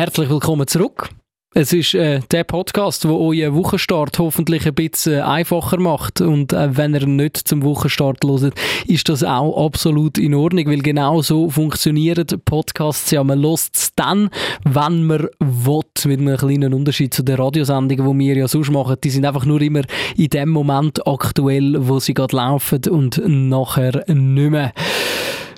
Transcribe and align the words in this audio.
Herzlich 0.00 0.30
willkommen 0.30 0.66
zurück. 0.66 1.10
Es 1.54 1.74
ist 1.74 1.92
äh, 1.92 2.20
der 2.30 2.44
Podcast, 2.44 3.04
der 3.04 3.10
euren 3.10 3.54
Wochenstart 3.54 4.18
hoffentlich 4.18 4.66
ein 4.66 4.74
bisschen 4.74 5.20
einfacher 5.20 5.78
macht. 5.78 6.22
Und 6.22 6.54
äh, 6.54 6.74
wenn 6.74 6.94
ihr 6.94 7.04
nicht 7.04 7.36
zum 7.36 7.62
Wochenstart 7.62 8.24
hört, 8.24 8.54
ist 8.86 9.10
das 9.10 9.22
auch 9.22 9.62
absolut 9.66 10.16
in 10.16 10.32
Ordnung, 10.32 10.68
weil 10.68 10.80
genau 10.80 11.20
so 11.20 11.50
funktionieren 11.50 12.24
Podcasts 12.46 13.10
ja. 13.10 13.22
Man 13.22 13.42
hört 13.42 13.68
es 13.74 13.90
dann, 13.94 14.30
wenn 14.64 15.04
man 15.04 15.28
will, 15.38 15.82
mit 16.06 16.20
einem 16.20 16.38
kleinen 16.38 16.72
Unterschied 16.72 17.12
zu 17.12 17.22
den 17.22 17.36
Radiosendungen, 17.36 18.18
die 18.18 18.26
wir 18.26 18.36
ja 18.36 18.48
sonst 18.48 18.70
machen. 18.70 18.96
Die 19.04 19.10
sind 19.10 19.26
einfach 19.26 19.44
nur 19.44 19.60
immer 19.60 19.82
in 20.16 20.30
dem 20.30 20.48
Moment 20.48 21.06
aktuell, 21.06 21.76
wo 21.78 22.00
sie 22.00 22.14
gerade 22.14 22.36
laufen 22.36 22.80
und 22.88 23.20
nachher 23.26 24.02
nicht 24.08 24.50
mehr. 24.50 24.72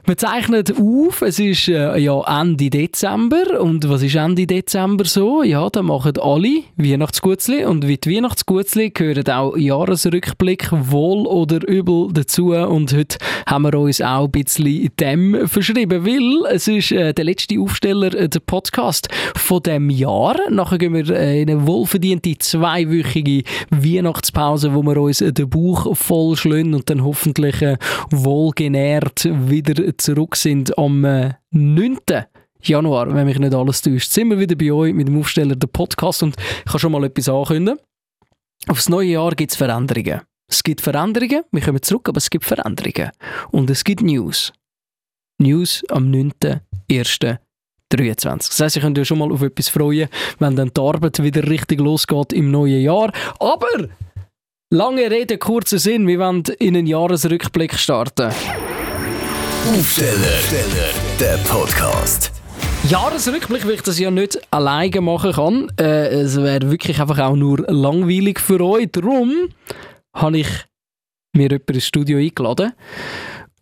Wir 0.04 0.16
zeichnen 0.16 0.64
auf, 0.80 1.22
es 1.22 1.38
ist 1.38 1.68
äh, 1.68 1.96
ja 1.96 2.40
Ende 2.40 2.70
Dezember 2.70 3.60
und 3.60 3.88
was 3.88 4.02
ist 4.02 4.16
Ende 4.16 4.48
Dezember 4.48 5.04
so? 5.04 5.44
Ja, 5.44 5.70
da 5.70 5.80
machen 5.80 6.14
alle 6.20 6.64
Weihnachtsgutzli 6.76 7.64
und 7.64 7.86
wie 7.86 7.98
die 7.98 8.16
Weihnachtsgutzli 8.16 8.90
gehören 8.90 9.28
auch 9.28 9.56
Jahresrückblick 9.56 10.70
wohl 10.72 11.24
oder 11.28 11.64
übel 11.68 12.08
dazu 12.12 12.52
und 12.52 12.92
heute 12.92 13.18
haben 13.46 13.62
wir 13.62 13.78
uns 13.78 14.00
auch 14.00 14.24
ein 14.24 14.32
bisschen 14.32 14.90
dem 14.98 15.46
verschrieben, 15.46 16.04
weil 16.04 16.52
es 16.52 16.66
ist 16.66 16.90
äh, 16.90 17.14
der 17.14 17.24
letzte 17.24 17.60
Aufsteller, 17.60 18.12
äh, 18.12 18.28
der 18.28 18.40
Podcast 18.40 19.08
von 19.36 19.62
dem 19.62 19.88
Jahr. 19.88 20.36
Nachher 20.50 20.78
gehen 20.78 20.94
wir 20.94 21.08
äh, 21.10 21.42
in 21.42 21.50
eine 21.50 21.64
wohlverdiente 21.64 22.36
zweiwöchige 22.38 23.44
Weihnachtspause, 23.70 24.74
wo 24.74 24.82
wir 24.82 24.96
uns 24.96 25.20
äh, 25.20 25.32
den 25.32 25.48
Bauch 25.48 25.96
voll 25.96 26.32
und 26.42 26.90
dann 26.90 27.04
hoffentlich 27.04 27.62
äh, 27.62 27.76
wohlgenährt 28.10 29.28
wieder 29.48 29.91
zurück 29.96 30.36
sind 30.36 30.76
am 30.78 31.04
äh, 31.04 31.34
9. 31.50 31.98
Januar, 32.62 33.12
wenn 33.14 33.26
mich 33.26 33.38
nicht 33.38 33.54
alles 33.54 33.82
täuscht, 33.82 34.10
sind 34.10 34.30
wir 34.30 34.38
wieder 34.38 34.54
bei 34.54 34.72
euch 34.72 34.94
mit 34.94 35.08
dem 35.08 35.18
Aufsteller 35.18 35.56
der 35.56 35.66
Podcast 35.66 36.22
und 36.22 36.36
ich 36.38 36.70
kann 36.70 36.78
schon 36.78 36.92
mal 36.92 37.04
etwas 37.04 37.28
ankündigen. 37.28 37.80
Aufs 38.68 38.88
neue 38.88 39.08
Jahr 39.08 39.32
gibt 39.32 39.50
es 39.50 39.56
Veränderungen. 39.56 40.20
Es 40.48 40.62
gibt 40.62 40.80
Veränderungen, 40.80 41.42
wir 41.50 41.62
kommen 41.62 41.82
zurück, 41.82 42.08
aber 42.08 42.18
es 42.18 42.30
gibt 42.30 42.44
Veränderungen. 42.44 43.10
Und 43.50 43.70
es 43.70 43.82
gibt 43.82 44.02
News. 44.02 44.52
News 45.38 45.82
am 45.88 46.10
9.1.23. 46.10 47.38
Das 48.48 48.60
heisst, 48.60 48.76
ich 48.76 48.82
könnt 48.82 48.98
euch 48.98 49.08
schon 49.08 49.18
mal 49.18 49.32
auf 49.32 49.42
etwas 49.42 49.68
freuen, 49.68 50.08
wenn 50.38 50.54
dann 50.54 50.70
die 50.76 50.80
Arbeit 50.80 51.22
wieder 51.22 51.48
richtig 51.48 51.80
losgeht 51.80 52.32
im 52.32 52.50
neuen 52.50 52.82
Jahr. 52.82 53.12
Aber 53.40 53.88
lange 54.70 55.10
Rede, 55.10 55.38
kurzer 55.38 55.78
Sinn, 55.78 56.06
wir 56.06 56.18
wollen 56.18 56.44
in 56.58 56.76
einen 56.76 56.86
Jahresrückblick 56.86 57.74
starten. 57.74 58.32
Aufsteller, 59.64 60.40
der 61.20 61.36
Podcast. 61.48 62.32
Jahresrückblick, 62.88 63.64
weil 63.64 63.74
ich 63.74 63.82
das 63.82 63.96
ja 63.96 64.10
nicht 64.10 64.40
alleine 64.52 65.00
machen 65.00 65.32
kann. 65.32 65.72
Äh, 65.78 66.08
es 66.08 66.36
wäre 66.36 66.68
wirklich 66.68 67.00
einfach 67.00 67.20
auch 67.20 67.36
nur 67.36 67.58
langweilig 67.68 68.40
für 68.40 68.60
euch. 68.60 68.88
Darum 68.90 69.50
habe 70.14 70.38
ich 70.38 70.48
mir 71.32 71.48
jemanden 71.48 71.74
ins 71.74 71.86
Studio 71.86 72.18
eingeladen, 72.18 72.72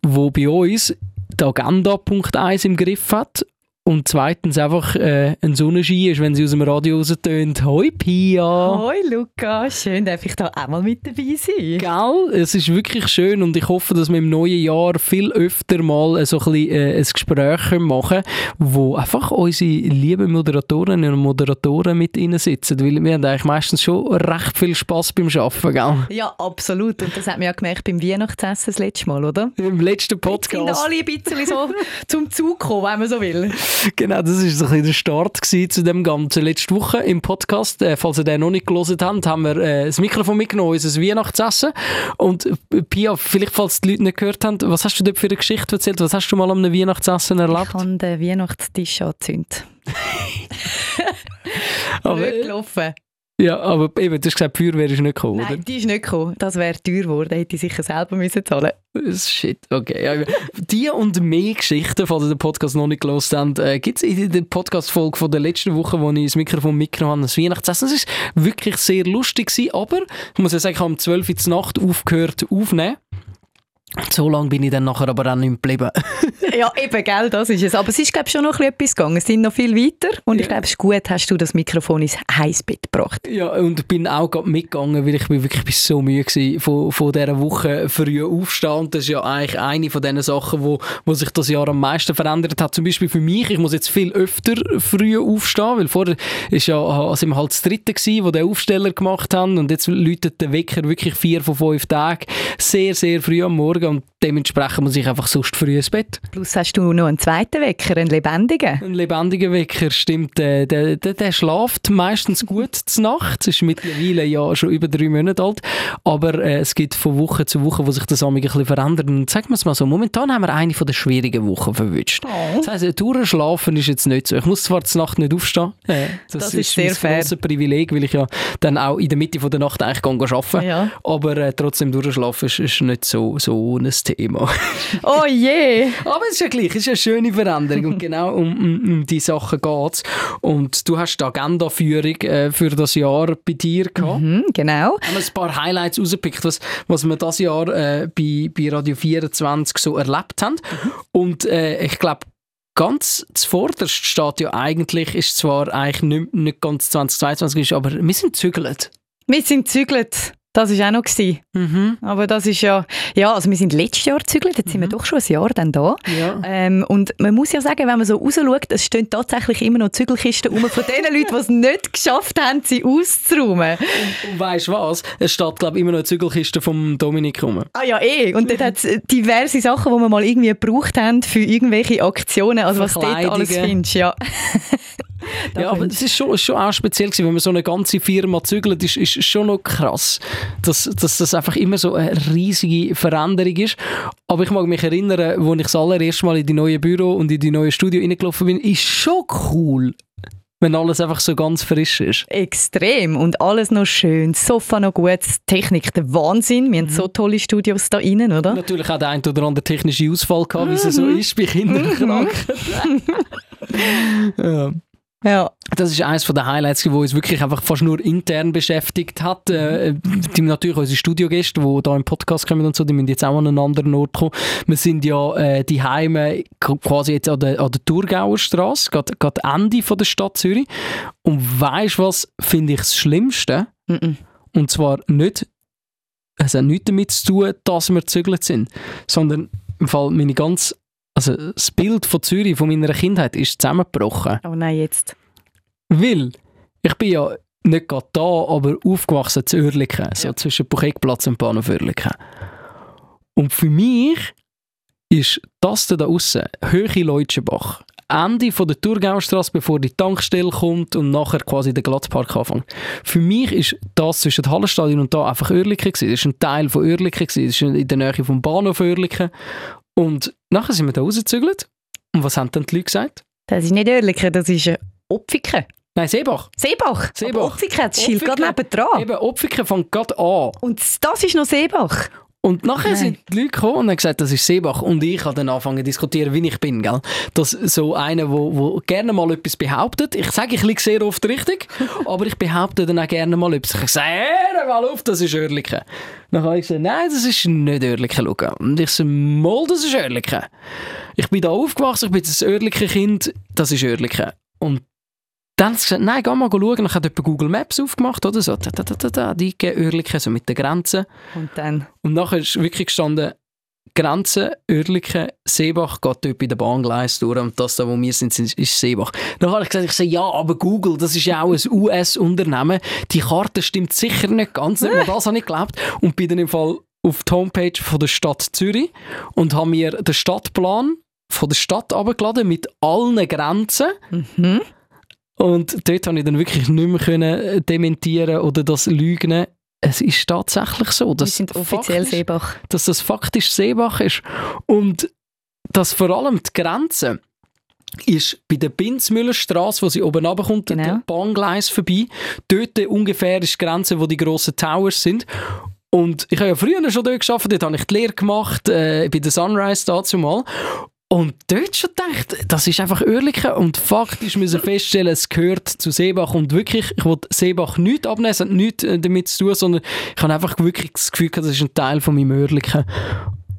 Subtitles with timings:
[0.03, 0.91] wo bei uns
[1.39, 3.45] die Agenda Punkt 1 im Griff hat
[3.83, 7.65] und zweitens einfach äh, ein Sonnenschein ist, wenn sie aus dem Radio raustönt.
[7.65, 8.77] Hoi Pia!
[8.77, 11.79] Hoi Luca, schön, darf ich da auch mal mit dabei sein.
[11.79, 12.39] Gell?
[12.39, 16.23] Es ist wirklich schön und ich hoffe, dass wir im neuen Jahr viel öfter mal
[16.27, 18.23] so ein, bisschen, äh, ein Gespräch machen können,
[18.59, 23.81] wo einfach unsere lieben Moderatorinnen und Moderatoren mit ihnen sitzen, weil wir haben eigentlich meistens
[23.81, 26.15] schon recht viel Spass beim Arbeiten, gell?
[26.15, 27.01] Ja, absolut.
[27.01, 29.51] Und das hat man ja gemerkt beim Weihnachtsessen das letzte Mal, oder?
[29.57, 30.51] Im letzten Podcast.
[30.51, 31.71] Sind alle ein bisschen so
[32.07, 33.51] zum Zug gekommen, wenn man so will.
[33.95, 36.43] Genau, das war so ein der Start zu dem Ganzen.
[36.43, 39.85] Letzte Woche im Podcast, äh, falls ihr den noch nicht gelesen habt, haben wir äh,
[39.85, 41.71] das Mikrofon mitgenommen, unser Weihnachtsessen.
[42.17, 45.27] Und äh, Pia, vielleicht falls die Leute nicht gehört haben, was hast du dort für
[45.27, 45.99] eine Geschichte erzählt?
[45.99, 47.67] Was hast du mal am Weihnachtsessen erlebt?
[47.69, 49.65] Ich habe den Weihnachtstisch angezündet.
[52.03, 52.93] Aber, gelaufen.
[53.41, 55.63] Ja, aber eben, du hast gesagt, die Feuerwehr ist nicht gekommen, Nein, oder?
[55.63, 56.35] die ist nicht gekommen.
[56.37, 58.71] Das wäre teuer geworden, hätte ich sicher selber müssen zahlen
[59.09, 60.03] Shit, okay.
[60.03, 60.25] Ja,
[60.57, 64.03] die und mehr Geschichten, falls ihr den Podcast noch nicht gelesen habt, äh, gibt es
[64.03, 67.87] in der Podcast-Folge von der letzten Woche, wo ich das Mikrofon mitgenommen habe, das Weihnachtsessen.
[67.87, 70.01] Es war wirklich sehr lustig, gewesen, aber
[70.35, 72.97] ich muss ja sagen, ich habe um 12 Uhr Nacht aufgehört aufnehmen.
[74.09, 75.89] So lange bin ich dann nachher aber auch nicht geblieben.
[76.57, 77.75] ja, eben, gell, das ist es.
[77.75, 79.17] Aber es ist, glaube ich, schon noch etwas gegangen.
[79.17, 80.17] Es sind noch viel weiter.
[80.23, 80.43] Und ja.
[80.43, 83.27] ich glaube, es ist gut, hast du das Mikrofon ins Heißbett gebracht.
[83.29, 86.91] Ja, und bin auch gerade mitgegangen, weil ich bin wirklich bis so müde war von,
[86.91, 88.71] von dieser Woche früh aufstehen.
[88.71, 91.79] Und das ist ja eigentlich eine von diesen Sachen, wo, wo sich das Jahr am
[91.79, 92.73] meisten verändert hat.
[92.73, 96.15] Zum Beispiel für mich, ich muss jetzt viel öfter früh aufstehen, weil vorher
[96.49, 99.57] ist ja, also wir halt das dritte gewesen, wo den Aufsteller gemacht haben.
[99.57, 102.25] Und jetzt läutet der Wecker wirklich vier von fünf Tagen
[102.57, 106.21] sehr, sehr früh am Morgen und dementsprechend muss ich einfach sonst früh ins Bett.
[106.31, 108.81] Plus hast du noch einen zweiten Wecker, einen lebendigen?
[108.81, 110.37] Ein lebendiger Wecker, stimmt.
[110.37, 113.47] Der, der, der, der schlaft meistens gut zur Nacht.
[113.47, 115.61] Ist mittlerweile ja schon über drei Monate alt.
[116.03, 119.09] Aber äh, es gibt von Woche zu Woche, wo sich das ein bisschen verändert.
[119.09, 122.23] Und sagen wir es mal so, momentan haben wir eine von der schwierigen Wochen verwünscht.
[122.25, 122.57] Oh.
[122.63, 124.35] Das heisst, durchschlafen ist jetzt nicht so.
[124.35, 125.73] Ich muss zwar zur Nacht nicht aufstehen.
[125.87, 127.19] Äh, das, das, ist, sehr fair.
[127.19, 128.27] Das Privileg, weil ich ja
[128.59, 130.91] dann auch in der Mitte von der Nacht eigentlich arbeiten ja.
[131.03, 134.10] Aber äh, trotzdem durchschlafen ist, ist nicht so, so ein Thema.
[135.03, 135.87] Oh je!
[136.03, 139.05] Aber es ist ja gleich, es ist eine schöne Veränderung und genau um, um, um
[139.05, 140.03] die Sachen geht es.
[140.41, 144.21] Und du hast die Agendaführung äh, für das Jahr bei dir gehabt.
[144.21, 144.99] Mhm, genau.
[144.99, 148.95] Haben wir ein paar Highlights rausgepickt, was, was wir das Jahr äh, bei, bei Radio
[148.95, 150.55] 24 so erlebt haben.
[150.55, 150.91] Mhm.
[151.11, 152.25] Und äh, ich glaube,
[152.75, 158.35] ganz zuvorderst steht ja eigentlich, ist zwar eigentlich nicht, nicht ganz 2022, aber wir sind
[158.35, 158.91] zügelt.
[159.27, 160.33] Wir sind zügelt.
[160.53, 161.03] Das war auch noch.
[161.53, 161.97] Mhm.
[162.01, 164.71] Aber das ist ja, ja, also wir sind letztes Jahr gezügelt, jetzt mhm.
[164.71, 165.95] sind wir doch schon ein Jahr dann da.
[166.19, 166.41] Ja.
[166.43, 169.89] Ähm, und man muss ja sagen, wenn man so rausschaut, es stehen tatsächlich immer noch
[169.89, 173.77] Zügelkisten rum von den Leuten, die es nicht geschafft haben, sie auszuräumen.
[173.77, 175.03] Und, und weißt du was?
[175.19, 177.63] Es steht, glaube ich, immer noch eine Zügelkiste vom Dominik rum.
[177.73, 178.33] Ah ja, eh.
[178.33, 182.65] Und dort hat es diverse Sachen, die wir mal irgendwie gebraucht haben für irgendwelche Aktionen.
[182.65, 184.13] Also was du dort alles findest, ja.
[185.57, 188.43] ja, aber es ist schon, schon auch speziell gewesen, wenn man so eine ganze Firma
[188.43, 190.19] zügelt, ist, ist schon noch krass,
[190.61, 193.77] dass, dass das einfach immer so eine riesige Veränderung ist.
[194.27, 197.31] Aber ich mag mich erinnern, als ich das allererste Mal in die neue Büro und
[197.31, 199.93] in die neue Studio reingelaufen bin, ist schon cool,
[200.59, 202.25] wenn alles einfach so ganz frisch ist.
[202.27, 203.17] Extrem.
[203.17, 204.33] Und alles noch schön.
[204.33, 205.19] Das Sofa noch gut.
[205.25, 206.71] Die Technik, der Wahnsinn.
[206.71, 208.53] Wir haben so tolle Studios da innen, oder?
[208.53, 213.01] Natürlich auch der ein oder andere technische Ausfall gehabt, wie es so ist bei Kinderkrankheiten.
[214.37, 214.71] ja.
[215.23, 215.51] Ja.
[215.75, 219.49] Das ist eines der Highlights, wo uns wirklich einfach fast nur intern beschäftigt hat.
[219.49, 219.93] Äh,
[220.35, 223.37] die, natürlich unsere Studiogäste, die da im Podcast kommen und so, die müssen jetzt auch
[223.37, 224.31] an einen anderen Ort kommen.
[224.65, 229.13] Wir sind ja äh, die Heime quasi jetzt an der, an der Thurgauer Straße, gerade,
[229.17, 230.67] gerade Ende von der Stadt Zürich.
[231.21, 233.67] Und weißt du was, finde ich das Schlimmste?
[233.87, 234.17] Mhm.
[234.53, 235.47] Und zwar nicht,
[236.37, 238.69] es hat nichts damit zu tun, dass wir gezügelt sind,
[239.07, 240.75] sondern im Fall meine ganz
[241.13, 244.39] also das Bild von Zürich, von meiner Kindheit, ist zusammengebrochen.
[244.43, 245.15] Oh nein, jetzt.
[245.89, 246.31] Weil
[246.81, 251.69] ich bin ja nicht gerade da, aber aufgewachsen zu Oerlikon, so zwischen Bucheckplatz und Bahnhof
[251.69, 252.13] Oerlikon.
[253.35, 254.33] Und für mich
[255.09, 261.11] ist das da außen Höhe Leutschenbach, Ende von der Thurgaustrasse, bevor die Tankstelle kommt und
[261.11, 262.65] nachher quasi der Glatzpark anfängt.
[263.03, 266.09] Für mich ist das zwischen dem Hallenstadion und da einfach Oerlikon gewesen.
[266.09, 267.19] Das ist ein Teil von gewesen.
[267.19, 269.29] Das ist in der Nähe vom Bahnhof Oerlikon.
[269.95, 271.69] Und nachher sind wir da rausgezügelt.
[272.13, 273.23] Und was haben dann die Leute gesagt?
[273.47, 274.69] Das ist nicht Oerlikon, das ist
[275.09, 275.65] Opfiken.
[275.95, 276.49] Nein, Seebach.
[276.57, 277.11] Seebach.
[277.13, 277.39] Seebach.
[277.41, 278.35] Aber Opfiken das Schild Opfiken.
[278.35, 279.01] gerade nebendran.
[279.01, 280.51] Eben, Opfiken fängt gerade an.
[280.61, 282.09] Und das ist noch Seebach.
[282.43, 282.97] Und nachher Nein.
[282.97, 284.81] sind die Leute gekommen und haben gesagt, das ist Seebach.
[284.81, 286.81] Und ich habe dann angefangen zu diskutieren, wie ich bin.
[286.81, 286.99] Gell?
[287.35, 291.23] Dass so einer, wo, wo gerne mal etwas behauptet, ich sage, ich liege sehr oft
[291.27, 291.67] richtig,
[292.05, 293.83] aber ich behaupte dann auch gerne mal etwas.
[293.83, 294.07] Ich sage,
[294.55, 295.81] hör mal auf, das ist Oerlikon.
[296.31, 298.35] Dann habe ich gesagt, nein, das ist nicht Oerlikon.
[298.39, 298.55] schau.
[298.57, 300.41] Und ich sage, mal, das ist Oerlikon.
[301.17, 304.31] Ich bin da aufgewachsen, ich bin das Oerlikon-Kind, das ist Oerlikon.
[304.57, 304.81] Und
[305.61, 306.75] dann haben sie gesagt, nein, geh mal schauen.
[306.77, 310.29] Dann hat jemand Google Maps aufgemacht, oder so, da, da, da, da, die Oerlikon, so
[310.29, 311.05] mit den Grenzen.
[311.35, 311.87] Und dann.
[312.01, 313.33] Und nachher ist wirklich gestanden,
[313.93, 318.33] Grenze, Oerlikon, Seebach geht dort bei der Bahngleis durch und das da, wo wir sind,
[318.33, 319.11] sind- ist Seebach.
[319.39, 322.79] Dann habe ich gesagt, ich sage, ja, aber Google, das ist ja auch ein US-Unternehmen,
[323.11, 326.37] die Karte stimmt sicher nicht ganz, nicht mal das habe ich geglaubt und bin dann
[326.39, 328.91] im Fall auf die Homepage von der Stadt Zürich
[329.35, 330.95] und habe mir den Stadtplan
[331.31, 333.87] von der Stadt abgeladen mit allen Grenzen
[334.37, 334.61] Mhm.
[335.41, 339.45] Und dort habe ich dann wirklich nicht mehr können dementieren oder das lügen.
[339.81, 342.55] Es ist tatsächlich so, Wir dass sind offiziell faktisch- Seebach.
[342.69, 344.21] dass das faktisch Seebach ist.
[344.67, 345.09] Und
[345.73, 347.19] dass vor allem die Grenze
[348.05, 350.83] ist bei der Binzmüllerstraße, wo sie oben runterkommt, Genau.
[350.83, 352.05] der Bahngleis vorbei.
[352.47, 355.25] Dort ungefähr ist die Grenze, wo die grossen Towers sind.
[355.89, 359.09] Und ich habe ja früher schon dort gearbeitet, dort habe ich die Lehre gemacht, äh,
[359.11, 360.43] bei der Sunrise dazu mal.
[361.11, 365.91] Und dort schon gedacht, das ist einfach Oerlikon und faktisch müssen feststellen, es gehört zu
[365.91, 369.55] Seebach und wirklich, ich wollte Seebach nicht abnehmen, es hat nichts äh, damit zu tun,
[369.55, 369.81] sondern
[370.15, 372.85] ich habe einfach wirklich das Gefühl, gehabt, das ist ein Teil von meinem Oerlikon.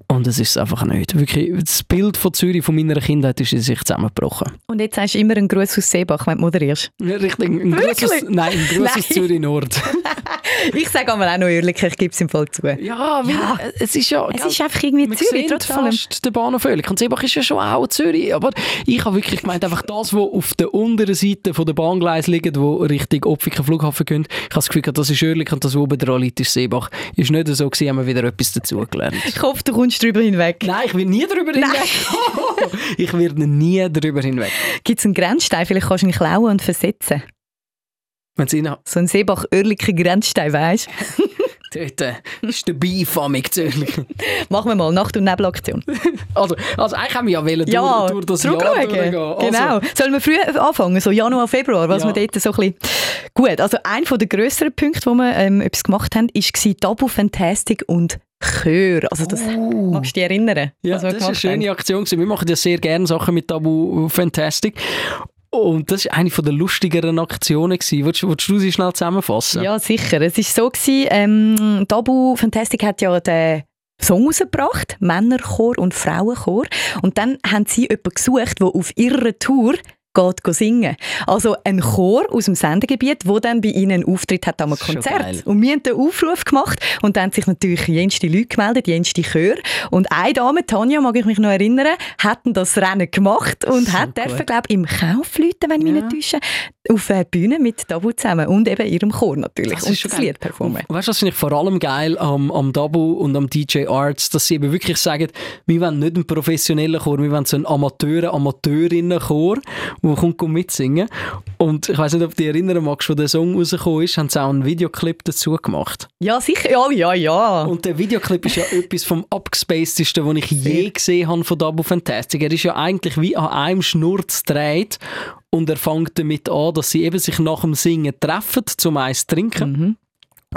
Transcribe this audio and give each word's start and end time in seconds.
Und 0.08 0.26
es 0.26 0.38
ist 0.38 0.50
es 0.50 0.56
einfach 0.56 0.84
nicht. 0.84 1.14
Wirklich, 1.18 1.52
das 1.62 1.82
Bild 1.82 2.16
von 2.16 2.32
Zürich, 2.32 2.64
von 2.64 2.74
meiner 2.74 2.98
Kindheit, 2.98 3.38
ist 3.38 3.52
in 3.52 3.60
sich 3.60 3.84
zusammengebrochen. 3.84 4.52
Und 4.68 4.80
jetzt 4.80 4.96
sagst 4.96 5.14
du 5.14 5.18
immer 5.18 5.36
einen 5.36 5.48
Gruß 5.48 5.76
aus 5.76 5.90
Seebach, 5.90 6.26
wenn 6.26 6.38
du 6.38 6.44
moderierst. 6.44 6.90
Richtig, 7.02 7.50
ein 7.50 7.70
Gruß 7.72 8.04
aus, 8.04 8.24
nein, 8.30 8.52
ein 8.52 8.76
Gruß 8.78 8.96
aus. 8.96 9.08
Zürich 9.08 9.40
Nord. 9.40 9.78
Ich 10.74 10.88
sage 10.88 11.12
einmal 11.12 11.28
auch 11.28 11.38
noch 11.38 11.46
Oerlikon, 11.46 11.88
ich 11.88 11.96
gebe 11.96 12.12
es 12.12 12.20
im 12.20 12.28
Fall 12.28 12.48
zu. 12.48 12.66
Ja, 12.66 13.22
Ja. 13.26 13.58
es 13.78 13.94
ist 13.94 14.10
ja... 14.10 14.26
Es 14.30 14.42
gell, 14.42 14.50
ist 14.50 14.60
einfach 14.60 14.82
irgendwie 14.82 15.08
wir 15.08 15.16
Zürich, 15.16 15.30
sehen 15.30 15.46
trotz 15.48 15.70
allem. 15.70 15.86
fast 15.86 16.24
den 16.24 16.32
Bahnhof 16.32 16.64
Oerlikon. 16.64 16.90
Und 16.92 16.98
Seebach 16.98 17.22
ist 17.22 17.34
ja 17.34 17.42
schon 17.42 17.58
auch 17.58 17.86
Zürich. 17.88 18.34
Aber 18.34 18.50
ich 18.86 19.04
habe 19.04 19.16
wirklich 19.16 19.40
gemeint, 19.40 19.64
einfach 19.64 19.82
das, 19.82 20.12
was 20.14 20.22
auf 20.22 20.54
der 20.54 20.72
unteren 20.74 21.14
Seite 21.14 21.54
von 21.54 21.66
der 21.66 21.72
Bahngleis 21.74 22.26
liegt, 22.26 22.58
wo 22.58 22.76
Richtung 22.76 23.24
Opfiken 23.24 23.64
Flughafen 23.64 24.04
geht, 24.06 24.26
ich 24.28 24.44
habe 24.44 24.54
das 24.54 24.68
Gefühl, 24.68 24.82
das 24.82 25.10
ist 25.10 25.22
Oerlikon 25.22 25.56
und 25.56 25.64
das, 25.64 25.74
was 25.74 25.80
oben 25.80 25.98
dran 25.98 26.20
liegt, 26.20 26.40
ist 26.40 26.52
Seebach. 26.52 26.90
Ist 27.16 27.30
nicht 27.30 27.46
so 27.48 27.68
gewesen, 27.68 27.88
haben 27.88 27.96
wir 27.98 28.06
wieder 28.06 28.24
etwas 28.24 28.52
dazugelernt. 28.52 29.14
Ich 29.26 29.40
hoffe, 29.42 29.62
du 29.64 29.72
kommst 29.72 30.02
drüber 30.02 30.20
hinweg. 30.20 30.62
Nein, 30.66 30.82
ich 30.86 30.94
will 30.94 31.06
nie 31.06 31.26
darüber 31.28 31.52
hinweg. 31.52 31.88
ich 32.96 33.12
werde 33.12 33.46
nie 33.46 33.86
darüber 33.90 34.20
hinweg. 34.22 34.50
Gibt 34.84 34.98
es 35.00 35.04
einen 35.04 35.14
Grenzstein? 35.14 35.66
Vielleicht 35.66 35.88
kannst 35.88 36.02
du 36.02 36.06
ihn 36.08 36.12
klauen 36.12 36.50
und 36.50 36.62
versetzen. 36.62 37.22
Ihnen 38.52 38.76
So 38.86 38.98
ein 39.00 39.06
Seebach-Oerlikon-Grenzstein, 39.06 40.52
weißt 40.52 40.88
du? 41.18 41.22
dort 41.74 42.00
äh, 42.02 42.12
ist 42.42 42.68
der 42.68 42.74
Beef 42.74 43.16
am 43.18 43.34
Zürich. 43.50 43.94
Machen 44.48 44.68
wir 44.70 44.74
mal, 44.74 44.92
Nacht- 44.92 45.16
und 45.16 45.24
Nebelaktion. 45.24 45.82
Also, 46.34 46.56
also 46.78 46.96
eigentlich 46.96 47.14
haben 47.14 47.26
wir 47.26 47.32
ja 47.34 47.44
wollen 47.44 47.66
Ja, 47.68 48.06
durch, 48.06 48.24
durch 48.24 48.40
das 48.40 48.42
Jahr 48.44 48.56
durchgehen. 48.56 49.14
Also, 49.14 49.36
Genau. 49.38 49.80
Sollen 49.94 50.12
wir 50.14 50.20
früh 50.20 50.36
anfangen, 50.58 50.98
so 50.98 51.10
Januar, 51.10 51.46
Februar, 51.46 51.86
was 51.90 52.04
Ja. 52.04 52.14
wir 52.14 52.26
dort 52.26 52.40
so 52.42 52.50
ein 52.52 52.56
bisschen... 52.56 52.74
Gut, 53.34 53.60
also 53.60 53.76
ein 53.84 54.04
der 54.04 54.26
grösseren 54.28 54.72
Punkte, 54.74 55.10
wo 55.10 55.14
wir 55.14 55.36
ähm, 55.36 55.60
etwas 55.60 55.84
gemacht 55.84 56.14
haben, 56.16 56.28
war 56.28 56.76
Tabu 56.80 57.06
Fantastic 57.08 57.84
und 57.86 58.18
Chör. 58.42 59.06
Also 59.10 59.26
das 59.26 59.42
Uh. 59.42 59.92
magst 59.92 60.16
du 60.16 60.20
dich 60.20 60.22
erinnern? 60.24 60.72
Ja, 60.82 60.98
das 60.98 61.14
ist 61.14 61.22
eine 61.22 61.34
schöne 61.34 61.64
haben? 61.66 61.72
Aktion. 61.72 62.06
Wir 62.10 62.26
machen 62.26 62.48
ja 62.48 62.56
sehr 62.56 62.78
gerne 62.78 63.06
Sachen 63.06 63.34
mit 63.34 63.48
Tabu 63.48 64.08
Fantastic. 64.08 64.74
Und 65.54 65.92
das 65.92 66.06
war 66.06 66.14
eine 66.14 66.30
der 66.30 66.52
lustigeren 66.52 67.18
Aktionen. 67.18 67.78
gewesen. 67.78 68.06
Willst, 68.06 68.22
willst 68.22 68.48
du 68.48 68.58
sie 68.58 68.72
schnell 68.72 68.92
zusammenfassen? 68.94 69.62
Ja, 69.62 69.78
sicher. 69.78 70.20
Es 70.22 70.36
war 70.38 70.44
so, 70.44 70.70
gewesen, 70.70 71.08
ähm, 71.10 71.84
Tabu 71.86 72.34
Fantastic 72.36 72.82
hat 72.84 73.02
ja 73.02 73.20
den 73.20 73.62
Song 74.00 74.26
rausgebracht, 74.26 74.96
Männerchor 75.00 75.78
und 75.78 75.92
Frauenchor. 75.92 76.64
Und 77.02 77.18
dann 77.18 77.36
haben 77.46 77.66
sie 77.66 77.82
jemanden 77.82 78.14
gesucht, 78.14 78.60
der 78.60 78.66
auf 78.66 78.92
ihrer 78.96 79.38
Tour 79.38 79.74
geht 80.14 80.42
go 80.42 80.52
singen. 80.52 80.96
Also 81.26 81.56
ein 81.64 81.80
Chor 81.80 82.26
aus 82.32 82.44
dem 82.46 82.54
Sendegebiet, 82.54 83.26
wo 83.26 83.38
dann 83.38 83.60
bei 83.60 83.68
ihnen 83.70 83.92
einen 83.92 84.04
Auftritt 84.04 84.46
hat 84.46 84.60
am 84.60 84.76
Konzert. 84.78 85.46
Und 85.46 85.60
wir 85.62 85.72
haben 85.72 85.82
den 85.82 85.94
Aufruf 85.94 86.44
gemacht 86.44 86.78
und 87.02 87.16
dann 87.16 87.24
haben 87.24 87.32
sich 87.32 87.46
natürlich 87.46 87.86
jenste 87.88 88.26
Leute 88.26 88.46
gemeldet, 88.46 88.86
jenste 88.88 89.22
Chör. 89.22 89.54
Und 89.90 90.10
eine 90.12 90.32
Dame, 90.34 90.66
Tanja, 90.66 91.00
mag 91.00 91.16
ich 91.16 91.24
mich 91.24 91.38
noch 91.38 91.50
erinnern, 91.50 91.86
hat 92.18 92.40
das 92.44 92.76
Rennen 92.76 93.10
gemacht 93.10 93.64
und 93.64 93.86
So 93.88 93.92
hat 93.92 94.14
gut. 94.14 94.24
dürfen, 94.24 94.46
glaube 94.46 94.62
ich, 94.68 94.74
im 94.74 94.84
Kaufleuten, 94.86 95.70
wenn 95.70 95.80
ich 95.80 95.92
mich 95.92 95.94
Ja. 95.94 96.00
nicht 96.08 96.12
täusche, 96.32 96.38
auf 96.88 97.06
der 97.06 97.24
Bühne 97.24 97.58
mit 97.60 97.86
Tabu 97.86 98.10
zusammen 98.10 98.48
und 98.48 98.66
eben 98.66 98.86
ihrem 98.86 99.12
Chor 99.12 99.36
natürlich. 99.36 99.78
Das 99.78 99.88
und 99.88 100.04
das. 100.04 100.18
Lied 100.18 100.40
performen. 100.40 100.82
Weißt 100.88 101.06
du, 101.06 101.10
was 101.10 101.18
finde 101.18 101.32
ich 101.32 101.38
vor 101.38 101.52
allem 101.52 101.78
geil 101.78 102.18
am, 102.18 102.50
am 102.50 102.72
Dabu 102.72 103.12
und 103.12 103.36
am 103.36 103.48
DJ 103.48 103.86
Arts, 103.86 104.30
dass 104.30 104.48
sie 104.48 104.54
eben 104.54 104.72
wirklich 104.72 104.98
sagen, 104.98 105.28
wir 105.66 105.80
wollen 105.80 106.00
nicht 106.00 106.16
einen 106.16 106.26
professionellen 106.26 107.00
Chor, 107.00 107.18
wir 107.18 107.30
wollen 107.30 107.44
so 107.44 107.56
einen 107.56 107.66
Amateur, 107.66 108.34
Amateurinnen-Chor, 108.34 109.58
der 110.02 110.14
kommt 110.16 110.42
mitsingen. 110.42 111.08
Und 111.58 111.88
ich 111.88 111.96
weiß 111.98 112.14
nicht, 112.14 112.24
ob 112.24 112.30
du 112.30 112.36
dich 112.36 112.48
erinnern 112.48 112.82
magst, 112.82 113.08
wo 113.08 113.14
der 113.14 113.28
Song 113.28 113.56
rausgekommen 113.56 114.02
ist, 114.02 114.18
haben 114.18 114.28
sie 114.28 114.42
auch 114.42 114.50
einen 114.50 114.64
Videoclip 114.64 115.22
dazu 115.24 115.56
gemacht. 115.56 116.08
Ja, 116.20 116.40
sicher. 116.40 116.70
Ja, 116.70 116.90
ja, 116.90 117.14
ja. 117.14 117.62
Und 117.62 117.84
der 117.84 117.96
Videoclip 117.96 118.44
ist 118.46 118.56
ja 118.56 118.64
etwas 118.72 119.04
vom 119.04 119.24
abgespacedsten, 119.30 120.26
was 120.26 120.36
ich 120.36 120.50
je 120.50 120.90
gesehen 120.90 121.28
habe 121.28 121.44
von 121.44 121.58
Double 121.58 121.84
Fantastic. 121.84 122.42
Er 122.42 122.50
ist 122.50 122.64
ja 122.64 122.74
eigentlich 122.74 123.20
wie 123.20 123.36
an 123.36 123.48
einem 123.48 123.82
Schnurz 123.82 124.42
gedreht 124.42 124.98
und 125.54 125.68
er 125.68 125.76
fängt 125.76 126.18
damit 126.18 126.48
an, 126.48 126.74
dass 126.74 126.90
sie 126.90 127.04
eben 127.04 127.18
sich 127.18 127.38
nach 127.38 127.60
dem 127.60 127.74
Singen 127.74 128.14
treffen, 128.18 128.64
zum 128.66 128.96
Eis 128.96 129.26
trinken. 129.26 129.72
Mhm. 129.72 129.96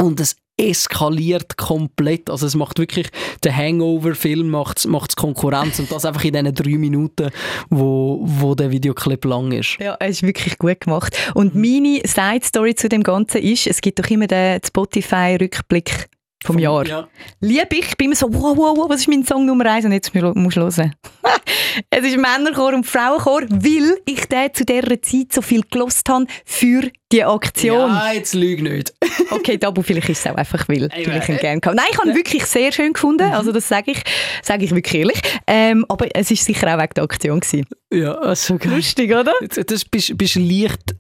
Und 0.04 0.20
es 0.20 0.36
eskaliert 0.58 1.58
komplett. 1.58 2.30
Also 2.30 2.48
es 2.48 2.56
macht 2.56 2.80
wirklich, 2.80 3.10
der 3.44 3.56
Hangover-Film 3.56 4.50
macht 4.50 4.78
es 4.80 5.16
Konkurrenz 5.16 5.80
und 5.80 5.92
das 5.92 6.06
einfach 6.06 6.24
in 6.24 6.34
diesen 6.34 6.54
drei 6.54 6.78
Minuten, 6.78 7.30
wo, 7.70 8.22
wo 8.24 8.56
der 8.56 8.72
Videoclip 8.72 9.26
lang 9.26 9.52
ist. 9.52 9.78
Ja, 9.80 9.98
es 10.00 10.18
ist 10.18 10.24
wirklich 10.24 10.58
gut 10.58 10.80
gemacht. 10.80 11.16
Und 11.34 11.56
meine 11.56 12.02
Side-Story 12.06 12.76
zu 12.76 12.88
dem 12.88 13.04
Ganzen 13.04 13.42
ist, 13.42 13.68
es 13.68 13.82
gibt 13.82 14.00
doch 14.00 14.10
immer 14.10 14.28
den 14.28 14.62
Spotify-Rückblick 14.66 16.08
vom, 16.46 16.60
Jahr. 16.60 16.86
Ja. 16.88 17.08
Liebe 17.42 17.68
ich, 17.72 17.98
bin 17.98 18.06
immer 18.06 18.16
so, 18.16 18.28
wow, 18.32 18.56
wow, 18.56 18.78
wow, 18.78 18.90
was 18.90 19.02
ist 19.02 19.08
mein 19.08 19.26
Song 19.26 19.46
Nummer 19.46 19.66
eins? 19.66 19.86
Und 19.86 19.92
jetzt 19.92 20.14
musst 20.14 20.58
du 20.58 20.62
hören. 20.62 20.96
es 21.90 22.06
ist 22.06 22.18
Männerchor 22.18 22.74
und 22.74 22.86
Frauenchor, 22.86 23.44
weil 23.50 23.98
ich 24.06 24.26
den 24.26 24.54
zu 24.54 24.66
dieser 24.66 25.02
Zeit 25.02 25.34
so 25.34 25.42
viel 25.42 25.64
gelost 25.70 26.08
habe 26.10 26.26
für 26.46 26.90
die 27.12 27.24
Aktion. 27.24 27.90
Ja, 27.90 28.12
jetzt 28.14 28.34
lüg 28.34 28.62
nicht. 28.62 28.94
Okay, 29.32 29.60
aber 29.64 29.84
vielleicht 29.84 30.10
ist 30.10 30.20
es 30.20 30.32
auch 30.32 30.36
einfach 30.36 30.68
will, 30.68 30.88
weil 30.92 31.18
ich 31.22 31.30
ihn 31.30 31.38
gerne 31.38 31.60
habe. 31.66 31.76
Nein, 31.76 31.86
ich 31.92 31.98
habe 31.98 32.10
ihn 32.10 32.16
wirklich 32.16 32.46
sehr 32.46 32.72
schön 32.72 32.94
gefunden, 32.94 33.32
also 33.34 33.52
das 33.52 33.68
sage 33.68 33.92
ich, 33.92 34.02
sage 34.44 34.64
ich 34.66 34.72
wirklich 34.72 35.02
ehrlich. 35.02 35.20
Ähm, 35.48 35.84
aber 35.90 36.08
es 36.14 36.32
ist 36.32 36.46
sicher 36.46 36.74
auch 36.74 36.80
wegen 36.80 36.94
der 36.96 37.04
Aktion 37.04 37.40
gewesen. 37.40 37.66
Ja, 37.92 38.14
also 38.14 38.58
geil. 38.58 38.76
Lustig, 38.76 39.12
oder? 39.12 39.34
Jetzt, 39.42 39.72
das 39.72 39.84
bist, 39.84 40.18
bist 40.18 40.36
leicht 40.36 40.96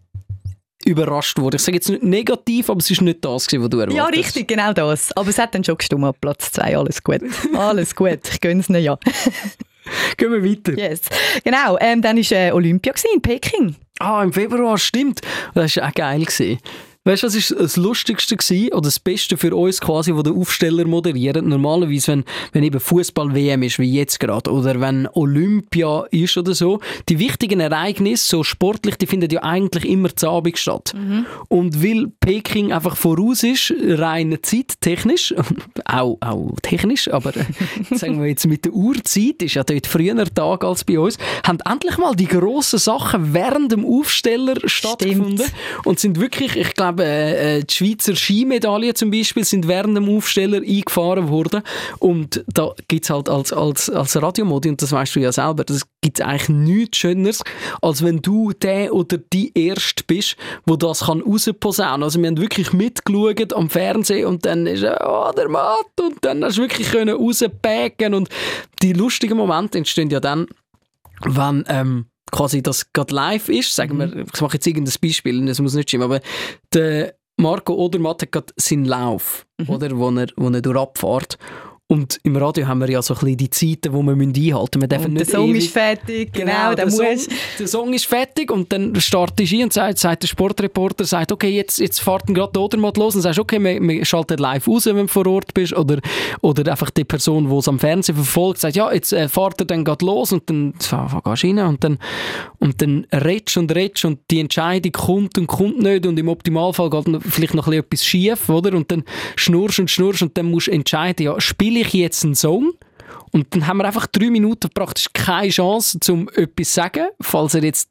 überrascht 0.85 1.39
worden. 1.39 1.55
Ich 1.57 1.63
sage 1.63 1.77
jetzt 1.77 1.89
nicht 1.89 2.03
negativ, 2.03 2.69
aber 2.69 2.79
es 2.79 2.89
ist 2.89 3.01
nicht 3.01 3.23
das, 3.25 3.47
was 3.47 3.49
du 3.49 3.57
erwartet 3.59 3.95
Ja, 3.95 4.05
richtig, 4.05 4.47
genau 4.47 4.71
das. 4.71 5.11
Aber 5.17 5.29
es 5.29 5.37
hat 5.37 5.53
dann 5.53 5.63
schon 5.63 5.77
gestimmt, 5.77 6.05
ab 6.05 6.17
Platz 6.21 6.51
2, 6.53 6.77
alles 6.77 7.03
gut. 7.03 7.21
Alles 7.53 7.95
gut, 7.95 8.19
ich 8.31 8.39
gönne 8.41 8.61
es 8.61 8.67
ja. 8.67 8.97
Gehen 10.17 10.31
wir 10.31 10.43
weiter. 10.43 10.73
Yes. 10.77 11.01
Genau, 11.43 11.77
ähm, 11.79 12.01
dann 12.01 12.17
war 12.17 12.37
äh, 12.37 12.51
Olympia 12.51 12.93
gewesen, 12.93 13.09
in 13.13 13.21
Peking. 13.21 13.75
Ah, 13.99 14.23
im 14.23 14.33
Februar, 14.33 14.77
stimmt. 14.77 15.21
Das 15.53 15.75
war 15.77 15.89
auch 15.89 15.93
geil. 15.93 16.21
Gewesen. 16.25 16.59
Weißt 17.07 17.21
du, 17.21 17.27
was 17.27 17.35
ist 17.35 17.51
das 17.51 17.77
Lustigste 17.77 18.35
gewesen, 18.35 18.73
oder 18.73 18.81
das 18.81 18.99
Beste 18.99 19.37
für 19.37 19.55
uns 19.55 19.79
quasi, 19.79 20.15
wo 20.15 20.23
der 20.23 20.33
Aufsteller 20.33 20.85
moderiert? 20.85 21.39
Normalerweise, 21.39 22.13
wenn, 22.13 22.23
wenn 22.51 22.63
eben 22.63 22.79
Fußball-WM 22.79 23.61
ist, 23.61 23.77
wie 23.77 23.93
jetzt 23.93 24.19
gerade, 24.19 24.51
oder 24.51 24.81
wenn 24.81 25.07
Olympia 25.13 26.05
ist 26.09 26.35
oder 26.35 26.55
so, 26.55 26.79
die 27.07 27.19
wichtigen 27.19 27.59
Ereignisse, 27.59 28.25
so 28.25 28.43
sportlich, 28.43 28.95
die 28.95 29.05
finden 29.05 29.29
ja 29.29 29.43
eigentlich 29.43 29.85
immer 29.85 30.15
zu 30.15 30.27
Abend 30.29 30.57
statt. 30.57 30.95
Und 31.47 31.83
weil 31.83 32.07
Peking 32.21 32.73
einfach 32.73 32.97
voraus 32.97 33.43
ist, 33.43 33.71
rein 33.79 34.39
zeittechnisch, 34.41 35.35
auch, 35.85 36.17
auch 36.21 36.53
technisch, 36.63 37.07
aber 37.11 37.33
sagen 37.91 38.19
wir 38.19 38.29
jetzt 38.29 38.47
mit 38.47 38.65
der 38.65 38.73
Uhrzeit, 38.73 39.43
ist 39.43 39.53
ja 39.53 39.63
dort 39.63 39.85
früher 39.85 40.25
Tag 40.25 40.63
als 40.63 40.83
bei 40.83 40.97
uns, 40.97 41.19
haben 41.45 41.59
endlich 41.69 41.99
mal 41.99 42.15
die 42.15 42.25
grossen 42.25 42.79
Sachen 42.79 43.35
während 43.35 43.71
dem 43.71 43.85
Aufsteller 43.85 44.55
stattgefunden 44.65 45.45
und 45.83 45.99
sind 45.99 46.19
wirklich, 46.19 46.55
ich 46.55 46.73
glaube, 46.73 46.94
äh, 46.99 47.57
äh, 47.57 47.63
die 47.63 47.73
Schweizer 47.73 48.15
Skimedaillen 48.15 48.95
zum 48.95 49.11
Beispiel 49.11 49.43
sind 49.43 49.67
während 49.67 49.97
dem 49.97 50.09
Aufsteller 50.09 50.57
eingefahren 50.57 51.29
worden 51.29 51.61
und 51.99 52.43
da 52.47 52.73
gibt 52.87 53.05
es 53.05 53.09
halt 53.09 53.29
als, 53.29 53.53
als, 53.53 53.89
als 53.89 54.21
Radiomodi, 54.21 54.69
und 54.69 54.81
das 54.81 54.91
weißt 54.91 55.15
du 55.15 55.19
ja 55.19 55.31
selber, 55.31 55.63
das 55.63 55.83
gibt 56.01 56.19
es 56.19 56.25
eigentlich 56.25 56.49
nichts 56.49 56.97
Schöneres, 56.97 57.41
als 57.81 58.03
wenn 58.03 58.21
du 58.21 58.51
der 58.51 58.93
oder 58.93 59.17
die 59.17 59.51
Erste 59.57 60.03
bist, 60.05 60.35
wo 60.65 60.75
das 60.75 61.05
kann 61.05 61.21
rausposaunen. 61.21 62.03
Also 62.03 62.19
wir 62.19 62.27
haben 62.27 62.37
wirklich 62.37 62.73
mitgeschaut 62.73 63.53
am 63.53 63.69
Fernsehen 63.69 64.27
und 64.27 64.45
dann 64.45 64.67
ist 64.67 64.83
er, 64.83 65.01
oh, 65.07 65.31
der 65.35 65.49
Matt, 65.49 65.85
und 65.99 66.23
dann 66.23 66.43
hast 66.43 66.57
du 66.57 66.61
wirklich 66.63 66.91
können 66.91 67.15
und 67.15 68.29
die 68.81 68.93
lustigen 68.93 69.37
Momente 69.37 69.77
entstehen 69.77 70.09
ja 70.09 70.19
dann, 70.19 70.47
wenn 71.23 71.63
ähm, 71.67 72.05
quasi 72.31 72.61
das 72.61 72.91
gerade 72.91 73.13
live 73.13 73.49
ist, 73.49 73.75
sagen 73.75 73.97
wir, 73.97 74.25
ich 74.33 74.41
mache 74.41 74.55
jetzt 74.55 74.67
irgendein 74.67 74.93
Beispiel, 75.01 75.45
das 75.45 75.59
muss 75.59 75.73
nicht 75.73 75.89
stimmen, 75.89 76.03
aber 76.03 76.21
der 76.73 77.15
Marco 77.37 77.73
Odermatt 77.73 78.21
hat 78.21 78.31
gerade 78.31 78.53
seinen 78.57 78.85
Lauf, 78.85 79.45
oder, 79.67 79.97
wo 79.97 80.09
er, 80.09 80.27
wo 80.37 80.49
er 80.49 80.61
durchabfährt. 80.61 81.37
Und 81.87 82.19
im 82.23 82.35
Radio 82.35 82.67
haben 82.67 82.79
wir 82.79 82.89
ja 82.89 82.99
so 83.03 83.13
ein 83.13 83.19
bisschen 83.19 83.37
die 83.37 83.49
Zeiten, 83.51 83.79
die 83.83 83.89
wir 83.91 84.11
einhalten 84.11 84.79
müssen. 84.79 84.89
Wir 84.91 85.05
Und 85.05 85.15
der 85.19 85.25
Song 85.27 85.49
ewig- 85.51 85.57
ist 85.59 85.71
fertig, 85.71 86.33
genau, 86.33 86.73
der 86.73 86.75
der, 86.77 86.85
muss. 86.85 86.95
Song, 86.95 87.33
der 87.59 87.67
Song 87.67 87.93
ist 87.93 88.05
fertig 88.07 88.51
und 88.51 88.73
dann 88.73 88.99
startest 88.99 89.51
du 89.51 89.57
ein 89.57 89.63
und 89.65 89.73
sagt, 89.73 89.99
sagt 89.99 90.23
der 90.23 90.27
Sportreporter, 90.27 91.05
sagt, 91.05 91.31
okay, 91.31 91.49
jetzt, 91.49 91.77
jetzt 91.77 91.99
fahrt 91.99 92.25
gerade 92.25 92.51
der 92.53 92.63
Odermatt 92.63 92.97
los 92.97 93.13
und 93.13 93.21
sagst, 93.21 93.37
okay, 93.37 93.59
wir, 93.63 93.79
wir 93.79 94.03
schalten 94.03 94.39
live 94.39 94.67
raus, 94.67 94.87
wenn 94.87 94.97
du 94.97 95.07
vor 95.07 95.27
Ort 95.27 95.53
bist 95.53 95.73
oder, 95.73 95.99
oder 96.41 96.71
einfach 96.71 96.89
die 96.89 97.03
Person, 97.03 97.47
die 97.51 97.55
es 97.55 97.67
am 97.67 97.77
Fernsehen 97.77 98.15
verfolgt, 98.15 98.61
sagt, 98.61 98.75
ja, 98.75 98.91
jetzt 98.91 99.13
äh, 99.13 99.29
fahrt 99.29 99.61
er 99.61 99.65
dann 99.65 99.85
gerade 99.85 100.03
los 100.03 100.31
und 100.31 100.49
dann 100.49 100.73
wo 100.89 101.21
gehst 101.21 101.43
du 101.43 101.47
rein 101.47 101.59
und 101.59 101.83
dann, 101.83 101.99
und 102.57 102.81
dann 102.81 103.05
redest 103.13 103.57
und 103.57 103.71
redest 103.75 104.05
und 104.05 104.21
die 104.31 104.39
Entscheidung 104.39 104.91
kommt 104.91 105.37
und 105.37 105.45
kommt 105.45 105.83
nicht 105.83 106.07
und 106.07 106.17
im 106.17 106.29
Optimalfall 106.29 106.89
geht 106.89 107.05
vielleicht 107.29 107.53
noch 107.53 107.67
ein 107.67 107.83
bisschen 107.83 107.85
etwas 107.85 108.05
schief, 108.05 108.49
oder? 108.49 108.75
Und 108.75 108.91
dann 108.91 109.03
schnurst 109.35 109.77
und 109.77 109.91
schnurst 109.91 110.23
und 110.23 110.35
dann 110.35 110.47
musst 110.49 110.65
du 110.65 110.71
entscheiden, 110.71 111.23
ja, 111.27 111.39
spiele 111.75 111.87
ich 111.87 111.93
jetzt 111.93 112.23
einen 112.23 112.35
Song 112.35 112.73
und 113.31 113.53
dann 113.53 113.67
haben 113.67 113.77
wir 113.77 113.85
einfach 113.85 114.07
drei 114.07 114.29
Minuten 114.29 114.69
praktisch 114.73 115.07
keine 115.13 115.49
Chance, 115.49 115.99
um 116.09 116.29
etwas 116.29 116.67
zu 116.67 116.73
sagen, 116.73 117.07
falls 117.21 117.53
er 117.53 117.63
jetzt 117.63 117.89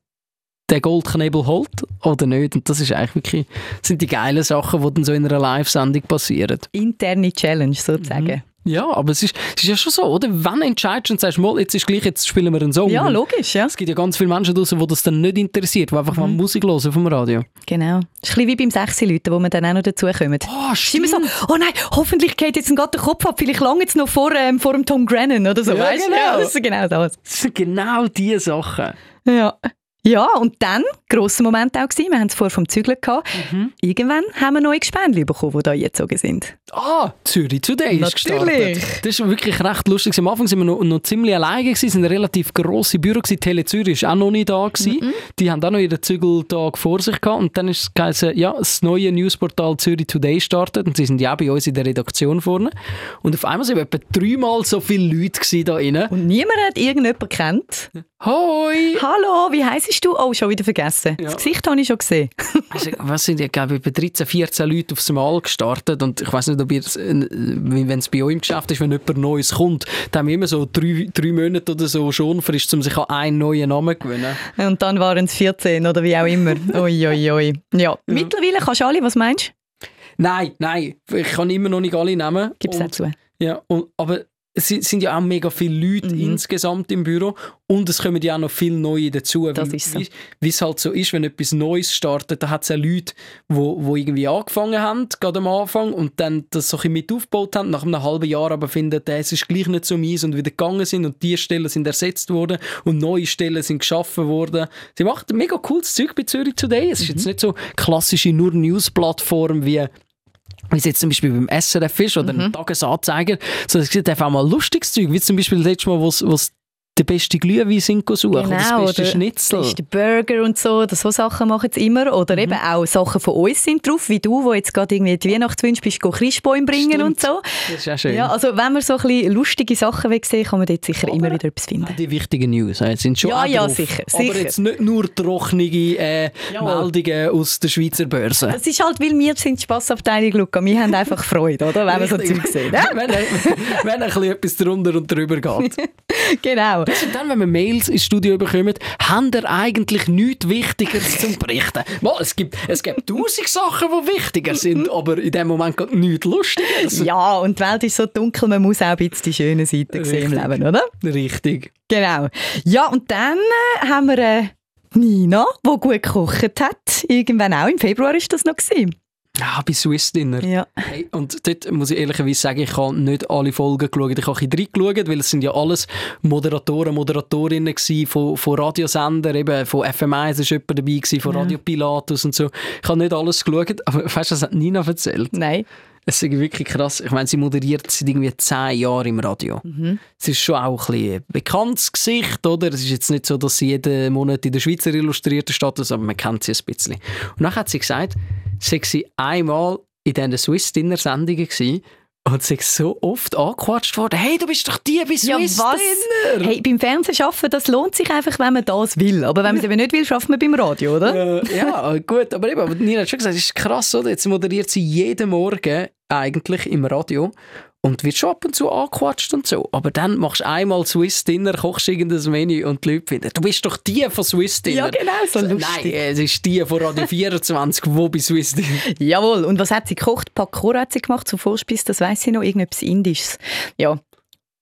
den 0.71 0.81
Goldknebel 0.81 1.45
holt 1.45 1.83
oder 2.03 2.27
nicht. 2.27 2.57
Und 2.57 2.69
das 2.69 2.81
ist 2.81 2.93
eigentlich 2.93 3.15
wirklich, 3.15 3.47
sind 3.83 4.01
die 4.01 4.07
geilen 4.07 4.43
Sachen, 4.43 4.81
die 4.83 4.95
dann 4.95 5.05
so 5.05 5.13
in 5.13 5.27
einer 5.27 5.39
Live-Sendung 5.39 6.03
passieren. 6.03 6.59
Interne 6.73 7.33
Challenge 7.33 7.75
sozusagen. 7.75 8.43
Ja, 8.65 8.91
aber 8.91 9.13
es 9.13 9.23
ist, 9.23 9.37
es 9.57 9.63
ist 9.63 9.69
ja 9.69 9.77
schon 9.77 9.93
so, 9.93 10.05
oder? 10.05 10.29
Wenn 10.31 10.61
du 10.61 10.67
entscheidest 10.67 11.11
und 11.11 11.21
sagst, 11.21 11.39
mal, 11.39 11.59
jetzt 11.59 11.75
ist 11.75 11.87
gleich, 11.87 12.05
jetzt 12.05 12.27
spielen 12.27 12.53
wir 12.53 12.61
einen 12.63 12.73
Song. 12.73 12.89
Ja, 12.91 13.09
logisch, 13.09 13.55
ja. 13.55 13.67
Es 13.67 13.77
gibt 13.77 13.89
ja 13.91 13.95
ganz 13.95 14.17
viele 14.17 14.29
Menschen 14.29 14.55
draußen, 14.55 14.79
die 14.79 14.87
das 14.87 15.03
dann 15.03 15.21
nicht 15.21 15.37
interessiert, 15.37 15.91
die 15.91 15.97
einfach 15.97 16.17
mal 16.17 16.29
Musik 16.29 16.65
hören 16.65 16.81
vom 16.93 17.07
Radio. 17.07 17.43
Genau. 17.67 18.01
Das 18.21 18.31
ist 18.31 18.39
ein 18.39 18.47
bisschen 18.47 18.49
wie 18.49 18.57
beim 18.57 18.71
Sechsi-Leuten, 18.71 19.33
wo 19.33 19.39
wir 19.39 19.51
dann 19.51 19.65
auch 19.67 19.75
noch 19.75 19.83
dazukommen. 19.83 20.39
Oh, 20.49 20.73
Es 20.73 20.83
ist 20.83 20.95
immer 20.95 21.09
so, 21.09 21.17
oh 21.49 21.57
nein, 21.59 21.73
hoffentlich 21.93 22.37
geht 22.37 22.57
jetzt 22.57 22.75
gerade 22.75 22.91
der 22.93 23.01
Kopf 23.01 23.27
ab, 23.27 23.35
vielleicht 23.39 23.61
lange 23.61 23.81
jetzt 23.81 23.97
noch 23.97 24.09
vor, 24.09 24.33
ähm, 24.35 24.59
vor 24.59 24.73
dem 24.73 24.87
Tom 24.87 25.05
Grennan 25.07 25.47
oder 25.47 25.63
so, 25.63 25.73
Ja, 25.73 25.79
weißt 25.85 26.05
du? 26.07 26.11
genau. 26.11 26.21
Ja, 26.23 26.39
das 26.39 26.55
ist 26.55 26.63
genau 26.63 26.89
das. 26.89 27.19
Das 27.23 27.41
sind 27.43 27.55
genau 27.55 28.07
diese 28.09 28.41
Sachen. 28.41 28.93
Ja. 29.27 29.55
Ja, 30.07 30.29
und 30.39 30.57
dann, 30.59 30.83
grosser 31.09 31.43
Moment 31.43 31.75
auch 31.79 31.89
gewesen, 31.89 32.11
wir 32.13 32.19
haben 32.21 32.27
es 32.27 32.35
vorher 32.35 32.51
vom 32.51 32.69
Zügeln 32.69 32.99
gehabt, 33.01 33.27
Mhm. 33.51 33.73
irgendwann 33.81 34.23
haben 34.39 34.55
wir 34.55 34.61
neue 34.61 34.79
Gespänli 34.79 35.25
bekommen, 35.25 35.53
die 35.57 35.63
da 35.63 35.71
eingezogen 35.71 36.19
sind. 36.19 36.57
Ah, 36.73 37.13
Zürich 37.25 37.63
Today 37.63 37.95
ist 37.97 38.01
Natürlich. 38.29 38.75
gestartet. 38.75 39.07
Das 39.07 39.19
ist 39.19 39.27
wirklich 39.29 39.63
recht 39.65 39.89
lustig. 39.89 40.19
Am 40.19 40.29
Anfang 40.29 40.47
sind 40.47 40.59
wir 40.59 40.65
noch, 40.67 40.83
noch 40.83 41.01
ziemlich 41.01 41.35
alleine 41.35 41.65
gewesen, 41.65 41.89
sind 41.89 42.03
ein 42.05 42.11
relativ 42.11 42.53
grosse 42.53 42.99
Büro 42.99 43.21
gewesen. 43.21 43.41
Tele 43.41 43.65
Zürich 43.65 44.03
ist 44.03 44.05
auch 44.05 44.15
noch 44.15 44.31
nicht 44.31 44.49
da 44.51 44.69
gewesen. 44.69 45.15
Die 45.39 45.51
haben 45.51 45.65
auch 45.65 45.71
noch 45.71 45.79
ihren 45.79 46.03
Zügeltag 46.03 46.77
vor 46.77 47.01
sich 47.01 47.19
gehabt 47.21 47.41
und 47.41 47.57
dann 47.57 47.69
ist 47.69 47.91
es 47.99 48.21
ja, 48.35 48.53
das 48.53 48.83
neue 48.83 49.11
Newsportal 49.13 49.77
Zürich 49.79 50.07
Today 50.07 50.39
startet 50.41 50.87
und 50.87 50.97
sie 50.99 51.07
sind 51.07 51.21
ja 51.21 51.33
auch 51.33 51.39
bei 51.39 51.51
uns 51.51 51.67
in 51.67 51.75
der 51.75 51.87
Redaktion 51.87 52.41
vorne. 52.43 52.71
Und 53.23 53.35
auf 53.35 53.45
einmal 53.47 53.65
sind 53.65 53.79
etwa 53.79 53.99
dreimal 54.13 54.65
so 54.65 54.81
viele 54.81 55.15
Leute 55.15 55.65
da 55.65 55.75
drinnen. 55.77 56.09
Und 56.11 56.27
niemand 56.27 56.59
hat 56.69 56.77
irgendjemanden 56.77 57.29
kennt. 57.29 57.91
Hoi! 58.25 58.97
Hallo, 59.03 59.53
wie 59.53 59.65
heisst 59.65 59.94
du? 60.03 60.17
Oh, 60.17 60.33
schon 60.33 60.49
wieder 60.49 60.65
vergessen. 60.65 61.17
Ja. 61.21 61.27
Das 61.27 61.37
Gesicht 61.37 61.67
habe 61.69 61.81
ich 61.81 61.87
schon 61.89 61.99
gesehen. 61.99 62.31
Also, 62.75 62.91
was 62.99 63.25
sind, 63.25 63.41
ich 63.41 63.53
glaube, 63.53 63.77
etwa 63.77 63.91
13, 63.91 64.27
14 64.27 64.69
Leute 64.69 64.95
aufs 64.95 65.09
Mal 65.13 65.41
gestartet 65.41 66.03
und 66.03 66.21
ich 66.21 66.33
weiß 66.33 66.49
nicht, 66.49 66.61
ob 66.61 66.73
ihr, 66.73 66.81
äh, 66.81 67.27
wenn 67.31 68.01
es 68.01 68.09
bei 68.09 68.25
euch 68.25 68.33
im 68.33 68.41
Geschäft 68.41 68.69
ist, 68.73 68.81
wenn 68.81 68.91
jemand 68.91 69.17
Neues 69.17 69.53
kommt, 69.55 69.85
dann 70.11 70.21
haben 70.21 70.27
wir 70.27 70.35
immer 70.35 70.49
so 70.49 70.67
drei, 70.71 71.07
drei 71.15 71.31
Monate 71.31 71.71
oder 71.71 71.87
so 71.87 72.11
schon 72.11 72.43
frisch, 72.43 72.67
um 72.73 72.83
sich 72.83 72.97
an 72.99 73.05
einen 73.11 73.39
neuen 73.39 73.69
Namen 73.69 73.95
zu 73.95 74.01
gewöhnen. 74.09 74.35
Und 74.57 74.83
dann 74.83 74.99
waren 74.99 75.27
es 75.27 75.35
14 75.35 75.87
oder 75.87 76.03
wie 76.03 76.17
auch 76.17 76.27
immer. 76.27 76.55
Ui, 76.83 77.07
ui, 77.07 77.31
ui. 77.31 77.53
Ja. 77.75 77.97
Mittlerweile 78.07 78.59
kannst 78.59 78.81
du 78.81 78.87
alle, 78.87 79.01
was 79.03 79.15
meinst 79.15 79.53
du? 79.81 79.87
Nein, 80.17 80.53
nein, 80.59 80.95
ich 81.13 81.27
kann 81.33 81.51
immer 81.51 81.69
noch 81.69 81.81
nicht 81.81 81.95
alle 81.95 82.17
nehmen. 82.17 82.51
Gib 82.59 82.73
es 82.73 82.79
auch 82.81 82.85
Und- 82.85 82.95
zu. 82.95 83.11
Ja, 83.39 83.63
und, 83.69 83.87
aber 83.97 84.23
es 84.57 84.69
sind- 84.69 85.03
ja 85.03 85.17
auch 85.17 85.21
mega 85.21 85.51
viele 85.51 85.75
Leute 85.75 86.15
Mhm. 86.15 86.21
insgesamt 86.33 86.93
im 86.93 87.03
Büro 87.03 87.35
und 87.67 87.89
es 87.89 88.01
kommen 88.01 88.23
ja 88.23 88.37
auch 88.37 88.39
noch 88.39 88.51
viele 88.53 88.77
neue 88.77 89.11
dazu. 89.11 89.51
Das 89.53 89.73
Wie- 89.73 89.77
ist 89.77 89.91
so. 89.93 90.01
Wie 90.41 90.49
es 90.49 90.63
halt 90.63 90.79
so 90.79 90.93
ist, 90.93 91.13
wenn 91.13 91.25
etwas 91.25 91.51
Neues 91.53 91.93
startet, 91.93 92.41
da 92.43 92.51
hat 92.51 92.63
es 92.63 92.69
ja 92.69 92.77
Leute, 92.77 93.15
wo, 93.49 93.83
wo 93.85 93.97
irgendwie 93.97 94.29
angefangen 94.29 94.79
haben, 94.81 95.09
gerade 95.19 95.39
am 95.41 95.49
Anfang, 95.49 95.93
und 95.93 96.13
dann 96.21 96.45
das 96.51 96.69
so 96.69 96.79
ein 96.79 96.93
mit 96.93 97.11
aufgebaut 97.11 97.57
haben, 97.57 97.71
nach 97.71 97.83
einem 97.83 98.01
halben 98.03 98.27
Jahr 98.27 98.53
aber 98.53 98.69
finden, 98.69 99.03
äh, 99.09 99.19
es 99.19 99.33
ist 99.33 99.49
gleich 99.49 99.67
nicht 99.67 99.85
so 99.87 99.99
mies 99.99 100.23
und 100.23 100.37
wieder 100.37 100.51
gegangen 100.51 100.85
sind 100.87 101.05
und 101.05 101.21
die 101.23 101.37
Stellen 101.37 101.69
sind 101.69 101.87
ersetzt 101.87 102.31
worden 102.31 102.59
und 102.85 102.99
neue 102.99 103.27
Stellen 103.27 103.63
sind 103.63 103.81
geschaffen 103.81 104.29
worden. 104.29 104.67
Sie 104.97 105.03
macht 105.05 105.33
mega 105.33 105.57
cooles 105.57 105.95
Zeug 105.95 106.15
bei 106.15 106.23
Zürich 106.23 106.55
Today. 106.55 106.91
Es 106.93 107.01
ist 107.01 107.09
Mhm. 107.09 107.15
jetzt 107.17 107.27
nicht 107.27 107.41
so 107.41 107.55
klassische 107.77 108.33
nur 108.33 108.53
News-Plattform 108.53 109.65
wie 109.65 109.85
wie 110.71 110.77
es 110.79 110.85
jetzt 110.85 111.01
zum 111.01 111.09
Beispiel 111.11 111.31
beim 111.31 111.49
SRF 111.49 112.01
ist 112.01 112.17
oder 112.17 112.33
Mhm. 112.33 112.41
einem 112.41 112.53
Tagesanzeiger, 112.53 113.39
sondern 113.69 113.85
es 113.85 113.91
gibt 113.91 114.09
einfach 114.09 114.27
auch 114.27 114.31
mal 114.31 114.49
lustiges 114.49 114.93
Zeug, 114.93 115.11
wie 115.11 115.21
zum 115.21 115.37
Beispiel 115.37 115.59
letztes 115.59 115.87
Mal, 115.87 115.99
wo 115.99 116.09
es 116.09 116.53
den 116.97 117.07
besten 117.07 117.41
Glühwein 117.41 117.81
sind 117.81 118.05
suchen, 118.09 118.45
Genau, 118.45 118.51
das 118.51 118.69
beste 118.71 119.03
oder 119.03 119.05
Schnitzel. 119.11 119.61
Ist 119.63 119.79
der 119.79 119.83
Burger 119.83 120.45
und 120.45 120.57
so, 120.57 120.83
oder 120.83 120.95
so 120.95 121.11
Sachen 121.11 121.49
machen 121.49 121.71
sie 121.73 121.87
immer. 121.87 122.05
Mhm. 122.05 122.13
Oder 122.13 122.39
eben 122.39 122.53
auch 122.55 122.87
Sachen 122.87 123.21
von 123.21 123.35
uns 123.35 123.65
sind 123.65 123.85
drauf, 123.87 124.09
wie 124.09 124.21
du, 124.21 124.45
wo 124.45 124.53
jetzt 124.53 124.73
gerade 124.73 124.95
irgendwie 124.95 125.19
die 125.19 125.33
Weihnachtswünsche 125.33 125.83
bist, 125.83 126.01
go 126.01 126.11
Christbäume 126.11 126.65
bringen 126.67 126.93
Stimmt. 126.93 127.03
und 127.03 127.21
so. 127.21 127.41
Das 127.73 127.81
ist 127.85 127.89
auch 127.89 127.99
schön. 127.99 128.15
Ja, 128.15 128.29
also 128.29 128.57
wenn 128.57 128.73
man 128.73 128.81
so 128.83 128.95
ein 128.97 129.03
bisschen 129.03 129.33
lustige 129.33 129.75
Sachen 129.75 130.09
will 130.11 130.21
sehen, 130.25 130.45
kann 130.45 130.61
man 130.61 130.67
dort 130.67 130.85
sicher 130.85 131.09
Aber- 131.09 131.17
immer 131.17 131.33
wieder 131.33 131.49
etwas 131.49 131.67
finden. 131.67 131.93
Die 131.99 132.11
wichtigen 132.11 132.51
News 132.51 132.81
äh, 132.81 132.95
sind 132.97 133.19
schon 133.19 133.31
Ja, 133.31 133.45
ja, 133.45 133.67
drauf. 133.67 133.75
sicher, 133.77 134.05
Aber 134.13 134.23
sicher. 134.23 134.39
jetzt 134.39 134.59
nicht 134.59 134.81
nur 134.81 135.13
trockene 135.13 135.65
äh. 135.65 136.31
Meldungen 136.63 137.31
aus 137.31 137.59
der 137.59 137.69
Schweizer 137.69 138.05
Börse. 138.07 138.49
Das 138.53 138.67
ist 138.67 138.83
halt, 138.83 139.01
weil 139.01 139.19
wir 139.19 139.35
sind 139.37 139.59
die 139.59 139.63
Spassabteilung, 139.65 140.33
Luca. 140.33 140.65
Wir 140.65 140.81
haben 140.81 140.95
einfach 140.95 141.25
Freude, 141.25 141.65
oder? 141.65 141.87
Wenn 141.87 142.01
wir 142.01 142.07
so. 142.07 142.17
Zeug 142.19 142.47
sehen. 142.47 142.71
ne? 142.71 142.83
wenn, 142.93 143.11
wenn 143.85 144.03
ein 144.03 144.07
bisschen 144.07 144.25
etwas 144.25 144.57
drunter 144.57 144.95
und 144.95 145.11
drüber 145.11 145.41
geht. 145.41 145.77
genau. 146.43 146.84
Und 146.89 147.15
dann, 147.15 147.29
wenn 147.29 147.39
wir 147.39 147.47
Mails 147.47 147.89
ins 147.89 148.05
Studio 148.05 148.39
bekommen, 148.39 148.75
haben 149.01 149.33
wir 149.33 149.49
eigentlich 149.49 150.09
nichts 150.09 150.49
Wichtigeres 150.49 151.19
zum 151.19 151.37
Berichten. 151.39 151.83
Mal, 152.01 152.17
es 152.21 152.35
gibt, 152.37 152.57
es 152.69 152.83
gibt 152.83 153.07
tausend 153.07 153.49
Sachen, 153.49 153.89
die 153.89 154.15
wichtiger 154.15 154.55
sind, 154.55 154.91
aber 154.93 155.19
in 155.19 155.31
dem 155.31 155.49
Moment 155.49 155.77
geht 155.77 155.95
nichts 155.95 156.25
Lustiges. 156.27 157.01
Ja, 157.05 157.39
und 157.39 157.59
die 157.59 157.63
Welt 157.63 157.85
ist 157.85 157.97
so 157.97 158.07
dunkel, 158.07 158.49
man 158.49 158.63
muss 158.63 158.83
auch 158.83 158.87
ein 158.87 158.97
bisschen 158.97 159.23
die 159.25 159.33
schönen 159.33 159.67
Seiten 159.67 160.05
sehen 160.05 160.33
im. 160.33 160.51
Leben, 160.51 160.67
oder? 160.67 160.83
Richtig. 161.03 161.73
Genau. 161.89 162.29
Ja, 162.65 162.89
und 162.89 163.11
dann 163.11 163.39
äh, 163.39 163.87
haben 163.87 164.07
wir 164.07 164.19
äh, 164.19 164.45
Nina, 164.95 165.47
die 165.65 165.81
gut 165.81 166.03
gekocht 166.03 166.61
hat. 166.61 167.05
Irgendwann 167.09 167.53
auch 167.53 167.69
im 167.69 167.79
Februar 167.79 168.15
ist 168.15 168.33
das 168.33 168.45
noch 168.45 168.57
gewesen. 168.57 168.95
Ja, 169.37 169.61
bei 169.67 169.73
Swiss 169.73 170.13
Dinner. 170.13 170.45
Ja. 170.45 170.67
Hey, 170.77 171.09
und 171.11 171.45
dort 171.47 171.71
muss 171.73 171.91
ich 171.91 171.99
ehrlicherweise 171.99 172.41
sagen, 172.41 172.61
ich 172.61 172.77
habe 172.77 172.95
nicht 172.97 173.29
alle 173.29 173.53
Folgen 173.53 173.91
geschaut. 173.91 174.17
Ich 174.17 174.27
habe 174.27 174.39
ein 174.41 174.49
bisschen 174.49 174.69
reingeschaut, 174.83 175.09
weil 175.09 175.21
es 175.21 175.31
sind 175.31 175.43
ja 175.43 175.53
alles 175.53 175.89
Moderatoren, 176.23 176.95
Moderatorinnen 176.95 177.75
gewesen 177.75 178.07
von, 178.07 178.37
von 178.37 178.59
Radiosender, 178.61 179.35
eben 179.35 179.67
von 179.67 179.85
FM1 179.87 180.41
ist 180.41 180.51
jemand 180.51 180.71
dabei 180.71 180.93
gewesen, 180.93 181.21
von 181.21 181.35
Ja. 181.35 181.41
Radio 181.41 181.59
Pilatus 181.59 182.25
und 182.25 182.35
so. 182.35 182.49
Ich 182.83 182.89
habe 182.89 182.99
nicht 182.99 183.13
alles 183.13 183.45
geschaut, 183.45 183.81
aber 183.87 184.05
weißt 184.15 184.31
du, 184.31 184.35
das 184.35 184.43
hat 184.43 184.55
Nina 184.55 184.87
erzählt. 184.87 185.33
Nein. 185.33 185.65
Es 186.07 186.23
ist 186.23 186.31
wirklich 186.31 186.69
krass. 186.69 187.01
Ich 187.01 187.11
meine, 187.11 187.27
sie 187.27 187.37
moderiert 187.37 187.91
seit 187.91 188.09
irgendwie 188.09 188.37
zehn 188.37 188.79
Jahren 188.79 189.07
im 189.07 189.21
Radio. 189.21 189.61
Mhm. 189.63 189.99
Es 190.21 190.29
ist 190.29 190.41
schon 190.41 190.57
auch 190.57 190.89
ein, 190.89 191.15
ein 191.15 191.25
bekanntes 191.29 191.91
Gesicht, 191.91 192.47
oder? 192.47 192.69
Es 192.69 192.83
ist 192.83 192.91
jetzt 192.91 193.11
nicht 193.11 193.27
so, 193.27 193.37
dass 193.37 193.57
sie 193.57 193.69
jeden 193.69 194.13
Monat 194.13 194.45
in 194.45 194.53
der 194.53 194.61
Schweizer 194.61 194.93
Illustrierten 194.93 195.55
steht, 195.55 195.79
aber 195.79 196.03
man 196.03 196.17
kennt 196.17 196.45
sie 196.45 196.53
ein 196.53 196.65
bisschen. 196.67 196.95
Und 196.95 197.43
dann 197.43 197.55
hat 197.55 197.69
sie 197.69 197.79
gesagt, 197.79 198.15
sie 198.59 198.81
sei 198.85 199.05
einmal 199.17 199.79
in 200.05 200.15
diesen 200.15 200.39
Swiss 200.39 200.73
Dinner 200.73 200.97
Sendungen 200.97 201.47
gewesen 201.47 201.81
und 202.27 202.43
sie 202.43 202.55
ist 202.55 202.75
so 202.75 202.97
oft 203.03 203.37
angequatscht 203.37 203.99
worden. 203.99 204.19
Hey, 204.19 204.39
du 204.39 204.47
bist 204.47 204.67
doch 204.67 204.79
die 204.79 204.99
bei 205.01 205.17
Swiss 205.17 205.25
Ja, 205.25 205.39
was? 205.39 205.81
Dinner! 206.35 206.47
Hey, 206.47 206.61
beim 206.63 206.79
Fernsehen 206.79 207.27
arbeiten, 207.27 207.51
das 207.51 207.69
lohnt 207.69 207.95
sich 207.95 208.11
einfach, 208.11 208.39
wenn 208.39 208.55
man 208.55 208.65
das 208.65 208.99
will. 208.99 209.25
Aber 209.25 209.45
wenn 209.45 209.55
man 209.55 209.59
es 209.59 209.65
eben 209.65 209.77
nicht 209.77 209.93
will, 209.93 210.07
schafft 210.07 210.31
man 210.31 210.39
beim 210.39 210.55
Radio, 210.55 210.97
oder? 210.97 211.43
Äh, 211.43 211.57
ja, 211.57 211.99
gut, 211.99 212.33
aber 212.33 212.49
eben, 212.49 212.61
aber 212.61 212.75
Nina 212.75 213.03
hat 213.03 213.11
schon 213.11 213.19
gesagt, 213.19 213.37
es 213.37 213.43
ist 213.43 213.55
krass, 213.55 213.95
oder? 213.95 214.09
Jetzt 214.09 214.27
moderiert 214.27 214.71
sie 214.71 214.81
jeden 214.81 215.31
Morgen 215.31 215.89
eigentlich 216.09 216.67
im 216.71 216.87
Radio 216.87 217.31
und 217.85 218.03
wird 218.03 218.17
schon 218.17 218.31
ab 218.31 218.43
und 218.47 218.57
zu 218.57 218.71
angequatscht 218.73 219.35
und 219.35 219.47
so. 219.47 219.69
Aber 219.71 219.91
dann 219.91 220.17
machst 220.17 220.41
du 220.41 220.47
einmal 220.47 220.87
Swiss 220.87 221.23
Dinner, 221.23 221.53
kochst 221.53 221.87
irgendein 221.87 222.31
Menü 222.31 222.65
und 222.65 222.83
die 222.83 222.95
Leute 222.95 223.05
finden, 223.07 223.31
du 223.35 223.43
bist 223.43 223.67
doch 223.67 223.77
die 223.77 224.07
von 224.09 224.25
Swiss 224.25 224.63
Dinner. 224.63 224.87
Ja, 224.87 224.89
genau, 224.89 225.13
so 225.31 225.41
Nein, 225.43 225.51
lustig. 225.51 225.95
es 225.95 226.19
ist 226.19 226.45
die 226.47 226.65
von 226.65 226.81
Radio 226.81 227.07
24, 227.07 227.85
wo 227.89 228.09
bei 228.09 228.21
Swiss 228.21 228.55
Dinner. 228.55 228.69
Jawohl. 228.99 229.45
Und 229.45 229.59
was 229.59 229.71
hat 229.71 229.87
sie 229.89 229.97
gekocht? 229.97 230.35
Pakora 230.35 230.81
hat 230.81 230.95
sie 230.95 231.03
gemacht 231.03 231.29
zum 231.29 231.39
Vorspeis, 231.39 231.85
das 231.85 232.01
weiss 232.01 232.27
ich 232.27 232.33
noch, 232.33 232.43
irgendetwas 232.43 232.81
Indisches. 232.81 233.37
Ja. 233.77 234.01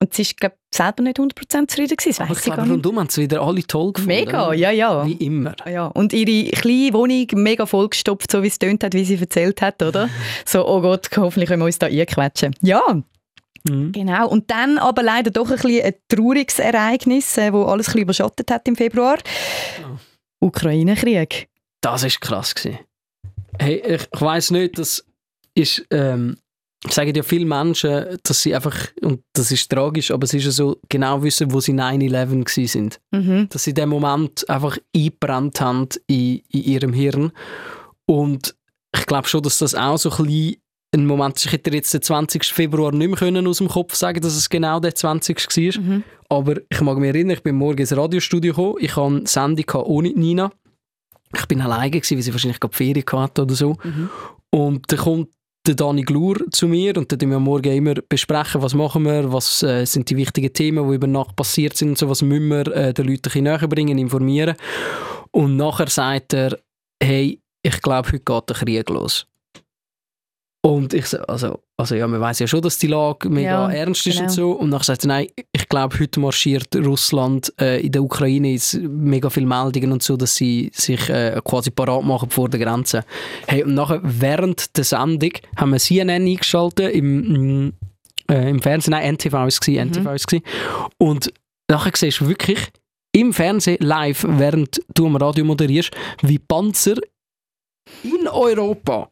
Und 0.03 0.13
sie 0.15 0.23
ist, 0.23 0.37
glaube 0.37 0.57
selber 0.75 1.03
nicht 1.05 1.19
100% 1.19 1.69
zufrieden 1.69 1.97
gewesen, 1.97 2.23
Aber 2.23 2.33
ich 2.33 2.41
glaube, 2.43 2.63
rundum 2.63 2.99
haben 2.99 3.09
sie 3.09 3.23
wieder 3.23 3.41
alle 3.41 3.63
toll 3.63 3.93
gefunden. 3.93 4.09
Mega, 4.17 4.53
ja, 4.53 4.71
ja. 4.73 5.07
Wie 5.07 5.13
immer. 5.13 5.55
Ja, 5.65 5.87
und 5.87 6.13
ihre 6.13 6.51
kleine 6.51 6.93
Wohnung 6.93 7.27
mega 7.35 7.67
vollgestopft, 7.67 8.33
so 8.33 8.43
wie 8.43 8.49
es 8.49 8.59
tönt 8.59 8.83
hat, 8.83 8.95
wie 8.95 9.05
sie 9.05 9.17
erzählt 9.17 9.63
hat, 9.63 9.81
oder? 9.83 10.09
So, 10.45 10.67
oh 10.67 10.81
Gott, 10.81 11.09
hoffentlich 11.17 11.49
können 11.49 11.63
wir 11.63 11.67
uns 11.67 11.79
da 11.79 11.87
einquetschen. 11.87 12.55
Ja, 12.63 12.83
Mhm. 13.65 13.93
genau. 13.93 14.29
Und 14.29 14.51
dann 14.51 14.77
aber 14.79 15.05
leider 15.05 15.31
doch 15.31 15.49
ein, 15.49 15.55
bisschen 15.55 15.85
ein 15.85 15.95
trauriges 16.09 16.59
Ereignis, 16.59 17.39
äh, 17.39 17.53
wo 17.53 17.63
alles 17.63 17.87
ein 17.87 17.93
bisschen 17.93 18.01
überschattet 18.03 18.51
hat 18.51 18.67
im 18.67 18.75
Februar. 18.75 19.19
Ukraine-Krieg. 20.41 21.49
Das 21.81 22.03
ist 22.03 22.21
krass 22.21 22.57
gewesen. 22.57 22.81
Hey, 23.61 23.77
ich, 23.87 24.09
ich 24.13 24.21
weiß 24.21 24.51
nicht, 24.51 24.79
das 24.79 25.05
ist, 25.55 25.85
ähm, 25.93 26.39
sagen 26.89 27.15
ja 27.15 27.23
viele 27.23 27.47
Menschen, 27.47 28.19
dass 28.23 28.43
sie 28.43 28.55
einfach, 28.55 28.77
und 29.03 29.23
das 29.35 29.53
ist 29.53 29.71
tragisch, 29.71 30.11
aber 30.11 30.25
es 30.25 30.35
ist 30.35 30.45
ja 30.45 30.51
so, 30.51 30.79
genau 30.89 31.23
wissen, 31.23 31.53
wo 31.53 31.61
sie 31.61 31.73
9-11 31.73 32.45
gewesen 32.45 32.67
sind. 32.67 33.01
Mhm. 33.13 33.49
Dass 33.49 33.65
sie 33.65 33.75
dem 33.75 33.91
Moment 33.91 34.49
einfach 34.49 34.79
eingebrannt 34.95 35.61
haben 35.61 35.89
in, 36.09 36.41
in 36.51 36.63
ihrem 36.65 36.93
Hirn. 36.93 37.33
Und 38.07 38.55
ich 38.95 39.07
glaube 39.07 39.29
schon, 39.29 39.43
dass 39.43 39.59
das 39.59 39.75
auch 39.75 39.97
so 39.97 40.11
ein 40.11 40.25
bisschen 40.25 40.57
ein 40.95 41.07
Moment 41.07 41.37
ist. 41.37 41.47
Ich 41.47 41.53
hätte 41.53 41.71
jetzt 41.71 41.95
den 41.95 42.03
20. 42.03 42.45
Februar 42.45 42.93
nicht 42.93 43.09
mehr 43.09 43.17
können 43.17 43.47
aus 43.47 43.59
dem 43.59 43.69
Kopf 43.69 43.95
sagen, 43.95 44.21
dass 44.21 44.37
es 44.37 44.51
genau 44.51 44.79
der 44.81 44.95
20. 44.95 45.39
war. 45.39 45.83
Mhm. 45.83 46.05
Aber 46.29 46.57
ich 46.69 46.81
mag 46.81 46.99
mich 46.99 47.09
erinnern, 47.09 47.37
ich 47.37 47.43
bin 47.43 47.57
morgen 47.57 47.79
ins 47.79 47.97
Radiostudio 47.97 48.53
gekommen. 48.53 48.77
Ich 48.81 48.97
hatte 48.97 49.17
eine 49.17 49.27
Sendung 49.27 49.83
ohne 49.85 50.11
Nina. 50.11 50.53
Ich 51.35 51.47
bin 51.47 51.63
alleine, 51.63 51.91
gewesen, 51.91 52.17
weil 52.17 52.23
sie 52.23 52.33
wahrscheinlich 52.33 52.61
gerade 52.61 52.77
Ferien 52.77 53.05
hatte 53.11 53.43
oder 53.43 53.55
so. 53.55 53.77
Mhm. 53.83 54.11
Und 54.51 54.93
dann 54.93 54.99
kommt 54.99 55.29
der 55.67 55.75
Dani 55.75 56.03
Glur 56.03 56.37
zu 56.51 56.67
mir 56.67 56.97
und 56.97 57.13
dann 57.13 57.19
besprechen 57.19 57.31
wir 57.31 57.39
morgen 57.41 57.73
immer, 57.73 57.95
besprechen, 58.09 58.63
was 58.63 58.75
machen 58.75 59.05
wir, 59.05 59.33
was 59.33 59.63
äh, 59.63 59.85
sind 59.85 60.11
die 60.11 60.17
wichtigen 60.17 60.53
Themen, 60.53 60.89
die 60.89 60.95
über 60.97 61.07
Nacht 61.07 61.37
passiert 61.37 61.77
sind 61.77 61.91
und 61.91 61.99
so, 61.99 62.09
was 62.09 62.23
müssen 62.23 62.49
wir 62.49 62.67
äh, 62.75 62.93
den 62.93 63.07
Leuten 63.07 63.31
ein 63.33 63.45
näher 63.45 63.69
bringen, 63.69 63.99
informieren. 63.99 64.57
Und 65.31 65.57
nachher 65.57 65.89
sagt 65.89 66.35
er, 66.35 66.59
hey, 67.03 67.41
ich 67.63 67.81
glaube, 67.81 68.09
heute 68.09 68.21
geht 68.21 68.49
der 68.49 68.57
Krieg 68.57 68.89
los. 68.91 69.27
Und 70.65 70.95
ich 70.95 71.07
so, 71.07 71.19
also, 71.23 71.61
also 71.77 71.95
ja, 71.97 72.07
man 72.07 72.21
weiß 72.21 72.39
ja 72.39 72.47
schon, 72.47 72.63
dass 72.63 72.79
die 72.79 72.87
Lage 72.87 73.29
mega 73.29 73.69
Ja, 73.69 73.73
ernst 73.73 74.07
ist 74.07 74.15
genau. 74.15 74.25
und 74.25 74.31
so. 74.31 74.53
Und 74.53 74.71
nachher 74.71 74.85
sagt 74.85 75.05
er, 75.05 75.09
nein, 75.09 75.27
glaube, 75.73 75.99
heute 75.99 76.21
marschiert 76.21 76.77
Russland 76.77 77.51
äh, 77.59 77.81
in 77.81 77.93
der 77.93 78.03
Ukraine 78.03 78.53
ist 78.53 78.75
mega 78.75 79.31
viele 79.31 79.47
Meldungen 79.47 79.93
und 79.93 80.03
so, 80.03 80.19
dass 80.19 80.35
sie 80.35 80.71
sich 80.75 81.09
äh, 81.09 81.41
quasi 81.43 81.71
parat 81.71 82.05
machen 82.05 82.29
vor 82.29 82.51
der 82.51 82.61
Grenze. 82.61 83.07
Hey, 83.47 83.65
und 83.65 83.73
nachher 83.73 84.01
während 84.03 84.77
der 84.77 84.85
Sendung 84.85 85.33
haben 85.57 85.71
wir 85.71 85.79
CNN 85.79 86.27
eingeschaltet 86.27 86.95
im, 86.95 87.69
mm, 87.69 87.73
äh, 88.31 88.51
im 88.51 88.61
Fernsehen, 88.61 88.91
nein, 88.91 89.15
NTV 89.15 89.33
war 89.33 89.47
es, 89.47 89.61
gewesen, 89.61 89.89
NTV 89.89 90.05
war 90.05 90.15
es 90.15 90.27
gewesen. 90.27 90.45
Und 90.99 91.33
nachher 91.71 91.93
siehst 91.97 92.21
du 92.21 92.29
wirklich 92.29 92.59
im 93.13 93.33
Fernsehen 93.33 93.79
live, 93.81 94.27
während 94.29 94.83
du 94.95 95.07
am 95.07 95.17
Radio 95.17 95.47
moderierst, 95.47 95.93
wie 96.21 96.39
Panzer 96.39 96.97
in 98.03 98.29
Europa 98.29 99.09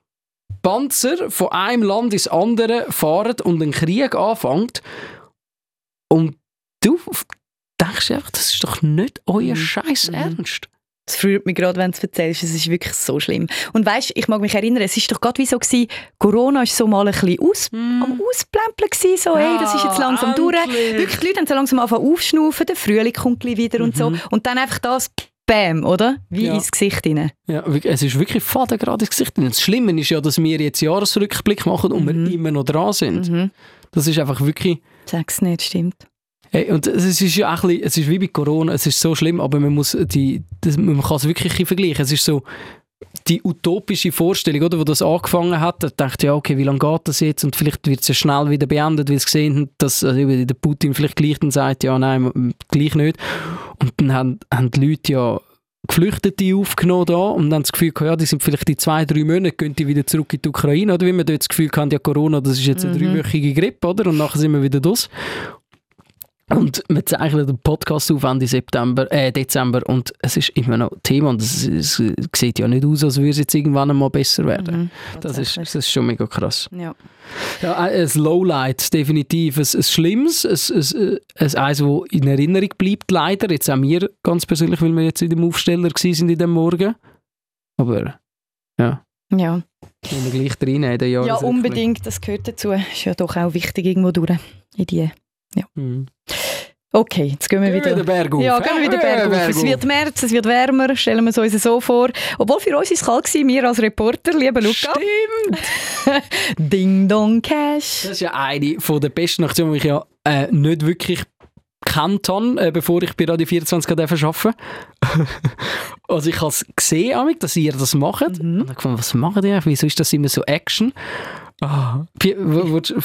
Panzer 0.61 1.31
von 1.31 1.49
einem 1.53 1.85
Land 1.85 2.13
ins 2.13 2.29
andere 2.29 2.85
fahren 2.93 3.37
und 3.45 3.63
ein 3.63 3.71
Krieg 3.71 4.15
anfängt. 4.15 4.83
Und 6.13 6.37
du 6.83 6.99
denkst 7.81 8.11
einfach, 8.11 8.31
das 8.31 8.53
ist 8.55 8.65
doch 8.65 8.83
nicht 8.83 9.21
euer 9.27 9.55
Mhm. 9.55 9.57
Scheiß 9.57 10.09
Mhm. 10.09 10.15
Ernst. 10.15 10.69
Es 11.07 11.17
freut 11.17 11.45
mich 11.45 11.57
gerade, 11.57 11.77
wenn 11.81 11.91
du 11.91 11.97
es 11.97 12.05
erzählst. 12.05 12.45
Es 12.45 12.55
ist 12.55 12.69
wirklich 12.71 12.93
so 12.95 13.19
schlimm. 13.19 13.49
Und 13.73 13.85
weißt, 13.85 14.13
ich 14.15 14.29
mag 14.29 14.41
mich 14.41 14.55
erinnern, 14.55 14.83
es 14.83 14.97
ist 14.97 15.11
doch 15.11 15.21
gerade 15.21 15.39
wie 15.39 15.47
so 15.47 15.59
gewesen, 15.59 15.89
Corona 16.19 16.63
ist 16.63 16.77
so 16.77 16.87
mal 16.87 17.09
ein 17.09 17.13
bisschen 17.13 17.41
aus, 17.41 17.69
am 17.73 18.21
Ausplempeln 18.29 18.91
gewesen, 18.91 19.17
so, 19.17 19.37
hey, 19.37 19.57
das 19.59 19.75
ist 19.75 19.85
jetzt 19.85 19.99
langsam 19.99 20.35
durch. 20.37 20.55
endlich. 20.57 20.99
Wirklich, 20.99 21.19
die 21.21 21.27
Leute 21.27 21.39
haben 21.41 21.47
so 21.49 21.55
langsam 21.55 21.79
angefangen 21.81 22.13
aufschnaufen, 22.13 22.67
der 22.67 22.77
Frühling 22.77 23.13
kommt 23.13 23.41
gleich 23.41 23.57
wieder 23.57 23.83
und 23.83 23.97
so. 23.97 24.11
Mhm. 24.11 24.21
Und 24.31 24.47
dann 24.47 24.59
einfach 24.59 24.79
das, 24.79 25.11
bam, 25.47 25.85
oder? 25.85 26.19
Wie 26.29 26.45
Ja. 26.47 26.55
ins 26.55 26.71
Gesicht 26.71 27.05
rein. 27.05 27.33
Ja, 27.49 27.65
es 27.67 28.03
ist 28.03 28.17
wirklich 28.17 28.45
faden 28.45 28.79
gerade 28.79 29.05
ins 29.05 29.11
Gesicht. 29.11 29.37
Und 29.37 29.47
das 29.47 29.61
Schlimme 29.61 29.99
ist 30.01 30.11
ja, 30.11 30.21
dass 30.21 30.39
wir 30.41 30.61
jetzt 30.61 30.81
Jahresrückblick 30.81 31.67
machen 31.67 31.91
und 31.91 32.05
Mhm. 32.05 32.27
wir 32.27 32.33
immer 32.35 32.53
noch 32.53 32.63
dran 32.65 32.93
sind. 32.93 33.29
Mhm. 33.29 33.51
Das 33.91 34.07
ist 34.07 34.19
einfach 34.21 34.41
wirklich... 34.43 34.79
Sag's 35.07 35.43
nicht, 35.43 35.63
stimmt. 35.63 35.97
Hey, 36.53 36.71
und 36.73 36.87
es 36.87 37.21
ist 37.21 37.37
ja 37.37 37.55
auch 37.55 37.63
ein 37.63 37.69
bisschen, 37.69 37.85
es 37.85 37.97
ist 37.97 38.11
wie 38.11 38.19
bei 38.19 38.27
Corona, 38.27 38.73
es 38.73 38.87
ist 38.87 39.01
so 39.01 39.15
schlimm, 39.15 39.41
aber 39.41 39.61
man 39.61 39.73
muss 39.73 39.97
die, 40.01 40.43
das, 40.61 40.77
man 40.77 41.01
kann 41.01 41.17
es 41.17 41.29
wirklich 41.29 41.53
vergleichen. 41.67 42.03
Es 42.03 42.11
ist 42.11 42.25
so 42.25 42.43
die 43.29 43.41
utopische 43.43 44.13
Vorstellung, 44.13 44.63
oder, 44.63 44.79
wo 44.79 44.85
das 44.85 45.01
angefangen 45.01 45.59
hat, 45.61 45.83
da 45.83 45.89
dachte 45.97 46.27
ja, 46.27 46.35
okay, 46.35 46.57
wie 46.59 46.65
lange 46.65 46.81
geht 46.81 47.01
das 47.05 47.21
jetzt? 47.21 47.45
Und 47.45 47.57
vielleicht 47.57 47.87
wird 47.87 48.01
es 48.01 48.09
ja 48.09 48.15
schnell 48.15 48.51
wieder 48.51 48.67
beendet, 48.67 49.09
weil 49.09 49.19
sie 49.19 49.25
gesehen 49.25 49.57
haben, 49.57 49.71
dass 49.79 50.05
also, 50.05 50.27
der 50.27 50.55
Putin 50.55 50.93
vielleicht 50.93 51.17
gleich 51.17 51.39
dann 51.39 51.51
sagt, 51.51 51.85
ja, 51.85 51.99
nein, 51.99 52.55
gleich 52.69 52.95
nicht. 52.95 53.17
Und 53.81 53.93
dann 53.97 54.13
haben, 54.13 54.41
haben 54.53 54.71
die 54.71 54.87
Leute 54.87 55.13
ja 55.13 55.41
Geflüchtete 55.89 56.55
aufgenommen 56.57 57.07
da 57.07 57.17
und 57.17 57.49
dann 57.49 57.63
das 57.63 57.73
Gefühl 57.73 57.93
gehabt, 57.93 58.11
ja, 58.11 58.17
die 58.17 58.27
sind 58.27 58.43
vielleicht 58.43 58.69
in 58.69 58.77
zwei, 58.77 59.05
drei 59.07 59.25
Monaten, 59.25 59.57
gehen 59.57 59.75
die 59.75 59.87
wieder 59.87 60.07
zurück 60.07 60.35
in 60.35 60.43
die 60.43 60.49
Ukraine, 60.49 60.93
oder 60.95 61.07
wie 61.07 61.13
wir 61.13 61.25
dort 61.25 61.41
das 61.41 61.49
Gefühl 61.49 61.71
hatten, 61.75 61.91
ja, 61.91 61.99
Corona, 61.99 62.41
das 62.41 62.59
ist 62.59 62.67
jetzt 62.67 62.85
eine 62.85 62.95
Mhm. 62.95 63.15
dreiwöchige 63.15 63.55
Grippe, 63.55 63.89
oder? 63.89 64.11
Und 64.11 64.19
nachher 64.19 64.39
sind 64.39 64.53
wir 64.53 64.63
wieder 64.63 64.81
das. 64.81 65.09
Und 66.53 66.83
wir 66.89 67.07
zeichnen 67.07 67.47
den 67.47 67.59
Podcast 67.59 68.11
auf 68.11 68.25
Ende 68.25 68.47
September, 68.47 69.11
äh, 69.13 69.31
Dezember 69.31 69.83
und 69.87 70.13
es 70.21 70.37
ist 70.37 70.49
immer 70.51 70.77
noch 70.77 70.91
Thema 71.05 71.31
und 71.31 71.41
es, 71.41 71.67
es 71.69 72.03
sieht 72.35 72.59
ja 72.59 72.67
nicht 72.67 72.85
aus, 72.85 73.05
als 73.05 73.19
würde 73.19 73.31
es 73.31 73.39
jetzt 73.39 73.55
irgendwann 73.55 73.91
einmal 73.91 74.11
besser 74.11 74.45
werden. 74.47 74.91
Mhm, 75.15 75.21
das, 75.21 75.39
ist, 75.39 75.57
das 75.57 75.75
ist 75.77 75.91
schon 75.91 76.07
mega 76.07 76.27
krass. 76.27 76.69
Ja. 76.73 76.95
Ja, 77.63 77.87
äh, 77.87 78.03
ein 78.03 78.11
Lowlight, 78.21 78.93
definitiv. 78.93 79.59
Ein, 79.59 79.67
ein 79.79 79.83
Schlimmes, 79.85 80.45
ein, 80.45 80.51
ein, 80.51 81.19
ein, 81.37 81.55
eins, 81.57 81.79
das 81.79 82.03
in 82.11 82.27
Erinnerung 82.27 82.71
bleibt, 82.77 83.11
leider. 83.13 83.51
Jetzt 83.51 83.71
auch 83.71 83.77
mir 83.77 84.11
ganz 84.25 84.45
persönlich, 84.45 84.83
weil 84.83 84.93
wir 84.93 85.05
jetzt 85.05 85.23
in 85.23 85.31
dem 85.31 85.45
Aufsteller 85.45 85.91
waren 85.91 86.29
in 86.31 86.39
dem 86.39 86.51
Morgen. 86.51 86.97
Aber 87.77 88.19
ja, 88.79 89.05
Ja. 89.33 89.63
wir 90.03 90.31
gleich 90.33 90.57
drin 90.57 90.83
in 90.83 90.99
den 90.99 91.13
ja, 91.13 91.25
Jahresrückblick. 91.25 91.49
unbedingt, 91.49 92.07
das 92.07 92.21
gehört 92.21 92.49
dazu. 92.49 92.73
Ist 92.73 93.05
ja 93.05 93.15
doch 93.15 93.37
auch 93.37 93.55
wichtig 93.55 93.87
irgendwo 93.87 94.11
durch. 94.11 94.39
In 94.77 94.87
die. 94.87 95.11
Mhm. 95.75 96.07
Okay, 96.93 97.27
jetzt 97.27 97.49
gehen 97.49 97.63
wir 97.63 97.73
wieder. 97.73 97.95
den 97.95 98.05
Berg 98.05 98.35
auf. 98.35 98.43
Ja, 98.43 98.59
gehen 98.59 98.77
wir 98.77 98.83
wieder 98.83 98.99
bergauf. 98.99 99.31
Berg 99.31 99.51
Es 99.51 99.63
wird 99.63 99.85
März, 99.85 100.23
es 100.25 100.33
wird 100.33 100.45
wärmer, 100.45 100.97
stellen 100.97 101.25
wir 101.25 101.31
es 101.31 101.39
uns 101.39 101.63
so 101.63 101.81
vor. 101.81 102.09
Obwohl 102.37 102.59
für 102.59 102.77
uns 102.77 102.91
ist 102.91 103.03
es 103.03 103.07
kalt 103.07 103.33
wir 103.33 103.69
als 103.69 103.81
Reporter, 103.81 104.33
lieber 104.33 104.61
Luca. 104.61 104.93
Stimmt! 104.93 106.25
Ding 106.59 107.07
Dong 107.07 107.43
Cash. 107.43 108.03
Das 108.03 108.11
ist 108.11 108.21
ja 108.21 108.35
eine 108.35 108.77
der 108.77 109.09
besten 109.09 109.45
Aktionen, 109.45 109.73
die 109.73 109.79
ich 109.79 109.85
ja 109.85 110.05
äh, 110.25 110.49
nicht 110.51 110.85
wirklich 110.85 111.23
kennt 111.87 112.29
habe, 112.29 112.61
äh, 112.61 112.73
bevor 112.73 113.03
ich 113.05 113.15
bei 113.15 113.25
Radio 113.25 113.47
24 113.47 113.91
arbeiten 113.91 114.55
also 116.09 116.29
ich 116.29 116.41
habe 116.41 116.49
es 116.49 116.67
gesehen, 116.75 117.37
dass 117.39 117.57
ihr 117.57 117.73
das 117.73 117.95
macht. 117.95 118.43
Mhm. 118.43 118.63
Und 118.63 118.71
ich 118.71 118.77
gefunden, 118.77 118.99
was 118.99 119.15
machen 119.15 119.43
die? 119.43 119.57
Wieso 119.65 119.87
ist 119.87 120.01
das 120.01 120.13
immer 120.13 120.29
so 120.29 120.43
Action? 120.43 120.93
Ah. 121.61 122.07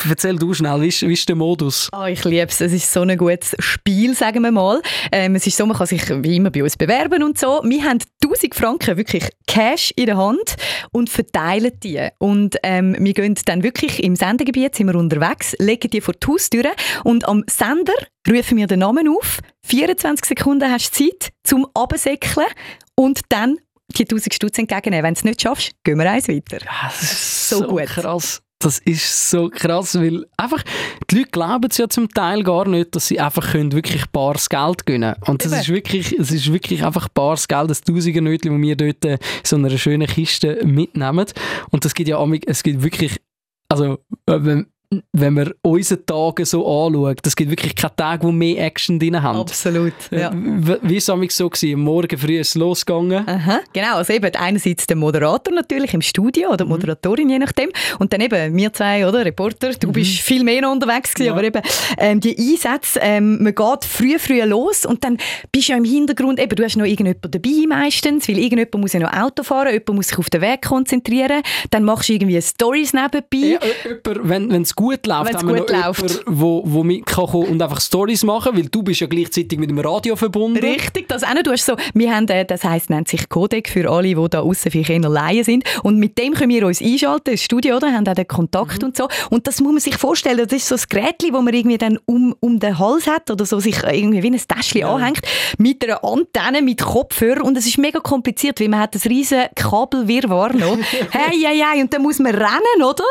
Erzähl 0.09 0.37
du 0.37 0.53
schnell, 0.53 0.81
wie 0.81 0.87
ist, 0.87 1.01
wie 1.01 1.13
ist 1.13 1.27
der 1.27 1.35
Modus? 1.35 1.89
Ah, 1.91 2.07
ich 2.07 2.23
liebe 2.23 2.47
es. 2.47 2.61
Es 2.61 2.71
ist 2.71 2.91
so 2.91 3.01
ein 3.01 3.17
gutes 3.17 3.55
Spiel, 3.59 4.15
sagen 4.15 4.41
wir 4.43 4.51
mal. 4.51 4.81
Ähm, 5.11 5.35
es 5.35 5.45
ist 5.45 5.57
so, 5.57 5.65
man 5.65 5.75
kann 5.75 5.87
sich 5.87 6.01
wie 6.23 6.37
immer 6.37 6.51
bei 6.51 6.63
uns 6.63 6.77
bewerben 6.77 7.21
und 7.23 7.37
so. 7.37 7.61
Wir 7.65 7.83
haben 7.83 7.99
1000 8.23 8.55
Franken 8.55 8.95
wirklich 8.97 9.27
Cash 9.47 9.91
in 9.97 10.05
der 10.05 10.17
Hand 10.17 10.55
und 10.91 11.09
verteilen 11.09 11.71
die. 11.83 12.07
Und 12.17 12.55
ähm, 12.63 12.95
wir 12.99 13.13
gehen 13.13 13.35
dann 13.45 13.61
wirklich 13.63 14.01
im 14.03 14.15
Sendegebiet, 14.15 14.75
sind 14.75 14.87
wir 14.87 14.95
unterwegs, 14.95 15.53
legen 15.59 15.89
die 15.89 15.99
vor 16.01 16.13
die 16.13 16.27
Haustüre 16.27 16.71
und 17.03 17.27
am 17.27 17.43
Sender 17.49 17.93
rufen 18.29 18.57
wir 18.57 18.67
den 18.67 18.79
Namen 18.79 19.09
auf. 19.09 19.39
24 19.65 20.25
Sekunden 20.25 20.71
hast 20.71 20.97
du 20.99 21.05
Zeit 21.09 21.31
zum 21.43 21.67
Absäckeln 21.73 22.47
und 22.95 23.19
dann 23.29 23.57
die 23.97 24.03
1000 24.03 24.33
Stutz 24.33 24.57
entgegennehmen. 24.57 25.03
Wenn 25.03 25.13
du 25.13 25.19
es 25.19 25.23
nicht 25.25 25.41
schaffst, 25.41 25.71
gehen 25.83 25.97
wir 25.97 26.09
eins 26.09 26.27
weiter. 26.27 26.57
Das 26.81 27.01
ist 27.01 27.49
So 27.49 27.59
so, 27.59 27.67
gut. 27.67 27.85
krass. 27.85 28.41
Das 28.59 28.79
ist 28.79 29.29
so 29.29 29.49
krass, 29.49 29.95
weil 29.95 30.25
einfach 30.37 30.63
die 31.11 31.17
Leute 31.17 31.29
glauben 31.29 31.67
es 31.69 31.77
ja 31.77 31.89
zum 31.89 32.09
Teil 32.09 32.41
gar 32.41 32.67
nicht, 32.67 32.95
dass 32.95 33.07
sie 33.07 33.19
einfach 33.19 33.51
können 33.51 33.73
wirklich 33.73 34.05
bares 34.07 34.49
Geld 34.49 34.85
gewinnen 34.85 35.15
Und 35.27 35.43
das 35.43 35.51
Eben. 35.51 35.61
ist 35.61 35.69
wirklich, 35.69 36.13
es 36.13 36.31
ist 36.31 36.51
wirklich 36.51 36.83
einfach 36.83 37.09
bares 37.09 37.47
Geld, 37.47 37.69
das 37.69 37.81
Tausendernötchen, 37.81 38.53
das 38.53 38.61
wir 38.61 38.75
dort 38.75 39.05
in 39.05 39.17
so 39.43 39.57
einer 39.57 39.77
schönen 39.77 40.07
Kiste 40.07 40.65
mitnehmen. 40.65 41.25
Und 41.69 41.85
das 41.85 41.93
gibt 41.93 42.09
ja 42.09 42.17
es 42.47 42.63
gibt 42.63 42.81
wirklich, 42.81 43.19
also 43.67 43.99
äh, 44.25 44.39
wenn, 44.39 44.67
wenn 45.13 45.33
man 45.33 45.51
unsere 45.61 46.05
Tage 46.05 46.45
so 46.45 46.65
anschaut, 46.65 47.19
es 47.25 47.35
gibt 47.35 47.51
wirklich 47.51 47.75
keine 47.75 47.95
Tage, 47.95 48.23
wo 48.23 48.31
mehr 48.31 48.63
Action 48.65 48.99
drin 48.99 49.21
haben. 49.21 49.39
Absolut. 49.39 49.93
Ja. 50.11 50.29
Äh, 50.31 50.33
w- 50.35 50.77
Wie 50.81 50.97
ist 50.97 51.09
es 51.09 51.35
so 51.37 51.49
gewesen? 51.49 51.79
Morgen 51.81 52.17
früh 52.17 52.39
ist 52.39 52.49
es 52.49 52.55
losgegangen. 52.55 53.27
Aha, 53.27 53.61
genau, 53.73 53.95
also 53.97 54.13
eben 54.13 54.33
einerseits 54.35 54.87
der 54.87 54.95
Moderator 54.95 55.53
natürlich 55.53 55.93
im 55.93 56.01
Studio 56.01 56.49
oder 56.49 56.65
die 56.65 56.69
Moderatorin 56.69 57.29
je 57.29 57.39
nachdem 57.39 57.69
und 57.99 58.11
dann 58.13 58.21
eben 58.21 58.55
wir 58.55 58.73
zwei, 58.73 59.07
oder, 59.07 59.25
Reporter, 59.25 59.71
du 59.73 59.91
bist 59.91 60.19
viel 60.19 60.43
mehr 60.43 60.61
noch 60.61 60.71
unterwegs 60.71 61.13
gewesen, 61.13 61.27
Ja. 61.27 61.33
aber 61.33 61.43
eben 61.43 61.61
ähm, 61.97 62.19
die 62.19 62.37
Einsätze, 62.37 62.99
ähm, 63.01 63.41
man 63.43 63.55
geht 63.55 63.85
früh, 63.85 64.17
früh 64.19 64.41
los 64.43 64.85
und 64.85 65.03
dann 65.03 65.17
bist 65.51 65.67
du 65.67 65.71
ja 65.73 65.77
im 65.77 65.83
Hintergrund, 65.85 66.39
eben, 66.39 66.55
du 66.55 66.63
hast 66.63 66.75
noch 66.77 66.85
irgendjemand 66.85 67.33
dabei 67.33 67.49
meistens, 67.67 68.27
weil 68.27 68.37
irgendjemand 68.37 68.75
muss 68.77 68.93
ja 68.93 68.99
noch 68.99 69.13
Auto 69.13 69.43
fahren, 69.43 69.69
jemand 69.73 69.93
muss 69.95 70.07
sich 70.09 70.17
auf 70.17 70.29
den 70.29 70.41
Weg 70.41 70.61
konzentrieren, 70.63 71.41
dann 71.71 71.83
machst 71.83 72.09
du 72.09 72.13
irgendwie 72.13 72.41
Stories 72.41 72.93
nebenbei. 72.93 73.59
Ja, 73.59 73.59
jemand, 73.85 74.29
wenn 74.29 74.51
wenn 74.51 74.65
es 74.75 74.83
gut 74.83 75.07
läuft, 75.07 75.25
Wenn's 75.27 75.37
haben 75.37 75.47
wir 75.49 75.55
gut 75.61 75.69
noch 75.71 75.85
läuft. 75.85 76.01
jemanden, 76.01 76.23
wo, 76.41 76.63
wo 76.65 76.83
mit 76.83 77.05
kann 77.05 77.25
kommen 77.27 77.47
und 77.47 77.61
einfach 77.61 77.79
Stories 77.81 78.23
machen, 78.23 78.55
weil 78.55 78.65
du 78.65 78.83
bist 78.83 78.99
ja 79.01 79.07
gleichzeitig 79.07 79.57
mit 79.59 79.69
dem 79.69 79.79
Radio 79.79 80.15
verbunden. 80.15 80.59
Richtig, 80.59 81.07
das 81.07 81.23
auch 81.23 81.33
noch. 81.33 81.43
Du 81.43 81.51
hast 81.51 81.65
so, 81.65 81.75
wir 81.93 82.13
haben, 82.13 82.27
äh, 82.27 82.45
das 82.45 82.63
heisst, 82.63 82.89
nennt 82.89 83.07
sich 83.07 83.29
Codec 83.29 83.69
für 83.69 83.89
alle, 83.89 84.15
die 84.15 84.29
da 84.29 84.41
außen 84.41 84.71
vielleicht 84.71 84.89
eher 84.89 84.99
Laien 85.09 85.43
sind. 85.43 85.63
Und 85.83 85.97
mit 85.97 86.17
dem 86.17 86.33
können 86.33 86.49
wir 86.49 86.65
uns 86.65 86.81
einschalten, 86.81 87.31
das 87.31 87.41
Studio, 87.41 87.77
oder? 87.77 87.91
Haben 87.93 88.07
auch 88.07 88.13
den 88.15 88.27
Kontakt 88.27 88.81
Mhm. 88.81 88.87
und 88.89 88.97
so. 88.97 89.07
Und 89.29 89.47
das 89.47 89.61
muss 89.61 89.71
man 89.71 89.79
sich 89.81 89.97
vorstellen, 89.97 90.45
das 90.47 90.51
ist 90.53 90.67
so 90.67 90.75
ein 90.75 90.81
Gerät, 90.89 91.15
das 91.21 91.31
man 91.31 91.53
irgendwie 91.53 91.77
dann 91.77 91.97
um, 92.05 92.35
um 92.39 92.59
den 92.59 92.77
Hals 92.77 93.07
hat 93.07 93.29
oder 93.31 93.45
so 93.45 93.59
sich 93.59 93.77
irgendwie 93.83 94.23
wie 94.23 94.31
ein 94.31 94.41
Täschchen 94.47 94.83
anhängt, 94.83 95.21
mit 95.57 95.83
einer 95.83 96.03
Antenne, 96.03 96.61
mit 96.61 96.81
Kopfhörer. 96.81 97.43
Und 97.43 97.57
es 97.57 97.65
ist 97.65 97.77
mega 97.77 97.99
kompliziert, 97.99 98.59
weil 98.59 98.69
man 98.69 98.79
hat 98.81 98.95
ein 98.95 99.01
riesen 99.07 99.43
Kabelwirrwarr 99.55 100.53
noch. 100.53 100.77
hey, 101.11 101.39
hey, 101.41 101.63
hey. 101.71 101.81
Und 101.81 101.93
dann 101.93 102.01
muss 102.01 102.19
man 102.19 102.33
rennen, 102.33 102.83
oder? 102.83 103.03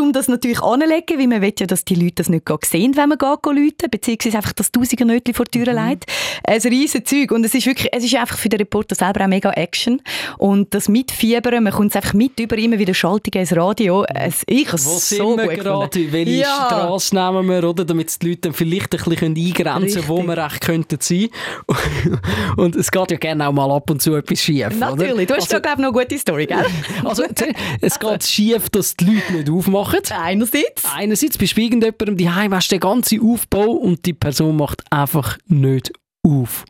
Um 0.00 0.12
das 0.12 0.28
natürlich 0.28 0.60
anzulegen, 0.62 1.11
weil 1.18 1.26
man 1.26 1.42
will 1.42 1.52
ja, 1.58 1.66
dass 1.66 1.84
die 1.84 1.94
Leute 1.94 2.16
das 2.16 2.28
nicht 2.28 2.48
sehen, 2.64 2.96
wenn 2.96 3.08
man 3.08 3.18
geht 3.18 3.44
läuten, 3.44 3.90
beziehungsweise 3.90 4.36
einfach 4.36 4.52
das 4.52 4.72
Tausendernötchen 4.72 5.34
vor 5.34 5.46
die 5.46 5.62
Tür 5.62 5.72
legt. 5.72 6.06
Ein 6.44 6.60
riesen 6.60 7.04
Zeug. 7.04 7.30
Und 7.32 7.44
es 7.44 7.54
ist 7.54 7.66
wirklich, 7.66 7.88
es 7.92 8.04
ist 8.04 8.14
einfach 8.14 8.38
für 8.38 8.48
den 8.48 8.58
Reporter 8.58 8.94
selber 8.94 9.24
auch 9.24 9.28
mega 9.28 9.50
Action. 9.52 10.00
Und 10.38 10.74
das 10.74 10.88
Mitfiebern, 10.88 11.62
man 11.64 11.72
kommt 11.72 11.90
es 11.90 11.96
einfach 11.96 12.14
mit 12.14 12.38
über 12.40 12.56
immer 12.58 12.78
wieder 12.78 12.94
Schaltungen 12.94 13.40
ins 13.46 13.56
Radio. 13.56 14.04
Es, 14.14 14.42
ich 14.46 14.66
habe 14.66 14.76
es 14.76 15.08
sind 15.08 15.18
so 15.18 15.36
wir 15.36 15.46
gut 15.48 15.58
gerade? 15.60 16.12
Welche 16.12 16.30
Ja. 16.32 16.66
Straße 16.66 17.14
nehmen 17.14 17.48
wir, 17.48 17.68
oder? 17.68 17.84
Damit 17.84 18.22
die 18.22 18.28
Leute 18.30 18.40
dann 18.42 18.52
vielleicht 18.52 18.94
ein 18.94 19.04
bisschen 19.04 19.36
eingrenzen 19.36 20.02
können, 20.02 20.08
wo 20.08 20.22
wir 20.22 20.36
recht 20.36 20.60
könnten 20.60 20.98
sein. 21.00 21.28
Und 22.56 22.76
es 22.76 22.90
geht 22.90 23.10
ja 23.10 23.16
gerne 23.16 23.48
auch 23.48 23.52
mal 23.52 23.70
ab 23.70 23.90
und 23.90 24.00
zu 24.02 24.14
etwas 24.14 24.40
schief, 24.40 24.68
Natürlich. 24.78 25.12
oder? 25.12 25.26
Du 25.26 25.34
hast 25.34 25.52
da, 25.52 25.58
glaube 25.58 25.82
ich, 25.82 25.88
noch 25.88 25.94
eine 25.94 26.04
gute 26.06 26.18
Story, 26.18 26.46
gell? 26.46 26.64
Also, 27.04 27.24
es 27.80 27.98
geht 27.98 28.24
schief, 28.24 28.70
dass 28.70 28.96
die 28.96 29.04
Leute 29.06 29.32
nicht 29.32 29.50
aufmachen. 29.50 30.00
Einerseits. 30.10 30.84
Einerseits 30.94 31.01
bist 31.10 31.52
du 31.52 31.56
bei 31.56 31.62
irgendjemandem 31.62 32.16
daheim, 32.16 32.54
hast 32.54 32.70
den 32.70 32.80
ganzen 32.80 33.20
Aufbau 33.20 33.70
und 33.70 34.04
die 34.06 34.12
Person 34.12 34.56
macht 34.56 34.82
einfach 34.90 35.38
nicht 35.48 35.92
auf. 36.24 36.64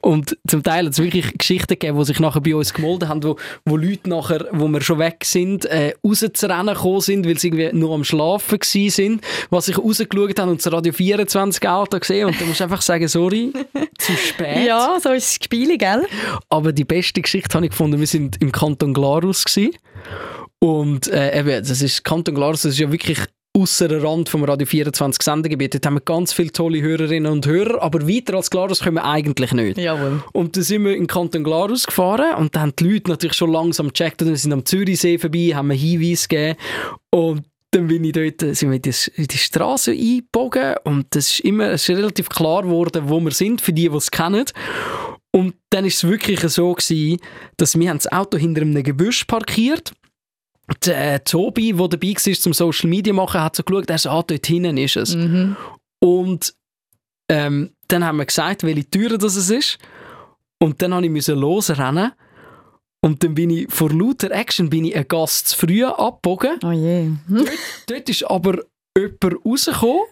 Und 0.00 0.36
zum 0.46 0.62
Teil 0.62 0.86
hat 0.86 0.92
es 0.92 0.98
wirklich 0.98 1.36
Geschichten 1.36 1.74
gegeben, 1.74 1.98
die 1.98 2.04
sich 2.04 2.20
nachher 2.20 2.40
bei 2.40 2.54
uns 2.54 2.72
gemeldet 2.72 3.08
haben, 3.08 3.22
wo, 3.22 3.36
wo 3.64 3.76
Leute 3.76 4.08
nachher, 4.08 4.46
wo 4.52 4.68
wir 4.68 4.80
schon 4.80 4.98
weg 4.98 5.24
sind, 5.24 5.64
äh, 5.66 5.94
rauszurennen 6.04 6.74
gekommen 6.74 7.00
sind, 7.00 7.26
weil 7.26 7.38
sie 7.38 7.48
irgendwie 7.48 7.70
nur 7.72 7.94
am 7.94 8.04
Schlafen 8.04 8.58
gsi 8.58 8.90
sind, 8.90 9.22
was 9.50 9.66
sich 9.66 9.78
rausgeschaut 9.78 10.38
haben 10.38 10.50
und 10.50 10.64
das 10.64 10.72
Radio 10.72 10.92
24 10.92 11.68
Auto 11.68 11.98
gesehen 11.98 12.26
und 12.26 12.40
dann 12.40 12.48
musst 12.48 12.60
du 12.60 12.64
einfach 12.64 12.82
sagen, 12.82 13.08
sorry, 13.08 13.52
zu 13.98 14.12
spät. 14.12 14.66
Ja, 14.66 14.98
so 15.00 15.10
ist 15.10 15.26
das 15.26 15.44
Spiel, 15.44 15.76
gell? 15.78 16.06
Aber 16.48 16.72
die 16.72 16.84
beste 16.84 17.20
Geschichte 17.20 17.54
habe 17.54 17.66
ich 17.66 17.70
gefunden, 17.70 17.98
wir 17.98 18.06
sind 18.06 18.40
im 18.40 18.52
Kanton 18.52 18.94
Glarus 18.94 19.44
gsi 19.44 19.74
und 20.60 21.08
äh, 21.08 21.38
eben, 21.38 21.66
das 21.66 21.82
ist 21.82 22.04
Kanton 22.04 22.34
Glarus, 22.34 22.62
das 22.62 22.72
ist 22.72 22.78
ja 22.78 22.90
wirklich 22.90 23.20
ausser 23.56 24.02
Rand 24.02 24.28
vom 24.28 24.44
Radio 24.44 24.66
24 24.66 25.22
Sendegebiet. 25.22 25.74
Dort 25.74 25.86
haben 25.86 25.94
wir 25.94 26.00
ganz 26.02 26.32
viele 26.32 26.52
tolle 26.52 26.82
Hörerinnen 26.82 27.32
und 27.32 27.46
Hörer, 27.46 27.82
aber 27.82 28.06
weiter 28.06 28.34
als 28.34 28.50
Glarus 28.50 28.80
können 28.80 28.96
wir 28.96 29.04
eigentlich 29.04 29.52
nicht. 29.52 29.78
Jawohl. 29.78 30.22
Und 30.32 30.56
dann 30.56 30.62
sind 30.62 30.84
wir 30.84 30.94
in 30.94 31.06
Kanton 31.06 31.42
Glarus 31.42 31.86
gefahren 31.86 32.36
und 32.36 32.54
dann 32.54 32.62
haben 32.62 32.76
die 32.78 32.92
Leute 32.92 33.10
natürlich 33.10 33.36
schon 33.36 33.50
langsam 33.50 33.88
gecheckt 33.88 34.20
und 34.22 34.28
wir 34.28 34.36
sind 34.36 34.52
am 34.52 34.64
Zürichsee 34.64 35.18
vorbei, 35.18 35.52
haben 35.54 35.68
mir 35.68 35.74
Hinweise 35.74 36.28
gegeben 36.28 36.58
und 37.10 37.44
dann 37.70 37.88
bin 37.88 38.04
ich 38.04 38.12
dort, 38.12 38.40
sind 38.56 38.70
wir 38.70 38.76
in 38.76 38.82
die, 38.82 38.94
in 39.16 39.26
die 39.26 39.38
Straße 39.38 39.90
eingebogen 39.90 40.74
und 40.84 41.06
das 41.10 41.30
ist 41.30 41.40
immer, 41.40 41.70
es 41.70 41.88
ist 41.88 41.96
relativ 41.96 42.28
klar 42.28 42.62
geworden, 42.62 43.04
wo 43.06 43.20
wir 43.20 43.32
sind, 43.32 43.60
für 43.60 43.72
die, 43.72 43.88
die 43.88 43.96
es 43.96 44.10
kennen. 44.10 44.44
Und 45.32 45.54
dann 45.70 45.84
ist 45.84 45.96
es 45.96 46.04
wirklich 46.08 46.40
so 46.40 46.72
gewesen, 46.72 47.20
dass 47.58 47.78
wir 47.78 47.90
haben 47.90 47.98
das 47.98 48.10
Auto 48.10 48.38
hinter 48.38 48.62
einem 48.62 48.82
Gebüsch 48.82 49.24
parkiert 49.24 49.92
der 50.84 51.14
äh, 51.14 51.20
Tobi, 51.20 51.72
der 51.72 51.88
dabei 51.88 52.08
war 52.08 52.34
zum 52.34 52.52
Social 52.52 52.90
Media 52.90 53.12
machen, 53.12 53.40
hat 53.40 53.56
so 53.56 53.62
geschaut, 53.62 53.88
er 53.88 53.98
so, 53.98 54.10
ah, 54.10 54.22
dort 54.26 54.46
hinten 54.46 54.76
ist 54.76 54.96
es. 54.96 55.14
Mhm. 55.14 55.56
Und 56.00 56.54
ähm, 57.30 57.70
dann 57.88 58.04
haben 58.04 58.18
wir 58.18 58.26
gesagt, 58.26 58.62
welche 58.64 58.88
Tür 58.88 59.18
das 59.18 59.36
es 59.36 59.50
ist. 59.50 59.78
Und 60.60 60.82
dann 60.82 60.90
musste 61.12 61.32
ich 61.32 61.38
losrennen. 61.38 62.12
Und 63.02 63.22
dann 63.22 63.34
bin 63.34 63.50
ich 63.50 63.70
vor 63.70 63.90
lauter 63.92 64.30
Action 64.32 64.68
bin 64.68 64.86
ich 64.86 64.96
einen 64.96 65.06
Gast 65.06 65.48
zu 65.48 65.58
früh 65.58 65.84
abgebogen. 65.84 66.58
Oh 66.64 66.72
je. 66.72 67.10
Dort 67.86 68.08
ist 68.08 68.24
aber 68.24 68.62
jemand 68.96 69.44
rausgekommen 69.44 70.02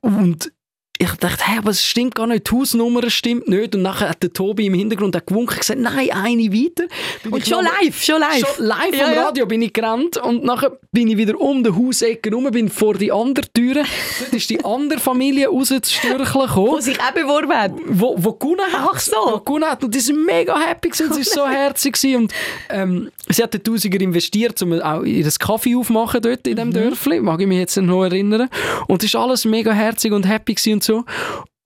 und 0.00 0.52
ich 0.98 1.10
dachte, 1.12 1.44
hey, 1.46 1.58
aber 1.58 1.70
es 1.70 1.84
stimmt 1.84 2.14
gar 2.14 2.26
nicht, 2.26 2.50
die 2.50 2.54
Hausnummer 2.56 3.08
stimmt 3.10 3.48
nicht. 3.48 3.74
Und 3.74 3.82
nachher 3.82 4.08
hat 4.10 4.22
der 4.22 4.32
Tobi 4.32 4.66
im 4.66 4.74
Hintergrund 4.74 5.14
gewunken 5.26 5.54
und 5.54 5.58
gesagt, 5.60 5.80
nein, 5.80 6.10
eine 6.10 6.42
weiter. 6.52 6.84
Bin 7.22 7.32
Und 7.32 7.46
schon 7.46 7.64
live, 7.64 8.02
schon 8.02 8.20
live. 8.20 8.46
Schon 8.56 8.66
live 8.66 8.94
Ja, 8.94 9.06
am 9.06 9.14
ja. 9.14 9.22
Radio 9.26 9.46
bin 9.46 9.62
ich 9.62 9.72
gerannt 9.72 10.16
und 10.16 10.44
nachher 10.44 10.78
bin 10.92 11.08
ich 11.08 11.16
wieder 11.16 11.38
um 11.40 11.62
den 11.62 11.76
Hausecke 11.76 12.32
rum, 12.32 12.44
bin 12.50 12.68
vor 12.68 12.94
die 12.94 13.12
andere 13.12 13.46
Türe. 13.52 13.84
Dort 14.20 14.32
ist 14.32 14.48
die 14.48 14.64
andere 14.64 14.98
Familie 14.98 15.48
rauszustürcheln 15.48 16.26
Wo 16.34 16.40
gekommen, 16.46 16.80
sich 16.80 16.98
auch 17.00 17.12
beworben 17.12 17.52
hat. 17.54 17.72
wo, 17.86 18.14
wo 18.18 18.32
gewonnen 18.32 18.60
hat. 18.72 18.88
Ach 18.94 18.98
so. 19.00 19.16
Wo 19.16 19.38
gewonnen 19.40 19.64
hat. 19.70 19.84
Und 19.84 19.94
die 19.94 20.00
sind 20.00 20.24
mega 20.24 20.58
happy 20.58 20.88
gewesen, 20.88 21.12
sie 21.12 21.20
ist 21.20 21.32
so 21.34 21.46
herzig 21.48 21.94
gewesen. 21.94 22.16
Und 22.22 22.32
ähm, 22.70 23.10
sie 23.28 23.42
hat 23.42 23.52
den 23.54 23.62
Tausiger 23.62 24.00
investiert, 24.00 24.60
um 24.62 24.72
auch 24.80 25.02
ihr 25.02 25.28
Kaffee 25.38 25.76
aufmachen 25.76 26.20
dort 26.22 26.46
in 26.46 26.56
dem 26.56 26.68
Mhm. 26.68 26.72
Dörfli, 26.72 27.20
mag 27.20 27.40
ich 27.40 27.46
mich 27.46 27.58
jetzt 27.58 27.76
noch 27.76 28.02
erinnern. 28.04 28.48
Und 28.88 29.02
es 29.02 29.10
ist 29.10 29.16
alles 29.16 29.44
mega 29.44 29.72
herzig 29.72 30.12
und 30.12 30.26
happy 30.26 30.54
gewesen 30.54 30.74
und 30.74 30.85
so. 30.86 31.04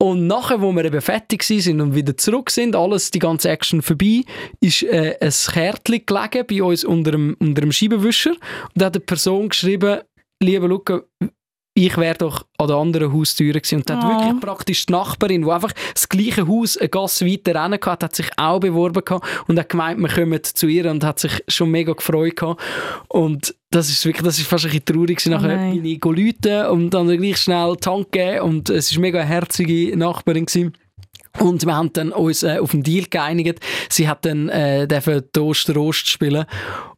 Und 0.01 0.25
nachher, 0.25 0.61
wo 0.61 0.71
wir 0.71 0.83
eben 0.83 0.99
fertig 0.99 1.43
sind 1.43 1.79
und 1.79 1.93
wieder 1.93 2.17
zurück 2.17 2.49
sind, 2.49 2.75
alles, 2.75 3.11
die 3.11 3.19
ganze 3.19 3.49
Action 3.49 3.83
vorbei, 3.83 4.23
ist 4.59 4.81
äh, 4.83 5.15
ein 5.21 5.29
Kärtchen 5.31 6.03
gelegen 6.05 6.45
bei 6.49 6.63
uns 6.63 6.83
unter 6.83 7.11
dem, 7.11 7.35
unter 7.39 7.61
dem 7.61 7.71
Scheibenwischer. 7.71 8.31
Und 8.31 8.39
da 8.73 8.87
hat 8.87 8.95
eine 8.95 9.05
Person 9.05 9.49
geschrieben, 9.49 9.99
lieber 10.41 10.67
Luca, 10.67 11.01
ich 11.73 11.95
wäre 11.97 12.17
doch 12.17 12.45
an 12.57 12.67
der 12.67 12.75
anderen 12.77 13.13
Haustür 13.13 13.53
gewesen. 13.53 13.75
Und 13.75 13.89
da 13.89 13.95
hat 13.97 14.03
Oh. 14.03 14.09
wirklich 14.25 14.41
praktisch 14.41 14.85
die 14.87 14.91
Nachbarin, 14.91 15.43
die 15.43 15.51
einfach 15.51 15.71
das 15.93 16.09
gleiche 16.09 16.47
Haus 16.47 16.77
eine 16.77 16.89
Gasse 16.89 17.25
weiter 17.25 17.55
rennen 17.63 17.79
hatte, 17.81 18.05
hat 18.05 18.15
sich 18.15 18.27
auch 18.37 18.59
beworben 18.59 19.05
gehabt 19.05 19.25
und 19.47 19.57
hat 19.59 19.69
gemeint, 19.69 19.99
wir 19.99 20.09
kommen 20.09 20.43
zu 20.43 20.67
ihr 20.67 20.89
und 20.89 21.03
hat 21.03 21.19
sich 21.19 21.43
schon 21.47 21.69
mega 21.71 21.93
gefreut 21.93 22.35
gehabt. 22.37 22.61
Und 23.07 23.55
das 23.71 23.89
ist 23.89 24.05
wirklich, 24.05 24.23
das 24.23 24.37
ist 24.37 24.47
fast 24.47 24.65
ein 24.65 24.71
bisschen 24.71 24.85
traurig. 24.85 25.21
Oh 25.25 25.29
Nachher 25.29 25.55
nein. 25.55 25.81
bin 25.81 25.85
ich 25.85 26.03
läuten 26.03 26.65
und 26.67 26.89
dann 26.91 27.07
gleich 27.17 27.37
schnell 27.37 27.75
Tank 27.77 28.11
geben 28.11 28.41
und 28.41 28.69
es 28.69 28.91
ist 28.91 28.97
mega 28.99 29.19
eine 29.21 29.27
herzige 29.29 29.95
Nachbarin 29.97 30.45
gewesen. 30.45 30.73
Und 31.39 31.65
wir 31.65 31.75
haben 31.75 31.91
dann 31.93 32.11
uns 32.11 32.43
äh, 32.43 32.57
auf 32.59 32.71
den 32.71 32.83
Deal 32.83 33.05
geeinigt. 33.09 33.59
Sie 33.89 34.07
hat 34.09 34.25
dann 34.25 34.49
äh, 34.49 34.85
Toaster 35.31 35.73
Rost 35.73 36.09
spielen. 36.09 36.45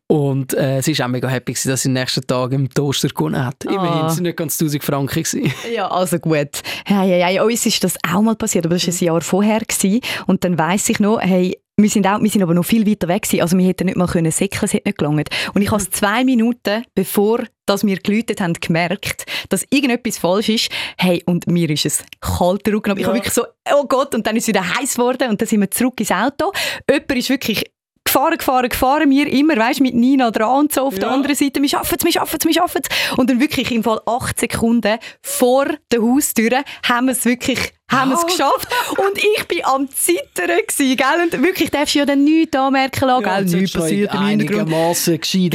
Und 0.08 0.54
äh, 0.56 0.82
sie 0.82 0.98
war 0.98 1.06
auch 1.06 1.10
mega 1.10 1.28
happy, 1.28 1.54
gewesen, 1.54 1.70
dass 1.70 1.84
sie 1.84 1.90
am 1.90 1.94
nächsten 1.94 2.26
Tag 2.28 2.52
im 2.52 2.70
Toaster 2.70 3.08
gewonnen 3.10 3.44
hat. 3.46 3.64
Immerhin, 3.66 4.04
Ah. 4.04 4.08
es 4.08 4.16
sind 4.16 4.24
nicht 4.24 4.38
ganz 4.38 4.60
1000 4.60 4.84
Franken. 4.84 5.24
Gewesen. 5.24 5.52
Ja, 5.74 5.88
also 5.90 6.18
gut. 6.20 6.50
Hey, 6.86 7.08
hey, 7.10 7.22
hey, 7.24 7.40
uns 7.40 7.66
ist 7.66 7.84
das 7.84 7.96
auch 8.12 8.22
mal 8.22 8.36
passiert, 8.36 8.66
aber 8.66 8.76
das 8.76 8.86
war 8.88 8.94
ein 8.94 9.06
Jahr 9.06 9.22
vorher. 9.22 9.60
Gewesen. 9.60 10.02
Und 10.28 10.44
dann 10.44 10.58
weiss 10.58 10.90
ich 10.90 11.00
noch, 11.00 11.20
hey, 11.22 11.58
wir 11.76 11.90
sind, 11.90 12.06
auch, 12.06 12.22
wir 12.22 12.30
sind 12.30 12.44
aber 12.44 12.54
noch 12.54 12.66
viel 12.66 12.86
weiter 12.88 13.08
weg 13.08 13.24
gewesen. 13.24 13.42
Also 13.42 13.58
wir 13.58 13.66
hätten 13.66 13.86
nicht 13.86 13.98
mal 13.98 14.08
können 14.08 14.32
säckeln, 14.32 14.66
es 14.66 14.74
hätte 14.74 14.90
nicht 14.90 14.98
gelangt. 15.00 15.30
Und 15.54 15.62
ich 15.62 15.72
habe 15.72 15.82
es 15.82 15.90
zwei 15.90 16.24
Minuten, 16.24 16.84
bevor 16.94 17.44
dass 17.66 17.86
wir 17.86 17.98
geläutet 17.98 18.42
haben, 18.42 18.54
gemerkt, 18.54 19.26
dass 19.50 19.66
irgendetwas 19.70 20.18
falsch 20.18 20.50
ist. 20.50 20.70
Hey, 20.98 21.24
und 21.26 21.48
mir 21.48 21.70
ist 21.70 21.86
es 21.86 22.04
kalt 22.20 22.68
Rücken. 22.68 22.92
runter. 22.92 22.98
Ich 22.98 23.06
habe 23.06 23.18
Ja. 23.18 23.24
wirklich 23.24 23.34
so, 23.34 23.46
oh 23.74 23.86
Gott, 23.88 24.14
und 24.14 24.28
dann 24.28 24.36
ist 24.36 24.44
es 24.44 24.48
wieder 24.50 24.78
heiß 24.78 24.96
geworden 24.96 25.30
und 25.30 25.42
dann 25.42 25.48
sind 25.48 25.62
wir 25.62 25.72
zurück 25.72 26.00
ins 26.00 26.12
Auto. 26.12 26.52
Jemand 26.90 27.12
ist 27.14 27.30
wirklich 27.30 27.64
gefahren, 28.14 28.38
gefahren, 28.38 28.70
gefahren, 28.70 29.10
wir 29.10 29.28
immer, 29.28 29.58
weißt 29.58 29.82
mit 29.82 29.96
Nina 29.96 30.30
dran 30.32 30.60
und 30.62 30.74
so 30.74 30.82
auf 30.82 30.96
der 30.96 31.10
Ja. 31.10 31.14
anderen 31.14 31.36
Seite, 31.36 31.62
wir 31.62 31.70
schaffen 31.70 31.96
es, 32.00 32.06
wir 32.06 32.12
schaffen 32.12 32.38
es, 32.40 32.46
wir 32.46 32.54
schaffen 32.54 32.82
es. 32.84 33.18
Und 33.18 33.30
dann 33.30 33.40
wirklich 33.40 33.72
im 33.72 33.84
Fall 33.84 34.00
acht 34.06 34.40
Sekunden 34.40 34.98
vor 35.22 35.66
der 35.92 36.02
Haustür 36.02 36.64
haben 36.88 37.08
wir 37.08 37.14
es 37.14 37.26
wirklich 37.26 37.74
haben 37.92 38.12
es 38.12 38.22
Ja. 38.22 38.28
geschafft. 38.28 38.68
Und 38.98 39.18
ich 39.18 39.48
bin 39.48 39.60
am 39.66 39.88
Zittern 39.90 40.48
gewesen, 40.68 40.98
gell? 40.98 41.06
Und 41.22 41.44
wirklich, 41.44 41.70
darfst 41.70 41.94
du 41.94 42.00
ja 42.00 42.06
dann 42.06 42.24
nichts 42.24 42.56
anmerken 42.58 43.06
lassen, 43.08 43.24
gell? 43.24 43.42
jetzt 43.42 43.54
Nichts 43.54 43.74
passiert 43.74 44.14
im 44.16 44.20
Hintergrund. 44.26 44.70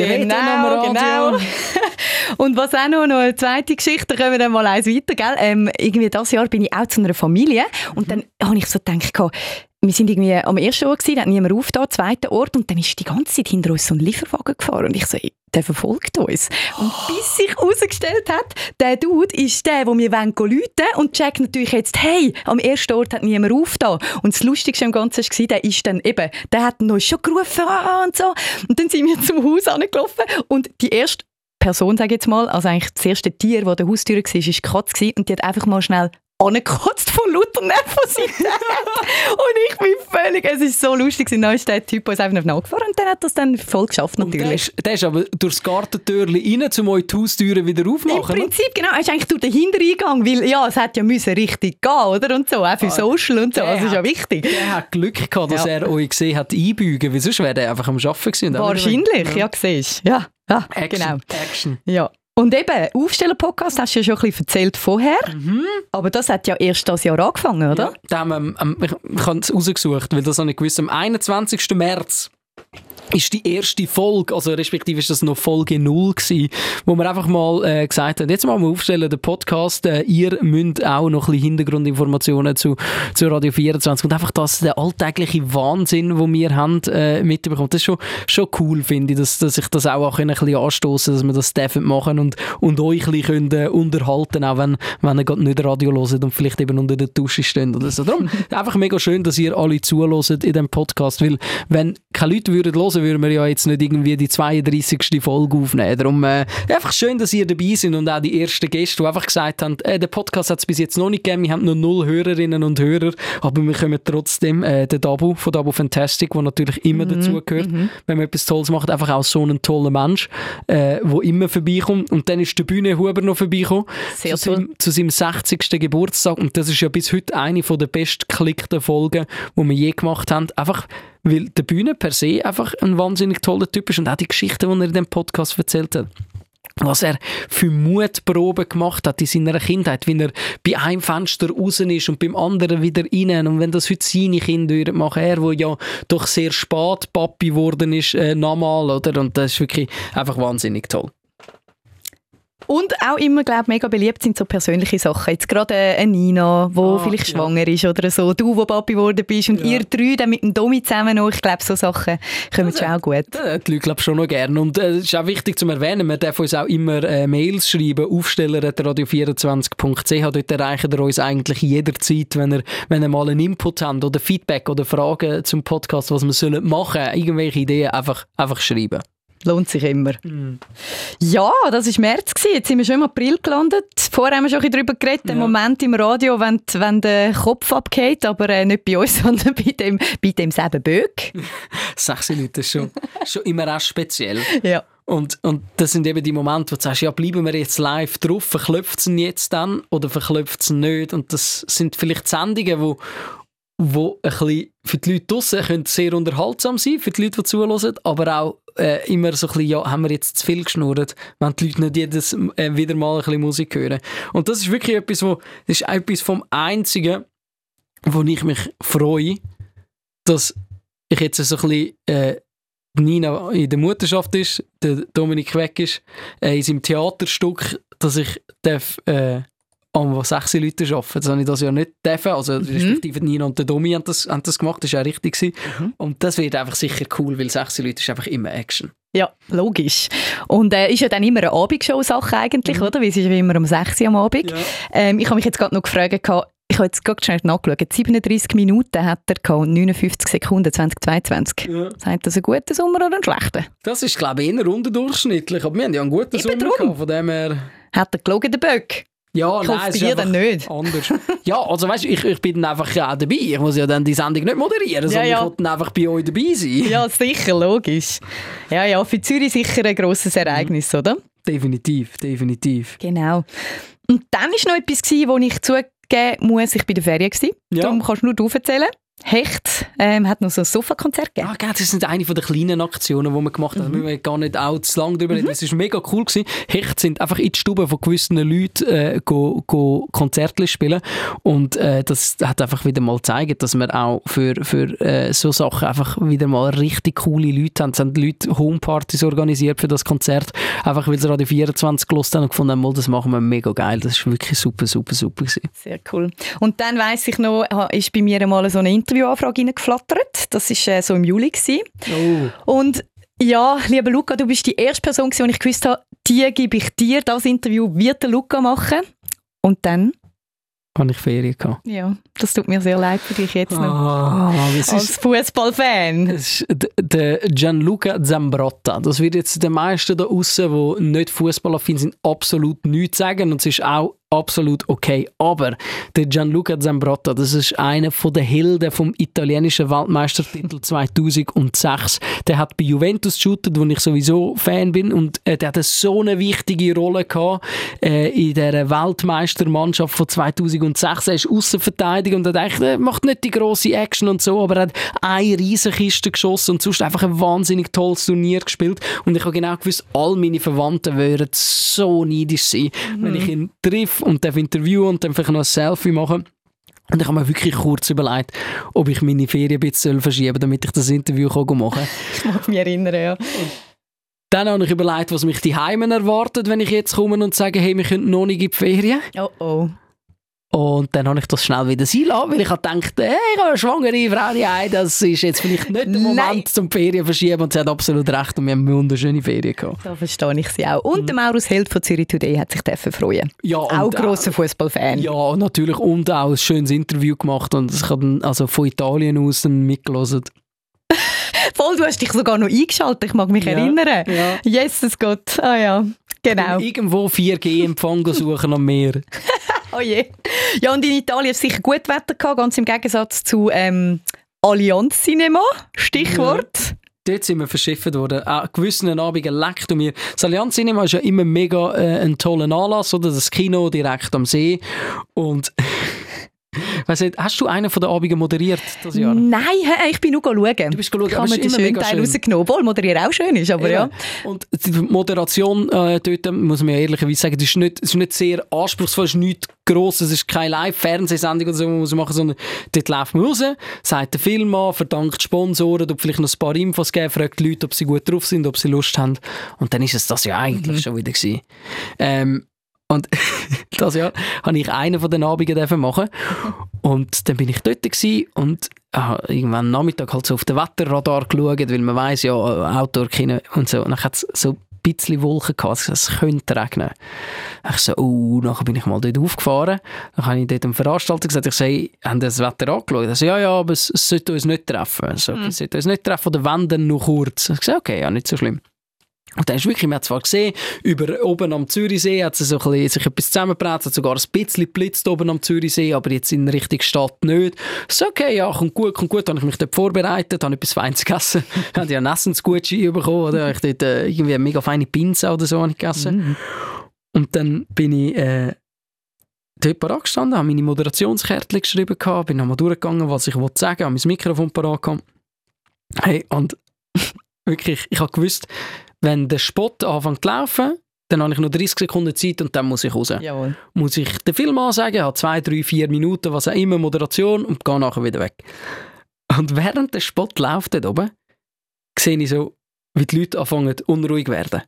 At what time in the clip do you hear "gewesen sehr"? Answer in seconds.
305.44-306.00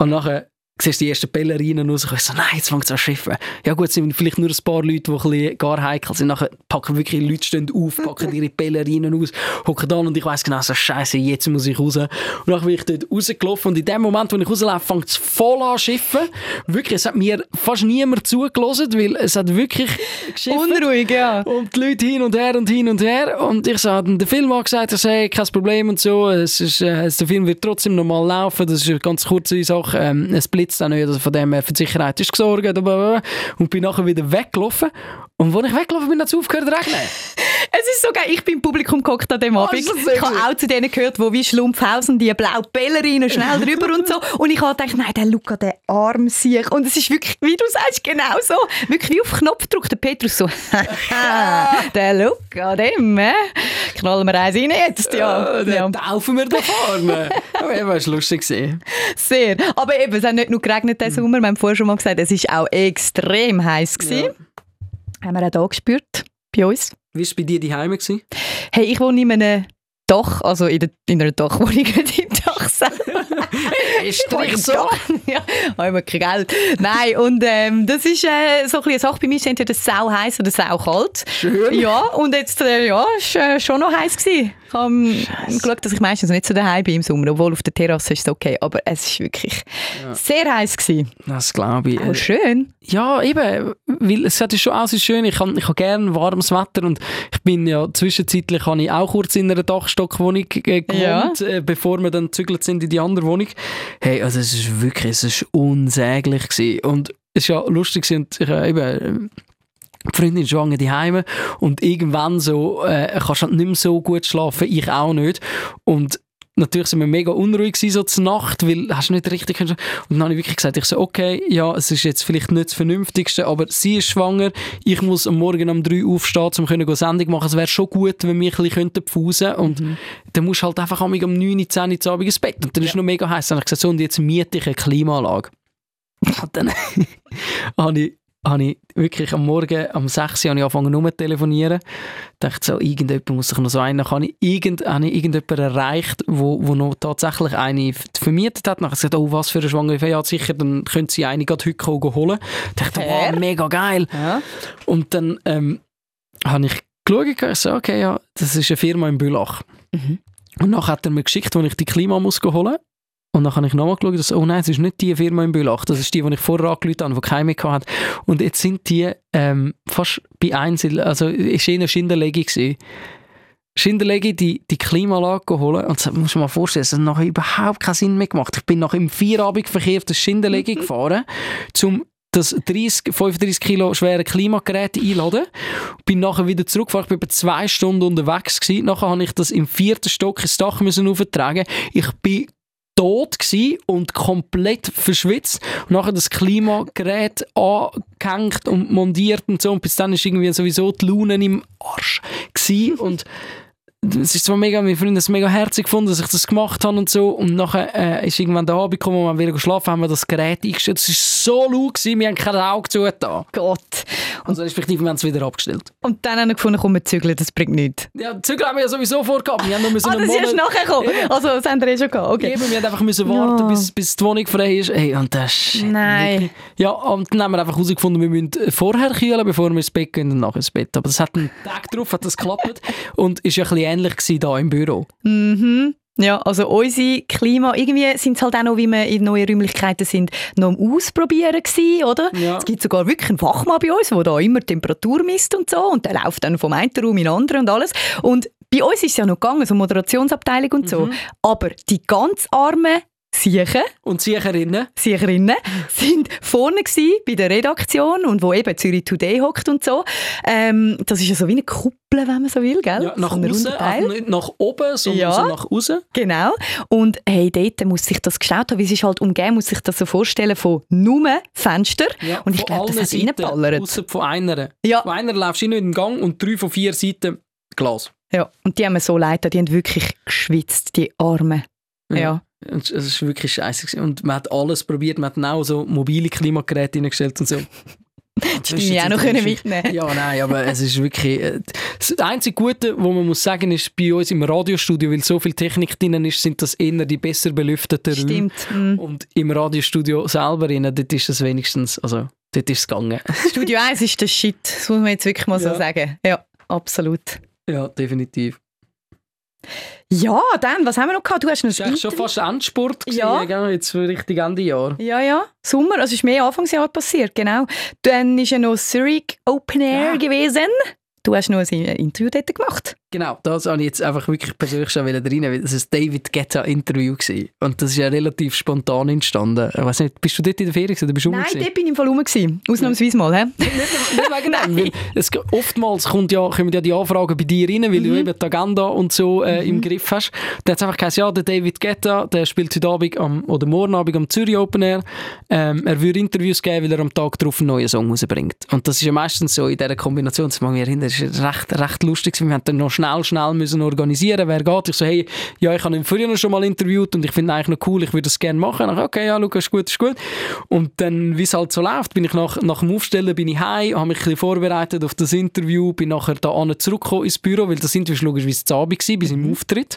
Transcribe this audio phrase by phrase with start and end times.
[0.00, 0.48] Und nachher
[0.80, 3.36] siehst die ersten Ballerinen raus und ich so, nein, jetzt fängt es an zu schiffen.
[3.64, 6.26] Ja gut, es sind vielleicht nur ein paar Leute, die ein bisschen gar heikel sind.
[6.26, 9.30] Nachher packen wirklich Leute stehen auf, packen ihre Ballerinen aus,
[9.66, 11.96] hocken an und ich weiss genau, so scheiße, jetzt muss ich raus.
[11.96, 12.08] Und
[12.46, 15.62] dann bin ich dort rausgelaufen und in dem Moment, wo ich rauslaufe, fängt es voll
[15.62, 16.28] an zu schiffen.
[16.66, 19.90] Wirklich, es hat mir fast niemand zugelassen, weil es hat wirklich
[20.32, 20.72] geschiffen.
[20.72, 21.42] Unruhig, ja.
[21.42, 23.40] Und die Leute hin und her und hin und her.
[23.40, 26.30] Und ich habe den Film angesagt, er sei kein Problem und so.
[26.30, 28.66] Es ist, äh, der Film wird trotzdem normal laufen.
[28.66, 29.98] Das ist eine ganz kurze Sache.
[29.98, 31.06] Ähm, es blitzt auch nicht.
[31.06, 32.66] Also von dem her für die Sicherheit ist gesorgt.
[33.58, 34.90] Und bin nachher wieder weggelaufen.
[35.36, 37.00] Und als ich weggelaufen bin, hat es aufgehört zu regnen.
[37.76, 39.82] Es ist so geil, ich bin im Publikum gehockt an dem Abend.
[39.84, 43.92] sehr ich habe auch zu denen gehört, die wie Schlumpfhausen die blaue Ballerinen schnell drüber
[43.92, 44.20] und so.
[44.38, 46.70] Und ich habe gedacht, nein, der Luca, der arm sich.
[46.70, 48.54] Und es ist wirklich, wie du sagst, genau so.
[48.86, 49.88] Wirklich wie auf Knopfdruck.
[49.88, 50.48] Der Petrus so,
[51.94, 53.32] der Luca, dem, äh,
[53.96, 55.62] knallen wir eins rein jetzt, ja.
[55.62, 55.64] Ja.
[55.64, 57.30] Dann taufen wir da vorne.
[57.54, 58.44] Aber eben, es war lustig.
[58.44, 59.56] Sehr.
[59.74, 61.40] Aber eben, es hat nicht nur geregnet diesen Sommer.
[61.40, 63.98] Wir haben vorher schon mal gesagt, es war auch extrem heiß.
[63.98, 64.30] gewesen.
[65.24, 66.92] Haben wir auch hier gespürt, bei uns.
[67.14, 67.96] Wie war es bei dir daheim?
[68.72, 69.64] Hey, ich wohne in einem
[70.06, 71.86] Dach, also in, der, in einer Dachwohnung,
[74.04, 74.88] Ist dich so?
[75.26, 75.40] ja,
[75.76, 76.54] haben wir kein Geld.
[76.78, 80.10] Nein, und ähm, das ist äh, so ein eine Sache bei mir, ist entweder sau
[80.10, 81.24] heiß oder sau kalt.
[81.40, 81.78] Schön.
[81.78, 84.52] Ja, und jetzt, äh, ja, ist äh, schon noch heiß gewesen.
[84.66, 87.62] Ich habe ähm, geschaut, dass ich meistens nicht so daheim bin im Sommer, obwohl auf
[87.62, 89.62] der Terrasse ist es okay, aber es ist wirklich
[90.12, 91.10] sehr heiß gewesen.
[91.26, 92.00] Das glaube ich.
[92.00, 92.72] Oh, schön.
[92.80, 96.82] Ja, eben, weil es sieht schon ist schön, ich habe ich hab gerne warmes Wetter
[96.82, 96.98] und
[97.32, 102.02] ich bin ja zwischenzeitlich habe ich auch kurz in einer Dachstockwohnung äh, gewohnt, äh, bevor
[102.02, 103.48] wir dann gezügelt sind in die andere Wohnung.
[104.00, 106.80] Hey, also es ist wirklich, es ist unsäglich gewesen.
[106.84, 109.28] und es ist ja lustig und ich, äh, eben, äh,
[110.12, 111.24] die Freundin schwanger daheim
[111.60, 115.40] und irgendwann so, äh, kannst du halt nicht mehr so gut schlafen, ich auch nicht
[115.84, 116.20] und
[116.56, 119.72] Natürlich sind wir mega unruhig gewesen, so zur Nacht, weil hast du nicht richtig können.
[119.72, 119.78] Und
[120.10, 122.74] dann habe ich wirklich gesagt, ich so, okay, ja, es ist jetzt vielleicht nicht das
[122.74, 124.52] Vernünftigste, aber sie ist schwanger,
[124.84, 127.46] ich muss am Morgen um drei aufstehen, um go Sendung machen.
[127.46, 129.82] Es wäre schon gut, wenn wir ein bisschen könnten pfusen und
[130.32, 132.84] dann musst du halt einfach am um 9, 10 Uhr Abend ins Bett und dann
[132.84, 133.48] ist es noch mega heiß.
[133.48, 135.50] Dann habe ich gesagt, so, und jetzt miete ich eine Klimaanlage.
[136.42, 136.72] Und dann
[137.78, 138.12] habe ich,
[138.46, 141.80] habe ich wirklich am Morgen, am 6 Uhr, habe ich angefangen rum zu telefonieren.
[142.40, 143.98] dachte so, irgendjemand muss sich noch so einen.
[143.98, 148.80] Dann habe ich, irgend, habe ich irgendjemanden erreicht, wo, wo noch tatsächlich eine vermietet hat.
[148.80, 150.08] Dann habe ich gesagt, oh, was für eine Schwangere.
[150.08, 152.38] Ja, sicher, dann können sie eine gerade heute kommen holen.
[152.68, 154.06] Ich dachte, wow, mega geil.
[154.12, 154.42] Ja.
[154.86, 155.80] Und dann ähm,
[156.44, 159.62] habe ich geschaut, ich so, okay, ja, das ist eine Firma in Bülach.
[159.92, 160.18] Mhm.
[160.60, 162.76] Und dann hat er mir geschickt, wo ich die Klima muss holen
[163.34, 165.50] und dann habe ich nochmal geschaut, dass, oh nein, es ist nicht die Firma in
[165.50, 167.86] Bülach, das ist die, die ich vorher angerufen habe, die keine mehr hatte.
[168.26, 172.44] Und jetzt sind die ähm, fast bei Einzel, also war eher Schinderlegi.
[172.44, 172.76] gewesen.
[173.76, 177.80] Schinderlegi die, die Klimaanlage holen und das muss man mal vorstellen, das hat nachher überhaupt
[177.80, 178.56] keinen Sinn mehr gemacht.
[178.56, 181.24] Ich bin nach im Vierabendverkehr auf das Schinderlegi gefahren,
[181.82, 185.46] um das 30, 35 Kilo schwere Klimagerät einladen.
[186.04, 187.04] Bin nachher wieder zurückgefahren.
[187.04, 188.86] Ich bin etwa zwei Stunden unterwegs gewesen.
[188.86, 191.64] Nachher habe ich das im vierten Stock ins Dach müssen auftragen.
[191.92, 192.46] Ich bin
[192.96, 193.36] tot
[193.86, 195.60] und komplett verschwitzt.
[195.88, 199.72] Und nachher das Klimagerät angehängt und montiert und so.
[199.72, 202.20] Und bis dann ist irgendwie sowieso die Laune im Arsch
[202.52, 202.94] gsi.
[202.96, 203.24] und
[204.20, 206.84] es ist zwar mega, meine Freunde haben es mega herzig gefunden, dass ich das gemacht
[206.84, 207.30] habe und so.
[207.30, 210.26] Und nachher äh, ist irgendwann der Abend gekommen, wo wir wieder schlafen haben wir das
[210.26, 210.98] Gerät eingestellt.
[210.98, 211.14] Es war
[211.64, 213.44] so laut, gewesen, wir haben kein Auge zugetan.
[213.52, 213.78] Gott.
[214.44, 215.92] Also respektive, wir haben es wieder abgestellt.
[216.02, 218.08] Und dann haben wir gefunden, komm, wir zügeln, das bringt nichts.
[218.14, 219.66] Ja, die Zügel haben wir ja sowieso vorgehabt.
[219.66, 221.10] Wir haben nur müssen Ah, das ist erst Monat- nachher gekommen.
[221.30, 222.30] Also, das haben wir eh schon gehabt.
[222.34, 222.52] Okay.
[222.52, 223.68] Eben, wir haben einfach müssen warten, Ja.
[223.68, 224.90] bis, bis die Wohnung frei ist.
[224.92, 226.50] Hey, und das Nein.
[226.76, 230.12] Ja, und dann haben wir einfach herausgefunden, wir müssen vorher kühlen, bevor wir ins Bett
[230.12, 230.96] gehen und nachher ins Bett.
[230.96, 232.80] Aber das hat einen Tag drauf, hat das geklappt.
[233.16, 235.06] und ist ja ein bisschen ähnlich gewesen da im Büro.
[235.22, 235.94] Mhm.
[236.16, 240.06] Ja, also unsere Klima, irgendwie sind es halt auch noch, wie wir in neuen Räumlichkeiten
[240.06, 242.30] sind, noch am Ausprobieren gewesen, oder?
[242.36, 242.58] Ja.
[242.58, 245.90] Es gibt sogar wirklich einen Fachmann bei uns, der da immer Temperatur misst und so
[245.90, 247.92] und der läuft dann vom einen Raum in den anderen und alles.
[248.22, 251.08] Und bei uns ist es ja noch gegangen, so Moderationsabteilung und so.
[251.42, 253.02] Aber die ganz armen
[253.34, 254.86] Siechen, Und Siecherinnen.
[254.98, 255.56] Siecherinnen,
[255.88, 256.76] sind vorne
[257.26, 260.04] bei der Redaktion und wo eben Zürich Today hockt und so.
[260.46, 263.02] Ähm, das ist ja so wie eine Kuppel, wenn man so will, gell?
[263.02, 265.32] Ja, nach so außen, also nicht nach oben, sondern Ja.
[265.32, 266.00] so nach außen.
[266.12, 266.52] Genau.
[266.88, 269.80] Und hey, dort muss sich das geschaut haben, wie es ist halt umgeben, muss sich
[269.80, 272.06] das so vorstellen von nur Fenster.
[272.44, 273.82] und ich glaube, das hat Seiten, reingeballert.
[273.82, 274.68] Ausser von einer.
[274.86, 275.02] Ja.
[275.02, 277.38] Von einer laufst du in den Gang und drei von vier Seiten
[277.76, 278.12] Glas.
[278.32, 278.50] Ja.
[278.64, 281.64] Und die haben mir so leid, die haben wirklich geschwitzt, die Armen.
[282.12, 282.42] Ja.
[282.70, 284.00] Und Es war wirklich scheiße.
[284.02, 285.18] Und man hat alles probiert.
[285.18, 287.56] Man hat auch so mobile Klimageräte hineingestellt und so.
[288.36, 291.40] Das hätte ich auch noch können mitnehmen Ja, nein, aber es ist wirklich...
[291.40, 291.60] äh,
[292.00, 295.52] Das einzige Gute, was man muss sagen, ist bei uns im Radiostudio, weil so viel
[295.52, 298.26] Technik drin ist, sind das eher die besser belüfteten Räume.
[298.28, 298.52] Stimmt.
[298.72, 298.98] Mm.
[298.98, 302.00] Und im Radiostudio selber, rein, dort ist es wenigstens...
[302.00, 303.20] Also, dort ist es gegangen.
[303.50, 305.74] Studio 1 ist der Shit, das muss man jetzt wirklich mal so Ja.
[305.76, 306.18] sagen.
[306.26, 307.38] Ja, absolut.
[307.70, 308.58] ja, definitiv.
[310.12, 311.42] Ja, dann, was haben wir noch gehabt?
[311.44, 313.04] Du hast noch Das war schon fast Endspurt.
[313.04, 313.44] gewesen, Ja.
[313.44, 313.70] gell?
[313.70, 314.94] Jetzt richtig Ende Jahr.
[315.00, 317.66] Ja, ja, Sommer, also ist mehr Anfangsjahr passiert, genau.
[318.02, 320.16] Dann ist ja noch Zurich Open Air Ja.
[320.16, 320.68] gewesen.
[321.24, 322.96] Du hast noch ein Interview dort gemacht.
[323.10, 327.14] Genau, das wollte ich jetzt einfach wirklich persönlich schon rein, weil das ein David Guetta-Interview
[327.14, 327.68] war.
[327.68, 329.70] Und das ist ja relativ spontan entstanden.
[329.72, 331.84] Ich weiß nicht, bist du dort in der Ferien oder bist du Nein, dort bin
[331.84, 332.18] ich im Fall rum.
[332.22, 332.60] gewesen.
[332.68, 337.36] Ausnahmsweise mal, nicht, nicht wegen dem, weil es, oftmals kommt ja, kommen ja die Anfragen
[337.36, 338.04] bei dir rein, weil Mhm.
[338.04, 340.30] du eben die Agenda und so äh, im Griff hast.
[340.64, 343.66] Da hat es einfach gesagt, ja, der David Guetta, der spielt heute Abend am, oder
[343.66, 345.02] morgen Abend am Zürich Open Air.
[345.48, 348.56] Ähm, er würde Interviews geben, weil er am Tag darauf einen neuen Song rausbringt.
[348.72, 351.38] Und das ist ja meistens so in dieser Kombination, das mag ich mich erinnern, das
[351.38, 352.40] ist recht, recht lustig.
[352.40, 354.88] Wir haben dann noch schnell, schnell müssen organisieren, wer geht.
[354.88, 355.26] Ich so, hey,
[355.60, 358.12] ja, ich habe ihn früher schon mal interviewt und ich finde eigentlich noch cool, ich
[358.12, 358.90] würde das gerne machen.
[358.90, 360.16] Ich, okay, ja, Lukas, ist gut, ist gut.
[360.68, 363.58] Und dann, wie es halt so läuft, bin ich nach, nach dem Aufstellen bin ich
[363.58, 367.68] heim, habe mich ein bisschen vorbereitet auf das Interview, bin nachher da zurückgekommen ins Büro,
[367.68, 369.96] weil das Interview war logischerweise zu Abend gewesen, bis im Auftritt.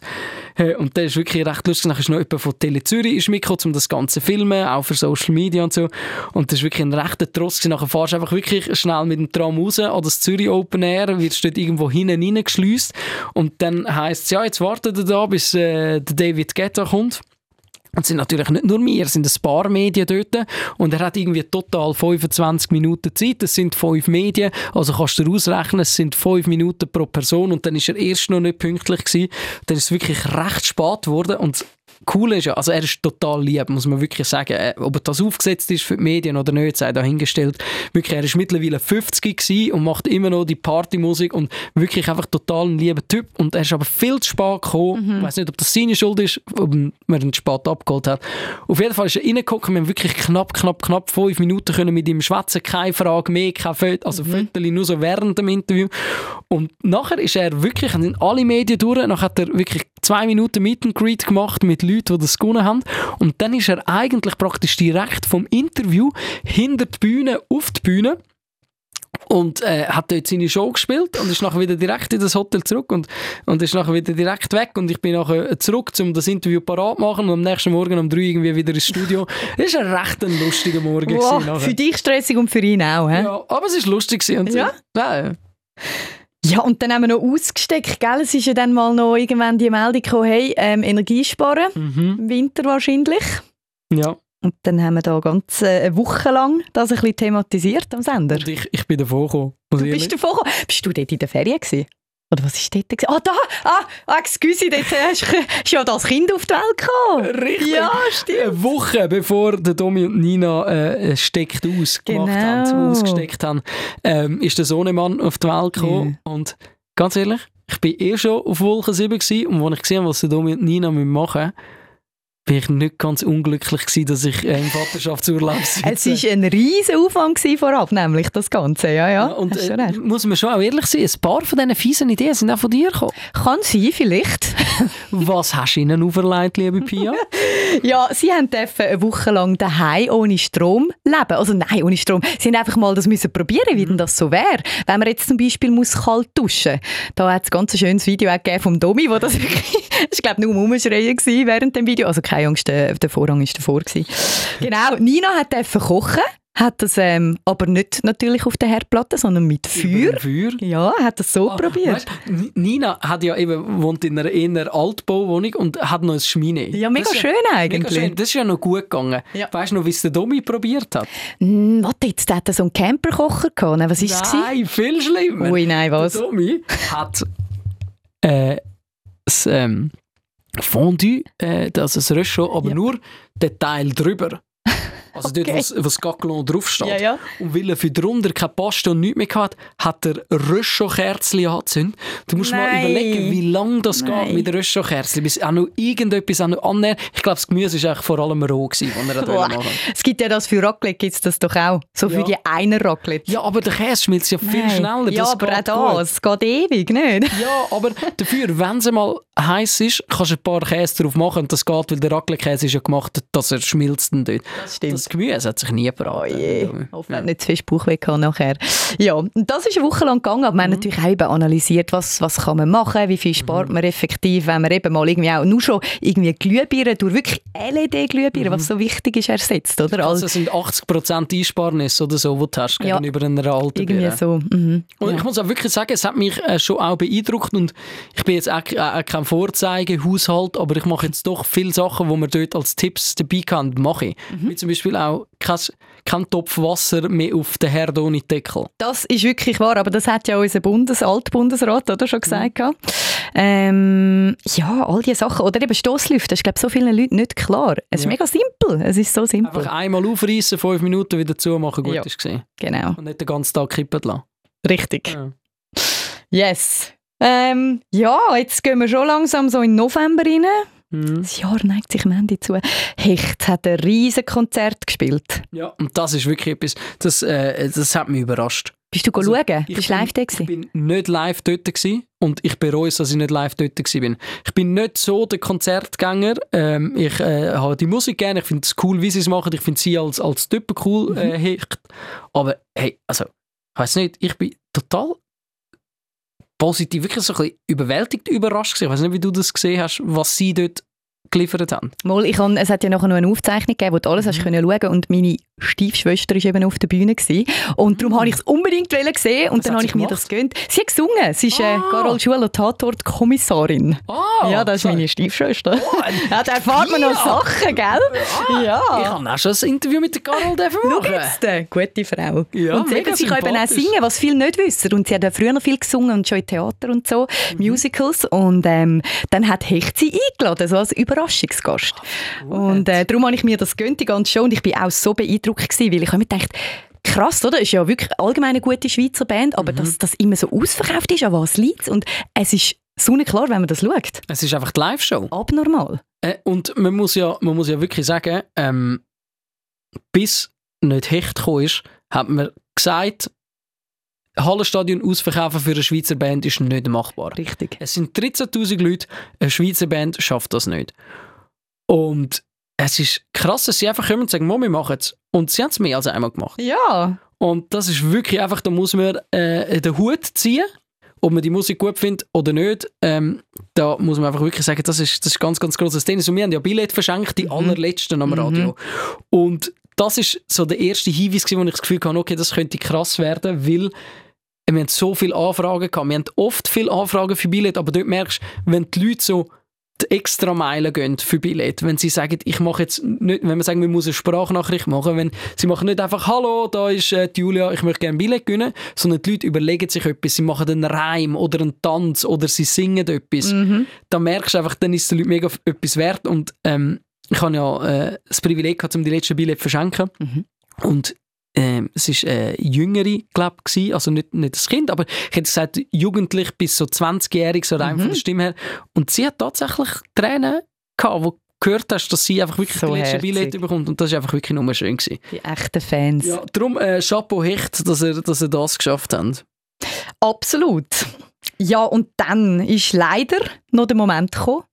[0.56, 1.88] Äh, Und der ist wirklich recht lustig.
[1.88, 4.84] Nachher ist noch jemand von Tele Zürich ist mitgekommen, um das Ganze zu filmen, auch
[4.84, 5.88] für Social Media und so.
[6.34, 7.68] Und das ist wirklich ein rechter Trost.
[7.68, 11.07] Nachher fahrst du einfach wirklich schnell mit dem Tram raus an das Zürich Open Air,
[11.08, 12.94] wirst dort irgendwo hinten reingeschleust.
[13.34, 17.22] Und dann heisst es, ja, jetzt wartet ihr da, bis äh, David Guetta kommt.
[17.96, 20.48] Und sind natürlich nicht nur wir, es sind ein paar Medien dort.
[20.78, 23.42] Und er hat irgendwie total 25 Minuten Zeit.
[23.42, 24.52] Es sind fünf Medien.
[24.74, 27.52] Also kannst du ausrechnen, es sind fünf Minuten pro Person.
[27.52, 29.30] Und dann ist er erst noch nicht pünktlich gewesen.
[29.66, 31.38] Dann ist es wirklich recht spät geworden.
[31.38, 31.66] Und
[32.00, 34.54] das Coole ist ja, also er ist total lieb, muss man wirklich sagen.
[34.54, 37.58] Äh, Ob er das aufgesetzt ist für die Medien oder nicht, sei dahingestellt.
[37.94, 42.26] Wirklich, er ist mittlerweile 50 gewesen und macht immer noch die Partymusik und wirklich einfach
[42.26, 43.28] total ein lieber Typ.
[43.38, 45.18] Und er ist aber viel zu spät gekommen.
[45.18, 46.74] Ich weiß nicht, ob das seine Schuld ist, ob
[47.08, 48.22] man ihn spät abgeholt hat.
[48.68, 49.74] Auf jeden Fall ist er reingekommen.
[49.74, 52.62] Wir haben wirklich knapp, knapp, knapp fünf Minuten können mit ihm schwätzen.
[52.64, 54.50] Keine Frage mehr, kein Foto, also mhm.
[54.56, 55.88] nur so während dem Interview.
[56.48, 59.06] Und nachher ist er wirklich, sind alle Medien durch.
[59.08, 62.64] Nachher hat er wirklich zwei Minuten Meet and Greet gemacht mit Leuten, die das gewonnen
[62.64, 62.84] haben.
[63.20, 66.12] Und dann ist er eigentlich praktisch direkt vom Interview
[66.46, 68.18] hinter die Bühne auf die Bühne
[69.30, 72.64] und äh, hat dort seine Show gespielt und ist nachher wieder direkt in das Hotel
[72.64, 73.08] zurück und,
[73.46, 76.98] und ist nachher wieder direkt weg und ich bin nachher zurück, um das Interview parat
[76.98, 79.28] zu machen und am nächsten Morgen um drei irgendwie wieder ins Studio.
[79.58, 81.18] Das war ein recht ein lustiger Morgen.
[81.18, 83.24] Wow, für dich stressig und für ihn auch, hä?
[83.24, 84.24] ja, aber es war lustig.
[84.38, 84.58] Und so.
[84.58, 84.72] Ja?
[86.52, 86.60] Ja.
[86.62, 88.22] Und dann haben wir noch ausgesteckt, gell?
[88.22, 92.16] Es ist ja dann mal noch irgendwann die Meldung gekommen, hey, ähm, Energie sparen, Mhm.
[92.20, 93.24] im Winter wahrscheinlich.
[93.94, 94.16] ja.
[94.44, 98.04] Und dann haben wir da ganz äh, eine Woche lang das ein bisschen thematisiert am
[98.04, 98.36] Sender.
[98.36, 99.54] Und ich, ich bin davor gekommen.
[99.72, 101.88] Du bist du vorher, bist du dort in der Ferien gewesen?
[102.30, 102.86] Oder was ist dort?
[103.08, 103.32] Ah, da!
[103.64, 107.26] Ah, ah excuse, dort hast du ja das Kind auf die Welt gekommen.
[107.42, 107.68] Richtig.
[107.70, 108.40] Ja, stimmt.
[108.40, 112.38] Eine Woche bevor der Domi und Nina äh, steckt aus gemacht Genau.
[112.38, 113.62] haben, ausgesteckt haben,
[114.04, 116.20] ähm, ist der Sohnemann auf die Welt gekommen.
[116.24, 116.58] Und
[116.96, 120.10] ganz ehrlich, ich bin eh schon auf Wolke 7 gewesen, und als ich gesehen habe,
[120.10, 121.54] was der Domi und Nina machen müssen,
[122.48, 126.12] bin ich nicht ganz unglücklich gewesen, dass ich äh, im Vaterschaftsurlaub sitze.
[126.12, 128.88] Es war ein riesen Aufwand vorab, nämlich das Ganze.
[128.88, 129.28] Ja, ja.
[129.28, 132.34] Ja, und äh, muss man schon auch ehrlich sein, ein paar von diesen fiesen Ideen
[132.34, 133.12] sind auch von dir gekommen.
[133.34, 134.56] Kann sein, vielleicht.
[135.12, 137.14] Was hast du ihnen auferlegt, liebe Pia?
[137.84, 141.38] Ja, sie haben dürfen eine Woche lang daheim ohne Strom leben.
[141.38, 142.22] Also nein, ohne Strom.
[142.40, 144.64] Sie haben einfach mal das müssen probieren, wie denn das so wäre.
[144.86, 146.80] Wenn man jetzt zum Beispiel muss kalt duschen
[147.16, 150.08] Da hat es ganz ein schönes Video auch gegeben vom Domi, wo das wirklich, war
[150.24, 152.08] glaube nur um Umschreien gewesen während dem Video.
[152.08, 154.06] Also keine Angst, der, der Vorrang ist davor gewesen.
[154.60, 156.22] Genau, Nina hat kochen,
[156.56, 160.20] hat das ähm, aber nicht natürlich auf der Herdplatte, sondern mit Feuer.
[160.20, 160.52] Feuer.
[160.60, 161.88] Ja, hat das so Ah, probiert.
[161.98, 162.08] weißt,
[162.56, 166.68] Nina hat ja eben, wohnt in einer eher Altbauwohnung und hat noch ein Schmine.
[166.70, 167.94] Ja, mega schön Mega eigentlich.
[167.94, 168.16] schön.
[168.16, 169.22] Das ist ja noch gut gegangen.
[169.34, 169.48] Ja.
[169.52, 171.08] Weißt du noch, wie es der Domi probiert hat?
[171.40, 173.90] Hm, warte, jetzt hat er so einen Camperkocher gehabt.
[173.92, 174.22] Was ist es?
[174.22, 174.40] gewesen?
[174.42, 175.52] Nein, viel schlimmer.
[175.52, 176.14] Ui, nein, was?
[176.14, 177.22] Der Domi hat
[178.22, 178.58] äh,
[179.26, 179.92] das ähm,
[180.62, 182.76] Fondue, äh, das ist Röschel, aber Ja.
[182.76, 183.00] nur
[183.36, 184.42] den Teil drüber.
[185.18, 185.58] Also dort, Okay.
[185.58, 186.88] was, was Gaclon draufsteht.
[186.88, 187.20] Ja, ja.
[187.40, 192.00] Und weil er für drunter keine Paste und nichts mehr hatte, hat er Röschokerzchen angezündet.
[192.28, 192.86] Du musst mal Nein.
[192.92, 194.26] überlegen, wie lange das Nein.
[194.28, 197.00] geht mit Röschokerzchen, bis auch noch irgendetwas auch noch annähert.
[197.16, 199.48] Ich glaube, das Gemüse war vor allem roh, gewesen, was er Boah.
[199.50, 201.80] da machen Es gibt ja das für Raclette, gibt es das doch auch.
[201.94, 202.24] So für Ja.
[202.24, 203.32] die einer Raclette.
[203.32, 204.70] Ja, aber der Käse schmilzt ja viel Nein.
[204.72, 205.12] schneller.
[205.12, 207.24] Ja, das aber auch das, es geht ewig, nicht?
[207.42, 211.44] Ja, aber dafür, wenn es mal heiß ist, kannst du ein paar Käse drauf machen
[211.44, 214.42] und das geht, weil der Raclette-Käse ist ja gemacht, dass er schmilzt dann dort.
[214.62, 214.94] Das stimmt.
[214.94, 216.38] Das Gemüse hat sich nie Oh gebraten.
[216.40, 218.56] je, hoffentlich nicht zu viel Bauchweh nachher.
[219.00, 221.92] Ja, und das ist eine Woche lang gegangen, aber wir haben natürlich auch eben analysiert,
[221.92, 225.30] was, was kann man machen, wie viel spart man effektiv, wenn man eben mal irgendwie
[225.32, 227.42] auch nur schon irgendwie Glühbirnen durch wirklich
[227.72, 230.06] LED-Glühbirnen, was so wichtig ist, ersetzt, oder?
[230.08, 232.98] Also es sind 80% Einsparnis oder so, die du hast Ja.
[232.98, 234.18] gegenüber einer alten irgendwie Birne.
[234.18, 234.40] so.
[234.52, 234.84] Mhm.
[235.00, 235.18] Und Ja.
[235.18, 237.74] ich muss auch wirklich sagen, es hat mich äh, schon auch beeindruckt und
[238.16, 242.18] ich bin jetzt auch, auch kein Vorzeigehaushalt, aber ich mache jetzt doch viele Sachen, die
[242.18, 244.16] man dort als Tipps dabei kann, mache ich.
[244.32, 244.50] Mhm.
[244.50, 245.58] Wie zum Beispiel auch kein,
[246.06, 248.66] kein Topf Wasser mehr auf den Herd ohne Deckel.
[248.78, 252.60] Das ist wirklich wahr, aber das hat ja unser Bundes Altbundesrat oder, schon gesagt.
[252.60, 252.72] Mhm.
[253.36, 255.46] Ähm, ja, all diese Sachen.
[255.46, 257.76] Oder eben Stoßlüfte, das ist, glaube ich, so vielen Leuten nicht klar.
[257.90, 258.10] Es ist Ja.
[258.12, 258.82] mega simpel.
[258.84, 259.60] Es ist so simpel.
[259.60, 262.02] Einfach einmal aufreißen, fünf Minuten wieder zumachen, gut Ja.
[262.04, 262.44] ist gesehen.
[262.58, 264.24] Genau, Und nicht den ganzen Tag kippen lassen.
[264.68, 265.10] richtig.
[265.14, 265.32] Ja.
[266.30, 266.92] Yes.
[267.20, 270.46] Ähm, ja, jetzt gehen wir schon langsam so in November rein.
[270.90, 271.18] Mhm.
[271.22, 272.58] Das Jahr neigt sich am Ende zu.
[272.98, 275.42] Hecht hat ein riesen Konzert gespielt.
[275.52, 275.68] ja.
[275.80, 278.74] Und das ist wirklich etwas, das, äh, das hat mich überrascht.
[278.90, 279.66] Bist du Also, schauen?
[279.68, 283.10] Bist du live da Ich bin nicht live dort gewesen und ich bereue es, dass
[283.12, 284.16] ich nicht live dort bin.
[284.46, 286.36] Ich bin nicht so der Konzertgänger.
[286.54, 289.52] Ähm, ich äh, habe die Musik gerne, ich finde es cool, wie sie es machen.
[289.54, 291.18] Ich finde sie als, als Typen cool, Mhm.
[291.18, 291.80] äh, Hecht.
[292.32, 295.16] Aber hey, also, ich weiß nicht, ich bin total
[296.58, 298.82] positiv, wirklich so ein bisschen überwältigt, überrascht.
[298.82, 300.84] Ich weiß nicht, wie du das gesehen hast, was sie dort
[301.32, 301.92] geliefert haben.
[302.04, 304.42] Mal, ich han, es hat ja nachher noch eine Aufzeichnung gegeben, wo du alles hast
[304.42, 307.16] können schauen und meine Stiefschwester war eben auf der Bühne.
[307.16, 307.46] Gewesen.
[307.78, 310.54] Und darum habe ich es unbedingt sehen und Was dann habe ich mir das gegönnt.
[310.70, 311.34] Sie hat gesungen.
[311.34, 311.84] Sie ist äh, Ah.
[311.92, 313.98] Carol Schuler, Tatort-Kommissarin.
[314.08, 315.76] Ah, ja, das ist meine Stiefschwester.
[316.32, 317.16] ja, da erfahrt man noch Ja.
[317.16, 318.64] Sachen, gell?
[318.64, 318.82] ja.
[319.02, 321.14] Ich habe auch schon ein Interview mit der Carol dürfen Schau machen.
[321.14, 322.46] jetzt, äh, gute Frau.
[322.54, 324.94] Ja, und sie, sie kann eben auch singen, was viele nicht wissen.
[324.94, 327.66] Und sie hat ja früher noch viel gesungen und schon in Theater und so, Mhm.
[327.68, 328.26] Musicals.
[328.26, 331.96] Und ähm, dann hat Hecht sie eingeladen, so als Überraschungsgast.
[332.48, 334.44] Und äh, darum habe ich mir das gönnt, die ganze Show.
[334.44, 336.50] Und ich bin auch so beeindruckt gewesen, weil ich habe mir gedacht,
[337.04, 337.60] krass, oder?
[337.60, 339.78] Ist ja wirklich allgemein eine gute Schweizer Band, aber Mhm.
[339.78, 343.68] dass das immer so ausverkauft ist, an was liegt Und es ist sonnenklar, wenn man
[343.68, 344.22] das schaut.
[344.28, 345.28] Es ist einfach die Live-Show.
[345.32, 346.02] Abnormal.
[346.22, 349.04] Äh, und man muss, ja, man muss ja wirklich sagen, ähm,
[350.12, 350.52] bis
[350.82, 353.32] nicht Hecht gekommen ist, hat man gesagt,
[354.38, 357.38] Hallenstadion ausverkaufen für eine Schweizer Band ist nicht machbar.
[357.38, 357.78] Richtig.
[357.80, 359.08] Es sind 13'000 Leute,
[359.40, 360.94] eine Schweizer Band schafft das nicht.
[361.88, 362.44] Und
[362.78, 365.18] es ist krass, dass sie einfach kommen und sagen, «Mo, wir machen es.
[365.32, 366.62] Und sie haben es mehr als einmal gemacht.
[366.62, 367.18] Ja.
[367.40, 370.66] Und das ist wirklich einfach, da muss man äh, den Hut ziehen,
[371.22, 372.90] ob man die Musik gut findet oder nicht.
[373.02, 373.42] Ähm,
[373.74, 376.30] da muss man einfach wirklich sagen, das ist, das ist ganz, ganz grosses Tennis.
[376.30, 378.76] Und wir haben ja Billett verschenkt, die allerletzten am Radio.
[379.30, 382.78] Und das ist so der erste Hinweis, wo ich das Gefühl hatte, okay, das könnte
[382.78, 383.90] krass werden, weil
[384.70, 386.10] wir haben so viele Anfragen gehabt.
[386.10, 389.50] Wir haben oft viele Anfragen für Billett, aber dort merkst du, wenn die Leute so
[390.00, 393.64] die extra Meilen gehen für Billett, wenn sie sagen, ich mache jetzt nicht, wenn wir
[393.64, 397.28] sagen, wir müssen eine Sprachnachricht machen, wenn sie machen nicht einfach, hallo, da ist äh,
[397.36, 400.84] Julia, ich möchte gerne Billett gewinnen, sondern die Leute überlegen sich etwas, sie machen einen
[400.86, 403.88] Reim oder einen Tanz oder sie singen etwas, Mhm.
[404.12, 407.00] dann merkst du einfach, dann ist es den Leuten mega etwas wert und ähm,
[407.30, 410.46] ich habe ja äh, das Privileg gehabt, um die letzten Billett zu verschenken Mhm.
[410.84, 411.16] und
[411.56, 415.42] ähm, es war eine jüngere, glaube ich, also nicht, nicht das Kind, aber ich hätte
[415.44, 418.00] gesagt, jugendlich bis so 20-jährig, so rein Mhm.
[418.02, 418.56] von der Stimme her.
[418.94, 420.62] Und sie hat tatsächlich Tränen
[420.98, 423.22] gehabt, wo du gehört hast, dass sie einfach wirklich So die herzig.
[423.22, 423.90] Billette bekommt.
[423.90, 424.98] Und das war einfach wirklich nur schön.
[424.98, 425.20] Gewesen.
[425.32, 426.26] Die echten Fans.
[426.28, 429.44] Ja, darum äh, Chapeau Hecht, dass ihr, dass ihr das geschafft habt.
[430.20, 430.86] Absolut.
[431.60, 433.38] Ja, und dann ist leider
[433.72, 434.64] noch der Moment gekommen,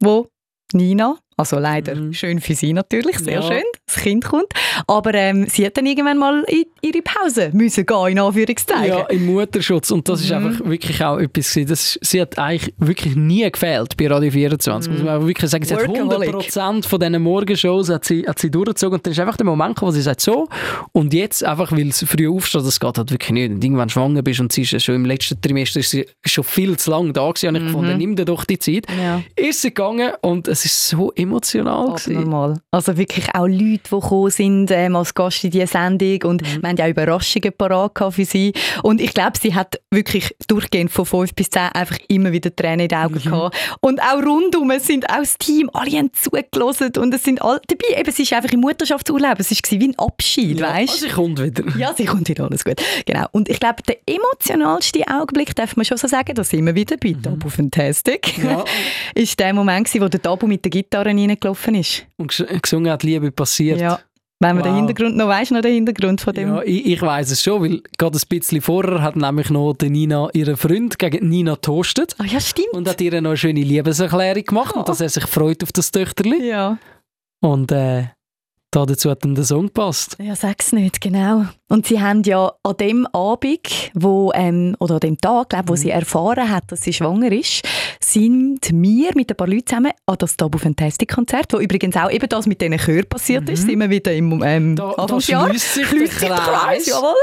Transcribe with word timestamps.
wo 0.00 0.28
Nina, 0.72 1.18
also 1.36 1.58
leider 1.58 1.94
Mhm. 1.94 2.12
schön 2.12 2.40
für 2.40 2.54
sie 2.54 2.72
natürlich, 2.72 3.18
sehr 3.18 3.34
Ja. 3.40 3.42
schön, 3.42 3.62
das 3.86 3.96
Kind 3.96 4.24
kommt, 4.24 4.46
aber 4.86 5.14
ähm, 5.14 5.46
sie 5.48 5.64
hat 5.66 5.76
dann 5.76 5.86
irgendwann 5.86 6.18
mal 6.18 6.44
in 6.48 6.64
ihre 6.82 7.02
Pause 7.02 7.50
müssen 7.52 7.84
gehen, 7.86 8.06
in 8.08 8.18
Anführungszeichen. 8.18 8.86
Ja, 8.88 9.00
im 9.06 9.26
Mutterschutz. 9.26 9.90
Und 9.90 10.08
das 10.08 10.20
ist 10.22 10.30
Mhm. 10.30 10.36
einfach 10.46 10.64
wirklich 10.64 11.04
auch 11.04 11.18
etwas. 11.18 11.58
Das, 11.66 11.98
sie 12.02 12.20
hat 12.20 12.38
eigentlich 12.38 12.74
wirklich 12.78 13.16
nie 13.16 13.48
gefehlt 13.50 13.96
bei 13.96 14.08
Radio 14.08 14.30
24. 14.30 14.92
Muss 14.92 15.02
man 15.02 15.26
wirklich 15.26 15.50
sagen. 15.50 15.64
Sie 15.64 15.74
hat 15.74 15.86
Workaholic. 15.88 16.30
100% 16.34 16.86
von 16.86 17.00
diesen 17.00 17.22
Morgenshows 17.22 17.88
hat 17.90 18.04
sie, 18.04 18.24
hat 18.26 18.38
sie 18.38 18.50
durchgezogen. 18.50 18.94
Und 18.98 19.06
dann 19.06 19.12
ist 19.12 19.20
einfach 19.20 19.36
der 19.36 19.46
Moment 19.46 19.74
gekommen, 19.76 19.88
wo 19.92 19.94
sie 19.94 20.02
sagt, 20.02 20.20
so. 20.20 20.48
Und 20.92 21.12
jetzt 21.14 21.44
einfach, 21.44 21.72
weil 21.72 21.92
sie 21.92 22.06
früh 22.06 22.28
aufsteht, 22.28 22.64
das 22.64 22.80
geht 22.80 22.98
halt 22.98 23.10
wirklich 23.10 23.30
nicht. 23.32 23.50
Und 23.50 23.62
irgendwann 23.64 23.88
schwanger 23.88 24.22
bist 24.22 24.40
und 24.40 24.52
sie 24.52 24.62
ist 24.62 24.82
schon 24.82 24.94
im 24.94 25.04
letzten 25.04 25.40
Trimester 25.40 25.80
ist 25.80 25.90
sie 25.90 26.06
schon 26.24 26.44
viel 26.44 26.76
zu 26.78 26.90
lange 26.90 27.12
da 27.12 27.28
gewesen. 27.30 27.48
Und 27.48 27.56
ich 27.56 27.64
gefunden, 27.64 27.98
nimm 27.98 28.16
dir 28.16 28.24
doch 28.24 28.44
die 28.44 28.58
Zeit. 28.58 28.86
Ja. 29.00 29.22
Ist 29.36 29.62
sie 29.62 29.68
gegangen 29.68 30.12
und 30.22 30.48
es 30.48 30.64
ist 30.64 30.88
so 30.88 31.12
emotional 31.12 31.25
gewesen. 31.30 32.16
Abnormal. 32.16 32.60
Also 32.70 32.96
wirklich 32.96 33.34
auch 33.34 33.46
Leute, 33.46 33.80
die 33.84 33.90
gekommen 33.90 34.30
sind 34.30 34.70
ähm, 34.70 34.96
als 34.96 35.14
Gast 35.14 35.44
in 35.44 35.50
diese 35.50 35.66
Sendung 35.66 36.22
und 36.24 36.42
mhm. 36.42 36.62
wir 36.62 36.68
haben 36.68 36.76
ja 36.76 36.84
auch 36.84 36.90
Überraschungen 36.90 37.52
parat 37.56 38.14
für 38.14 38.24
sie. 38.24 38.52
Und 38.82 39.00
ich 39.00 39.14
glaube, 39.14 39.38
sie 39.40 39.54
hat 39.54 39.80
wirklich 39.90 40.34
durchgehend 40.48 40.90
von 40.90 41.06
5 41.06 41.34
bis 41.34 41.50
10 41.50 41.62
einfach 41.72 41.98
immer 42.08 42.32
wieder 42.32 42.54
Tränen 42.54 42.80
in 42.80 42.88
den 42.88 42.98
Augen 42.98 43.14
mhm. 43.14 43.30
gehabt. 43.30 43.56
Und 43.80 44.00
auch 44.00 44.22
rundum, 44.22 44.70
es 44.70 44.86
sind 44.86 45.08
auch 45.10 45.18
das 45.18 45.38
Team, 45.38 45.70
alle 45.72 45.90
haben 45.92 46.10
zugelassen 46.12 46.92
und 46.98 47.14
es 47.14 47.24
sind 47.24 47.42
alle 47.42 47.60
dabei. 47.66 48.00
Eben, 48.00 48.12
sie 48.12 48.22
ist 48.22 48.32
einfach 48.32 48.52
im 48.52 48.60
Mutterschaftsurlaub, 48.60 49.38
es 49.40 49.50
war 49.50 49.80
wie 49.80 49.88
ein 49.88 49.98
Abschied, 49.98 50.60
ja, 50.60 50.74
weißt? 50.74 51.00
sie 51.00 51.08
kommt 51.08 51.42
wieder. 51.42 51.64
Ja, 51.76 51.92
sie 51.94 52.06
kommt 52.06 52.28
wieder, 52.28 52.44
alles 52.44 52.64
gut. 52.64 52.76
Genau. 53.04 53.26
Und 53.32 53.48
ich 53.48 53.60
glaube, 53.60 53.82
der 53.86 53.98
emotionalste 54.06 55.02
Augenblick, 55.08 55.54
darf 55.54 55.76
man 55.76 55.84
schon 55.84 55.98
so 55.98 56.08
sagen, 56.08 56.34
da 56.34 56.42
sind 56.42 56.64
wir 56.64 56.74
wieder 56.74 56.96
bei 56.96 57.10
mhm. 57.10 57.22
Tabu 57.22 57.48
Fantastic, 57.48 58.38
ja. 58.42 58.64
ist 59.14 59.38
der 59.38 59.52
Moment 59.52 59.86
wo 60.00 60.08
der 60.08 60.20
Tabu 60.20 60.46
mit 60.46 60.64
der 60.64 60.70
Gitarre 60.70 61.14
reingelaufen 61.18 61.74
ist. 61.74 62.06
Und 62.16 62.46
gesungen 62.62 62.90
hat, 62.90 63.02
Liebe 63.02 63.30
passiert. 63.30 63.80
Ja. 63.80 64.00
Wenn 64.38 64.56
man 64.56 64.64
wow. 64.64 64.72
den 64.72 64.76
Hintergrund 64.76 65.16
noch 65.16 65.28
weiss, 65.28 65.50
noch 65.50 65.62
den 65.62 65.72
Hintergrund 65.72 66.20
von 66.20 66.34
dem. 66.34 66.48
Ja, 66.48 66.62
ich, 66.62 66.86
ich 66.86 67.00
weiß 67.00 67.30
es 67.30 67.42
schon, 67.42 67.62
weil 67.62 67.82
gerade 67.96 68.18
ein 68.18 68.28
bisschen 68.28 68.60
vorher 68.60 69.00
hat 69.00 69.16
nämlich 69.16 69.48
noch 69.48 69.72
die 69.72 69.88
Nina 69.88 70.28
ihren 70.34 70.58
Freund 70.58 70.98
gegen 70.98 71.28
Nina 71.28 71.56
toastet. 71.56 72.14
Ah 72.18 72.24
ja, 72.24 72.38
stimmt. 72.38 72.74
Und 72.74 72.86
hat 72.86 73.00
ihr 73.00 73.18
noch 73.22 73.30
eine 73.30 73.36
schöne 73.38 73.62
Liebeserklärung 73.62 74.44
gemacht 74.44 74.74
oh. 74.76 74.80
und 74.80 74.88
dass 74.90 75.00
er 75.00 75.08
sich 75.08 75.24
freut 75.24 75.62
auf 75.62 75.72
das 75.72 75.90
Töchterli. 75.90 76.48
Ja. 76.48 76.76
Und 77.40 77.72
äh, 77.72 78.08
dazu 78.70 79.10
hat 79.10 79.24
dann 79.24 79.34
der 79.34 79.44
Song 79.44 79.66
gepasst. 79.66 80.16
Ja, 80.18 80.36
sag's 80.36 80.72
nicht, 80.72 81.00
genau. 81.00 81.46
Und 81.68 81.86
sie 81.86 82.00
haben 82.00 82.22
ja 82.24 82.52
an 82.62 82.76
dem 82.76 83.06
Abend, 83.06 83.90
wo, 83.94 84.32
ähm, 84.34 84.76
oder 84.78 84.94
an 84.94 85.00
dem 85.00 85.18
Tag, 85.18 85.50
glaub, 85.50 85.68
wo 85.68 85.72
mhm. 85.72 85.76
sie 85.76 85.90
erfahren 85.90 86.50
hat, 86.50 86.70
dass 86.70 86.82
sie 86.82 86.92
schwanger 86.92 87.32
ist, 87.32 87.62
sind 88.00 88.60
wir 88.70 89.10
mit 89.14 89.30
ein 89.30 89.36
paar 89.36 89.48
Leuten 89.48 89.66
zusammen 89.66 89.92
an 90.04 90.16
das 90.18 90.36
Tabu 90.36 90.58
Fantastic 90.58 91.12
Konzert, 91.12 91.52
wo 91.52 91.58
übrigens 91.58 91.96
auch 91.96 92.10
eben 92.10 92.28
das 92.28 92.46
mit 92.46 92.60
diesen 92.60 92.78
Chören 92.78 93.08
passiert 93.08 93.44
mhm. 93.44 93.50
ist, 93.50 93.66
wir 93.66 93.90
wieder 93.90 94.12
im 94.12 94.42
ähm, 94.44 94.76
da, 94.76 94.90
Anfangsjahr. 94.90 95.48
Da 95.48 95.58
sich 95.58 95.88
der 96.20 96.28
Kreis. 96.28 96.86
jawohl. 96.86 97.14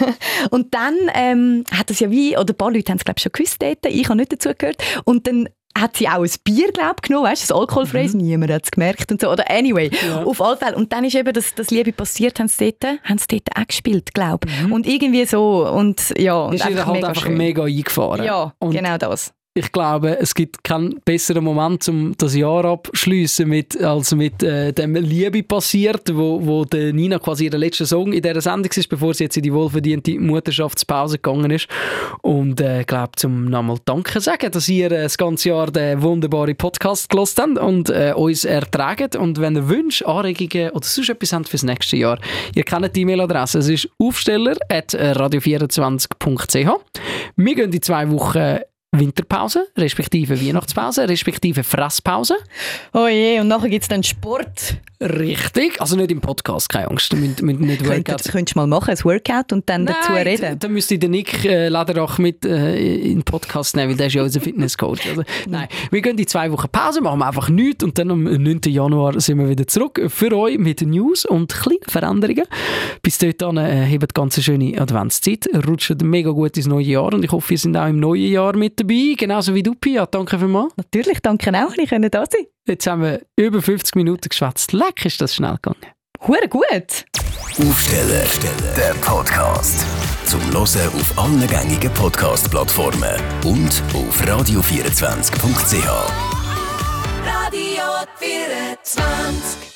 Und 0.50 0.72
dann 0.74 0.94
ähm, 1.14 1.64
hat 1.72 1.90
das 1.90 2.00
ja 2.00 2.10
wie, 2.10 2.36
oder 2.36 2.54
ein 2.54 2.56
paar 2.56 2.70
Leute 2.70 2.90
haben 2.92 2.98
es 2.98 3.04
glaube 3.04 3.18
ich 3.18 3.22
schon 3.22 3.32
gewusst 3.32 3.60
dort, 3.60 3.84
ich 3.86 4.08
habe 4.08 4.16
nicht 4.16 4.32
dazu 4.32 4.50
gehört. 4.56 4.82
Und 5.04 5.26
dann 5.26 5.48
hat 5.80 5.96
sie 5.96 6.08
auch 6.08 6.22
ein 6.22 6.30
Bier, 6.44 6.72
glaub, 6.72 7.02
genommen, 7.02 7.26
weißt 7.26 7.42
du, 7.42 7.48
das 7.48 7.56
alkoholfreies, 7.56 8.14
mhm. 8.14 8.20
niemand 8.20 8.52
hat 8.52 8.64
es 8.64 8.70
gemerkt 8.70 9.10
und 9.10 9.20
so. 9.20 9.30
Oder 9.30 9.50
anyway, 9.50 9.90
ja. 10.06 10.22
auf 10.24 10.40
alle 10.40 10.56
Fälle. 10.56 10.76
Und 10.76 10.92
dann 10.92 11.04
ist 11.04 11.14
eben 11.14 11.32
das, 11.32 11.54
das 11.54 11.70
Liebe 11.70 11.92
passiert, 11.92 12.38
haben 12.38 12.48
sie 12.48 12.74
dort, 12.78 12.98
haben 13.04 13.18
sie 13.18 13.26
dort 13.28 13.56
auch 13.56 13.66
gespielt, 13.66 14.14
glaube 14.14 14.48
mhm. 14.48 14.72
Und 14.72 14.86
irgendwie 14.86 15.24
so, 15.24 15.66
und 15.68 16.14
ja. 16.18 16.36
Und 16.44 16.54
ist 16.54 16.66
einfach, 16.66 16.86
halt 16.86 16.96
mega 16.96 17.08
einfach 17.08 17.28
mega 17.28 17.64
eingefahren. 17.64 18.24
Ja, 18.24 18.54
und 18.58 18.72
genau 18.72 18.98
das 18.98 19.32
ich 19.52 19.72
glaube, 19.72 20.16
es 20.20 20.32
gibt 20.32 20.62
keinen 20.62 21.00
besseren 21.04 21.42
Moment, 21.42 21.88
um 21.88 22.14
das 22.16 22.36
Jahr 22.36 22.64
abschließen 22.64 23.48
mit, 23.48 23.82
als 23.82 24.14
mit 24.14 24.44
äh, 24.44 24.72
dem 24.72 24.94
Liebe 24.94 25.42
passiert, 25.42 26.14
wo, 26.14 26.46
wo 26.46 26.64
der 26.64 26.92
Nina 26.92 27.18
quasi 27.18 27.46
ihr 27.46 27.58
letzter 27.58 27.84
Song 27.84 28.12
in 28.12 28.22
dieser 28.22 28.40
Sendung 28.40 28.70
ist, 28.70 28.88
bevor 28.88 29.12
sie 29.12 29.24
jetzt 29.24 29.36
in 29.36 29.42
die 29.42 29.52
wohlverdiente 29.52 30.20
Mutterschaftspause 30.20 31.18
gegangen 31.18 31.50
ist. 31.50 31.66
Und 32.22 32.60
ich 32.60 32.66
äh, 32.66 32.84
glaube, 32.84 33.10
zum 33.16 33.46
nochmal 33.46 33.78
Danke 33.84 34.20
sagen, 34.20 34.52
dass 34.52 34.68
ihr 34.68 34.92
äh, 34.92 35.02
das 35.02 35.18
ganze 35.18 35.48
Jahr 35.48 35.72
den 35.72 36.00
wunderbaren 36.00 36.54
Podcast 36.54 37.10
gelost 37.10 37.42
habt 37.42 37.58
und 37.58 37.90
äh, 37.90 38.12
uns 38.14 38.44
ertragt. 38.44 39.16
Und 39.16 39.40
wenn 39.40 39.56
ihr 39.56 39.68
Wünsche, 39.68 40.06
Anregungen 40.06 40.70
oder 40.70 40.86
sonst 40.86 41.08
etwas 41.08 41.32
habt 41.32 41.48
fürs 41.48 41.64
nächste 41.64 41.96
Jahr, 41.96 42.20
ihr 42.54 42.62
kennt 42.62 42.94
die 42.94 43.00
E-Mail-Adresse. 43.00 43.58
Es 43.58 43.68
ist 43.68 43.88
aufsteller.radio24.ch. 43.98 46.70
Wir 47.34 47.54
gehen 47.56 47.72
in 47.72 47.82
zwei 47.82 48.08
Wochen 48.10 48.60
Winterpause, 48.92 49.68
respektive 49.76 50.40
Weihnachtspause, 50.40 51.08
respektive 51.08 51.62
Fresspause. 51.62 52.36
Oh 52.92 53.06
je, 53.06 53.40
und 53.40 53.48
nachher 53.48 53.68
gibt 53.68 53.82
es 53.82 53.88
dann 53.88 54.02
Sport. 54.02 54.78
Richtig, 55.02 55.80
also 55.80 55.96
nicht 55.96 56.10
im 56.10 56.20
Podcast, 56.20 56.68
keine 56.68 56.90
Angst. 56.90 57.16
Müsst, 57.16 57.40
müsst 57.40 57.60
nicht 57.60 57.84
Workout. 57.88 58.22
Könntest 58.30 58.54
du 58.54 58.58
mal 58.58 58.66
machen, 58.66 58.90
ein 58.90 59.02
Workout 59.02 59.50
und 59.50 59.66
dann 59.66 59.84
Nein, 59.84 59.96
dazu 59.98 60.12
reden? 60.12 60.58
dann 60.58 60.72
müsste 60.74 60.92
ich 60.92 61.00
den 61.00 61.12
Nick 61.12 61.42
äh, 61.46 61.70
Lederach 61.70 62.18
mit 62.18 62.44
äh, 62.44 62.76
in 62.76 63.20
den 63.20 63.22
Podcast 63.22 63.76
nehmen, 63.76 63.92
weil 63.92 63.96
der 63.96 64.08
ist 64.08 64.14
ja 64.14 64.22
unser 64.22 64.42
Fitnesscoach. 64.42 65.08
Also, 65.08 65.22
nein, 65.48 65.68
wir 65.90 66.02
gehen 66.02 66.18
die 66.18 66.26
zwei 66.26 66.52
Wochen 66.52 66.68
Pause, 66.68 67.00
machen 67.00 67.22
einfach 67.22 67.48
nichts 67.48 67.82
und 67.82 67.98
dann 67.98 68.10
am 68.10 68.24
9. 68.24 68.60
Januar 68.66 69.18
sind 69.18 69.38
wir 69.38 69.48
wieder 69.48 69.66
zurück 69.66 70.02
für 70.08 70.36
euch 70.36 70.58
mit 70.58 70.82
News 70.82 71.24
und 71.24 71.50
kleinen 71.50 71.78
Veränderungen. 71.88 72.44
Bis 73.00 73.16
dahin 73.16 73.56
äh, 73.56 73.88
habt 73.90 74.14
ganz 74.14 74.36
eine 74.36 74.44
schöne 74.44 74.78
Adventszeit, 74.78 75.48
rutscht 75.66 76.02
mega 76.02 76.30
gut 76.30 76.58
ins 76.58 76.66
neue 76.66 76.84
Jahr 76.84 77.14
und 77.14 77.24
ich 77.24 77.32
hoffe, 77.32 77.54
ihr 77.54 77.58
seid 77.58 77.74
auch 77.74 77.88
im 77.88 78.00
neuen 78.00 78.30
Jahr 78.30 78.54
mit 78.54 78.78
dabei, 78.78 79.14
genauso 79.16 79.54
wie 79.54 79.62
du, 79.62 79.74
Pia. 79.74 80.04
Danke 80.04 80.38
vielmals. 80.38 80.74
Natürlich, 80.76 81.20
danke 81.20 81.50
auch, 81.54 81.72
ich 81.74 81.88
konnte 81.88 82.10
da 82.10 82.24
sein. 82.30 82.44
Jetzt 82.66 82.86
haben 82.86 83.02
wir 83.02 83.22
über 83.36 83.62
50 83.62 83.94
Minuten 83.96 84.28
geschwätzt. 84.28 84.72
Leck, 84.72 85.04
ist 85.04 85.20
das 85.20 85.34
schnell 85.34 85.56
gegangen. 85.62 85.86
Hure 86.26 86.48
gut. 86.48 87.04
Aufsteller, 87.58 88.24
der 88.76 88.94
Podcast. 89.00 89.84
Zum 90.26 90.40
Hören 90.52 90.88
auf 90.94 91.18
allen 91.18 91.46
gängigen 91.46 91.92
Podcast-Plattformen 91.94 93.20
und 93.44 93.82
auf 93.94 94.22
radio24.ch. 94.22 95.88
Radio 97.24 97.82
24 98.18 99.69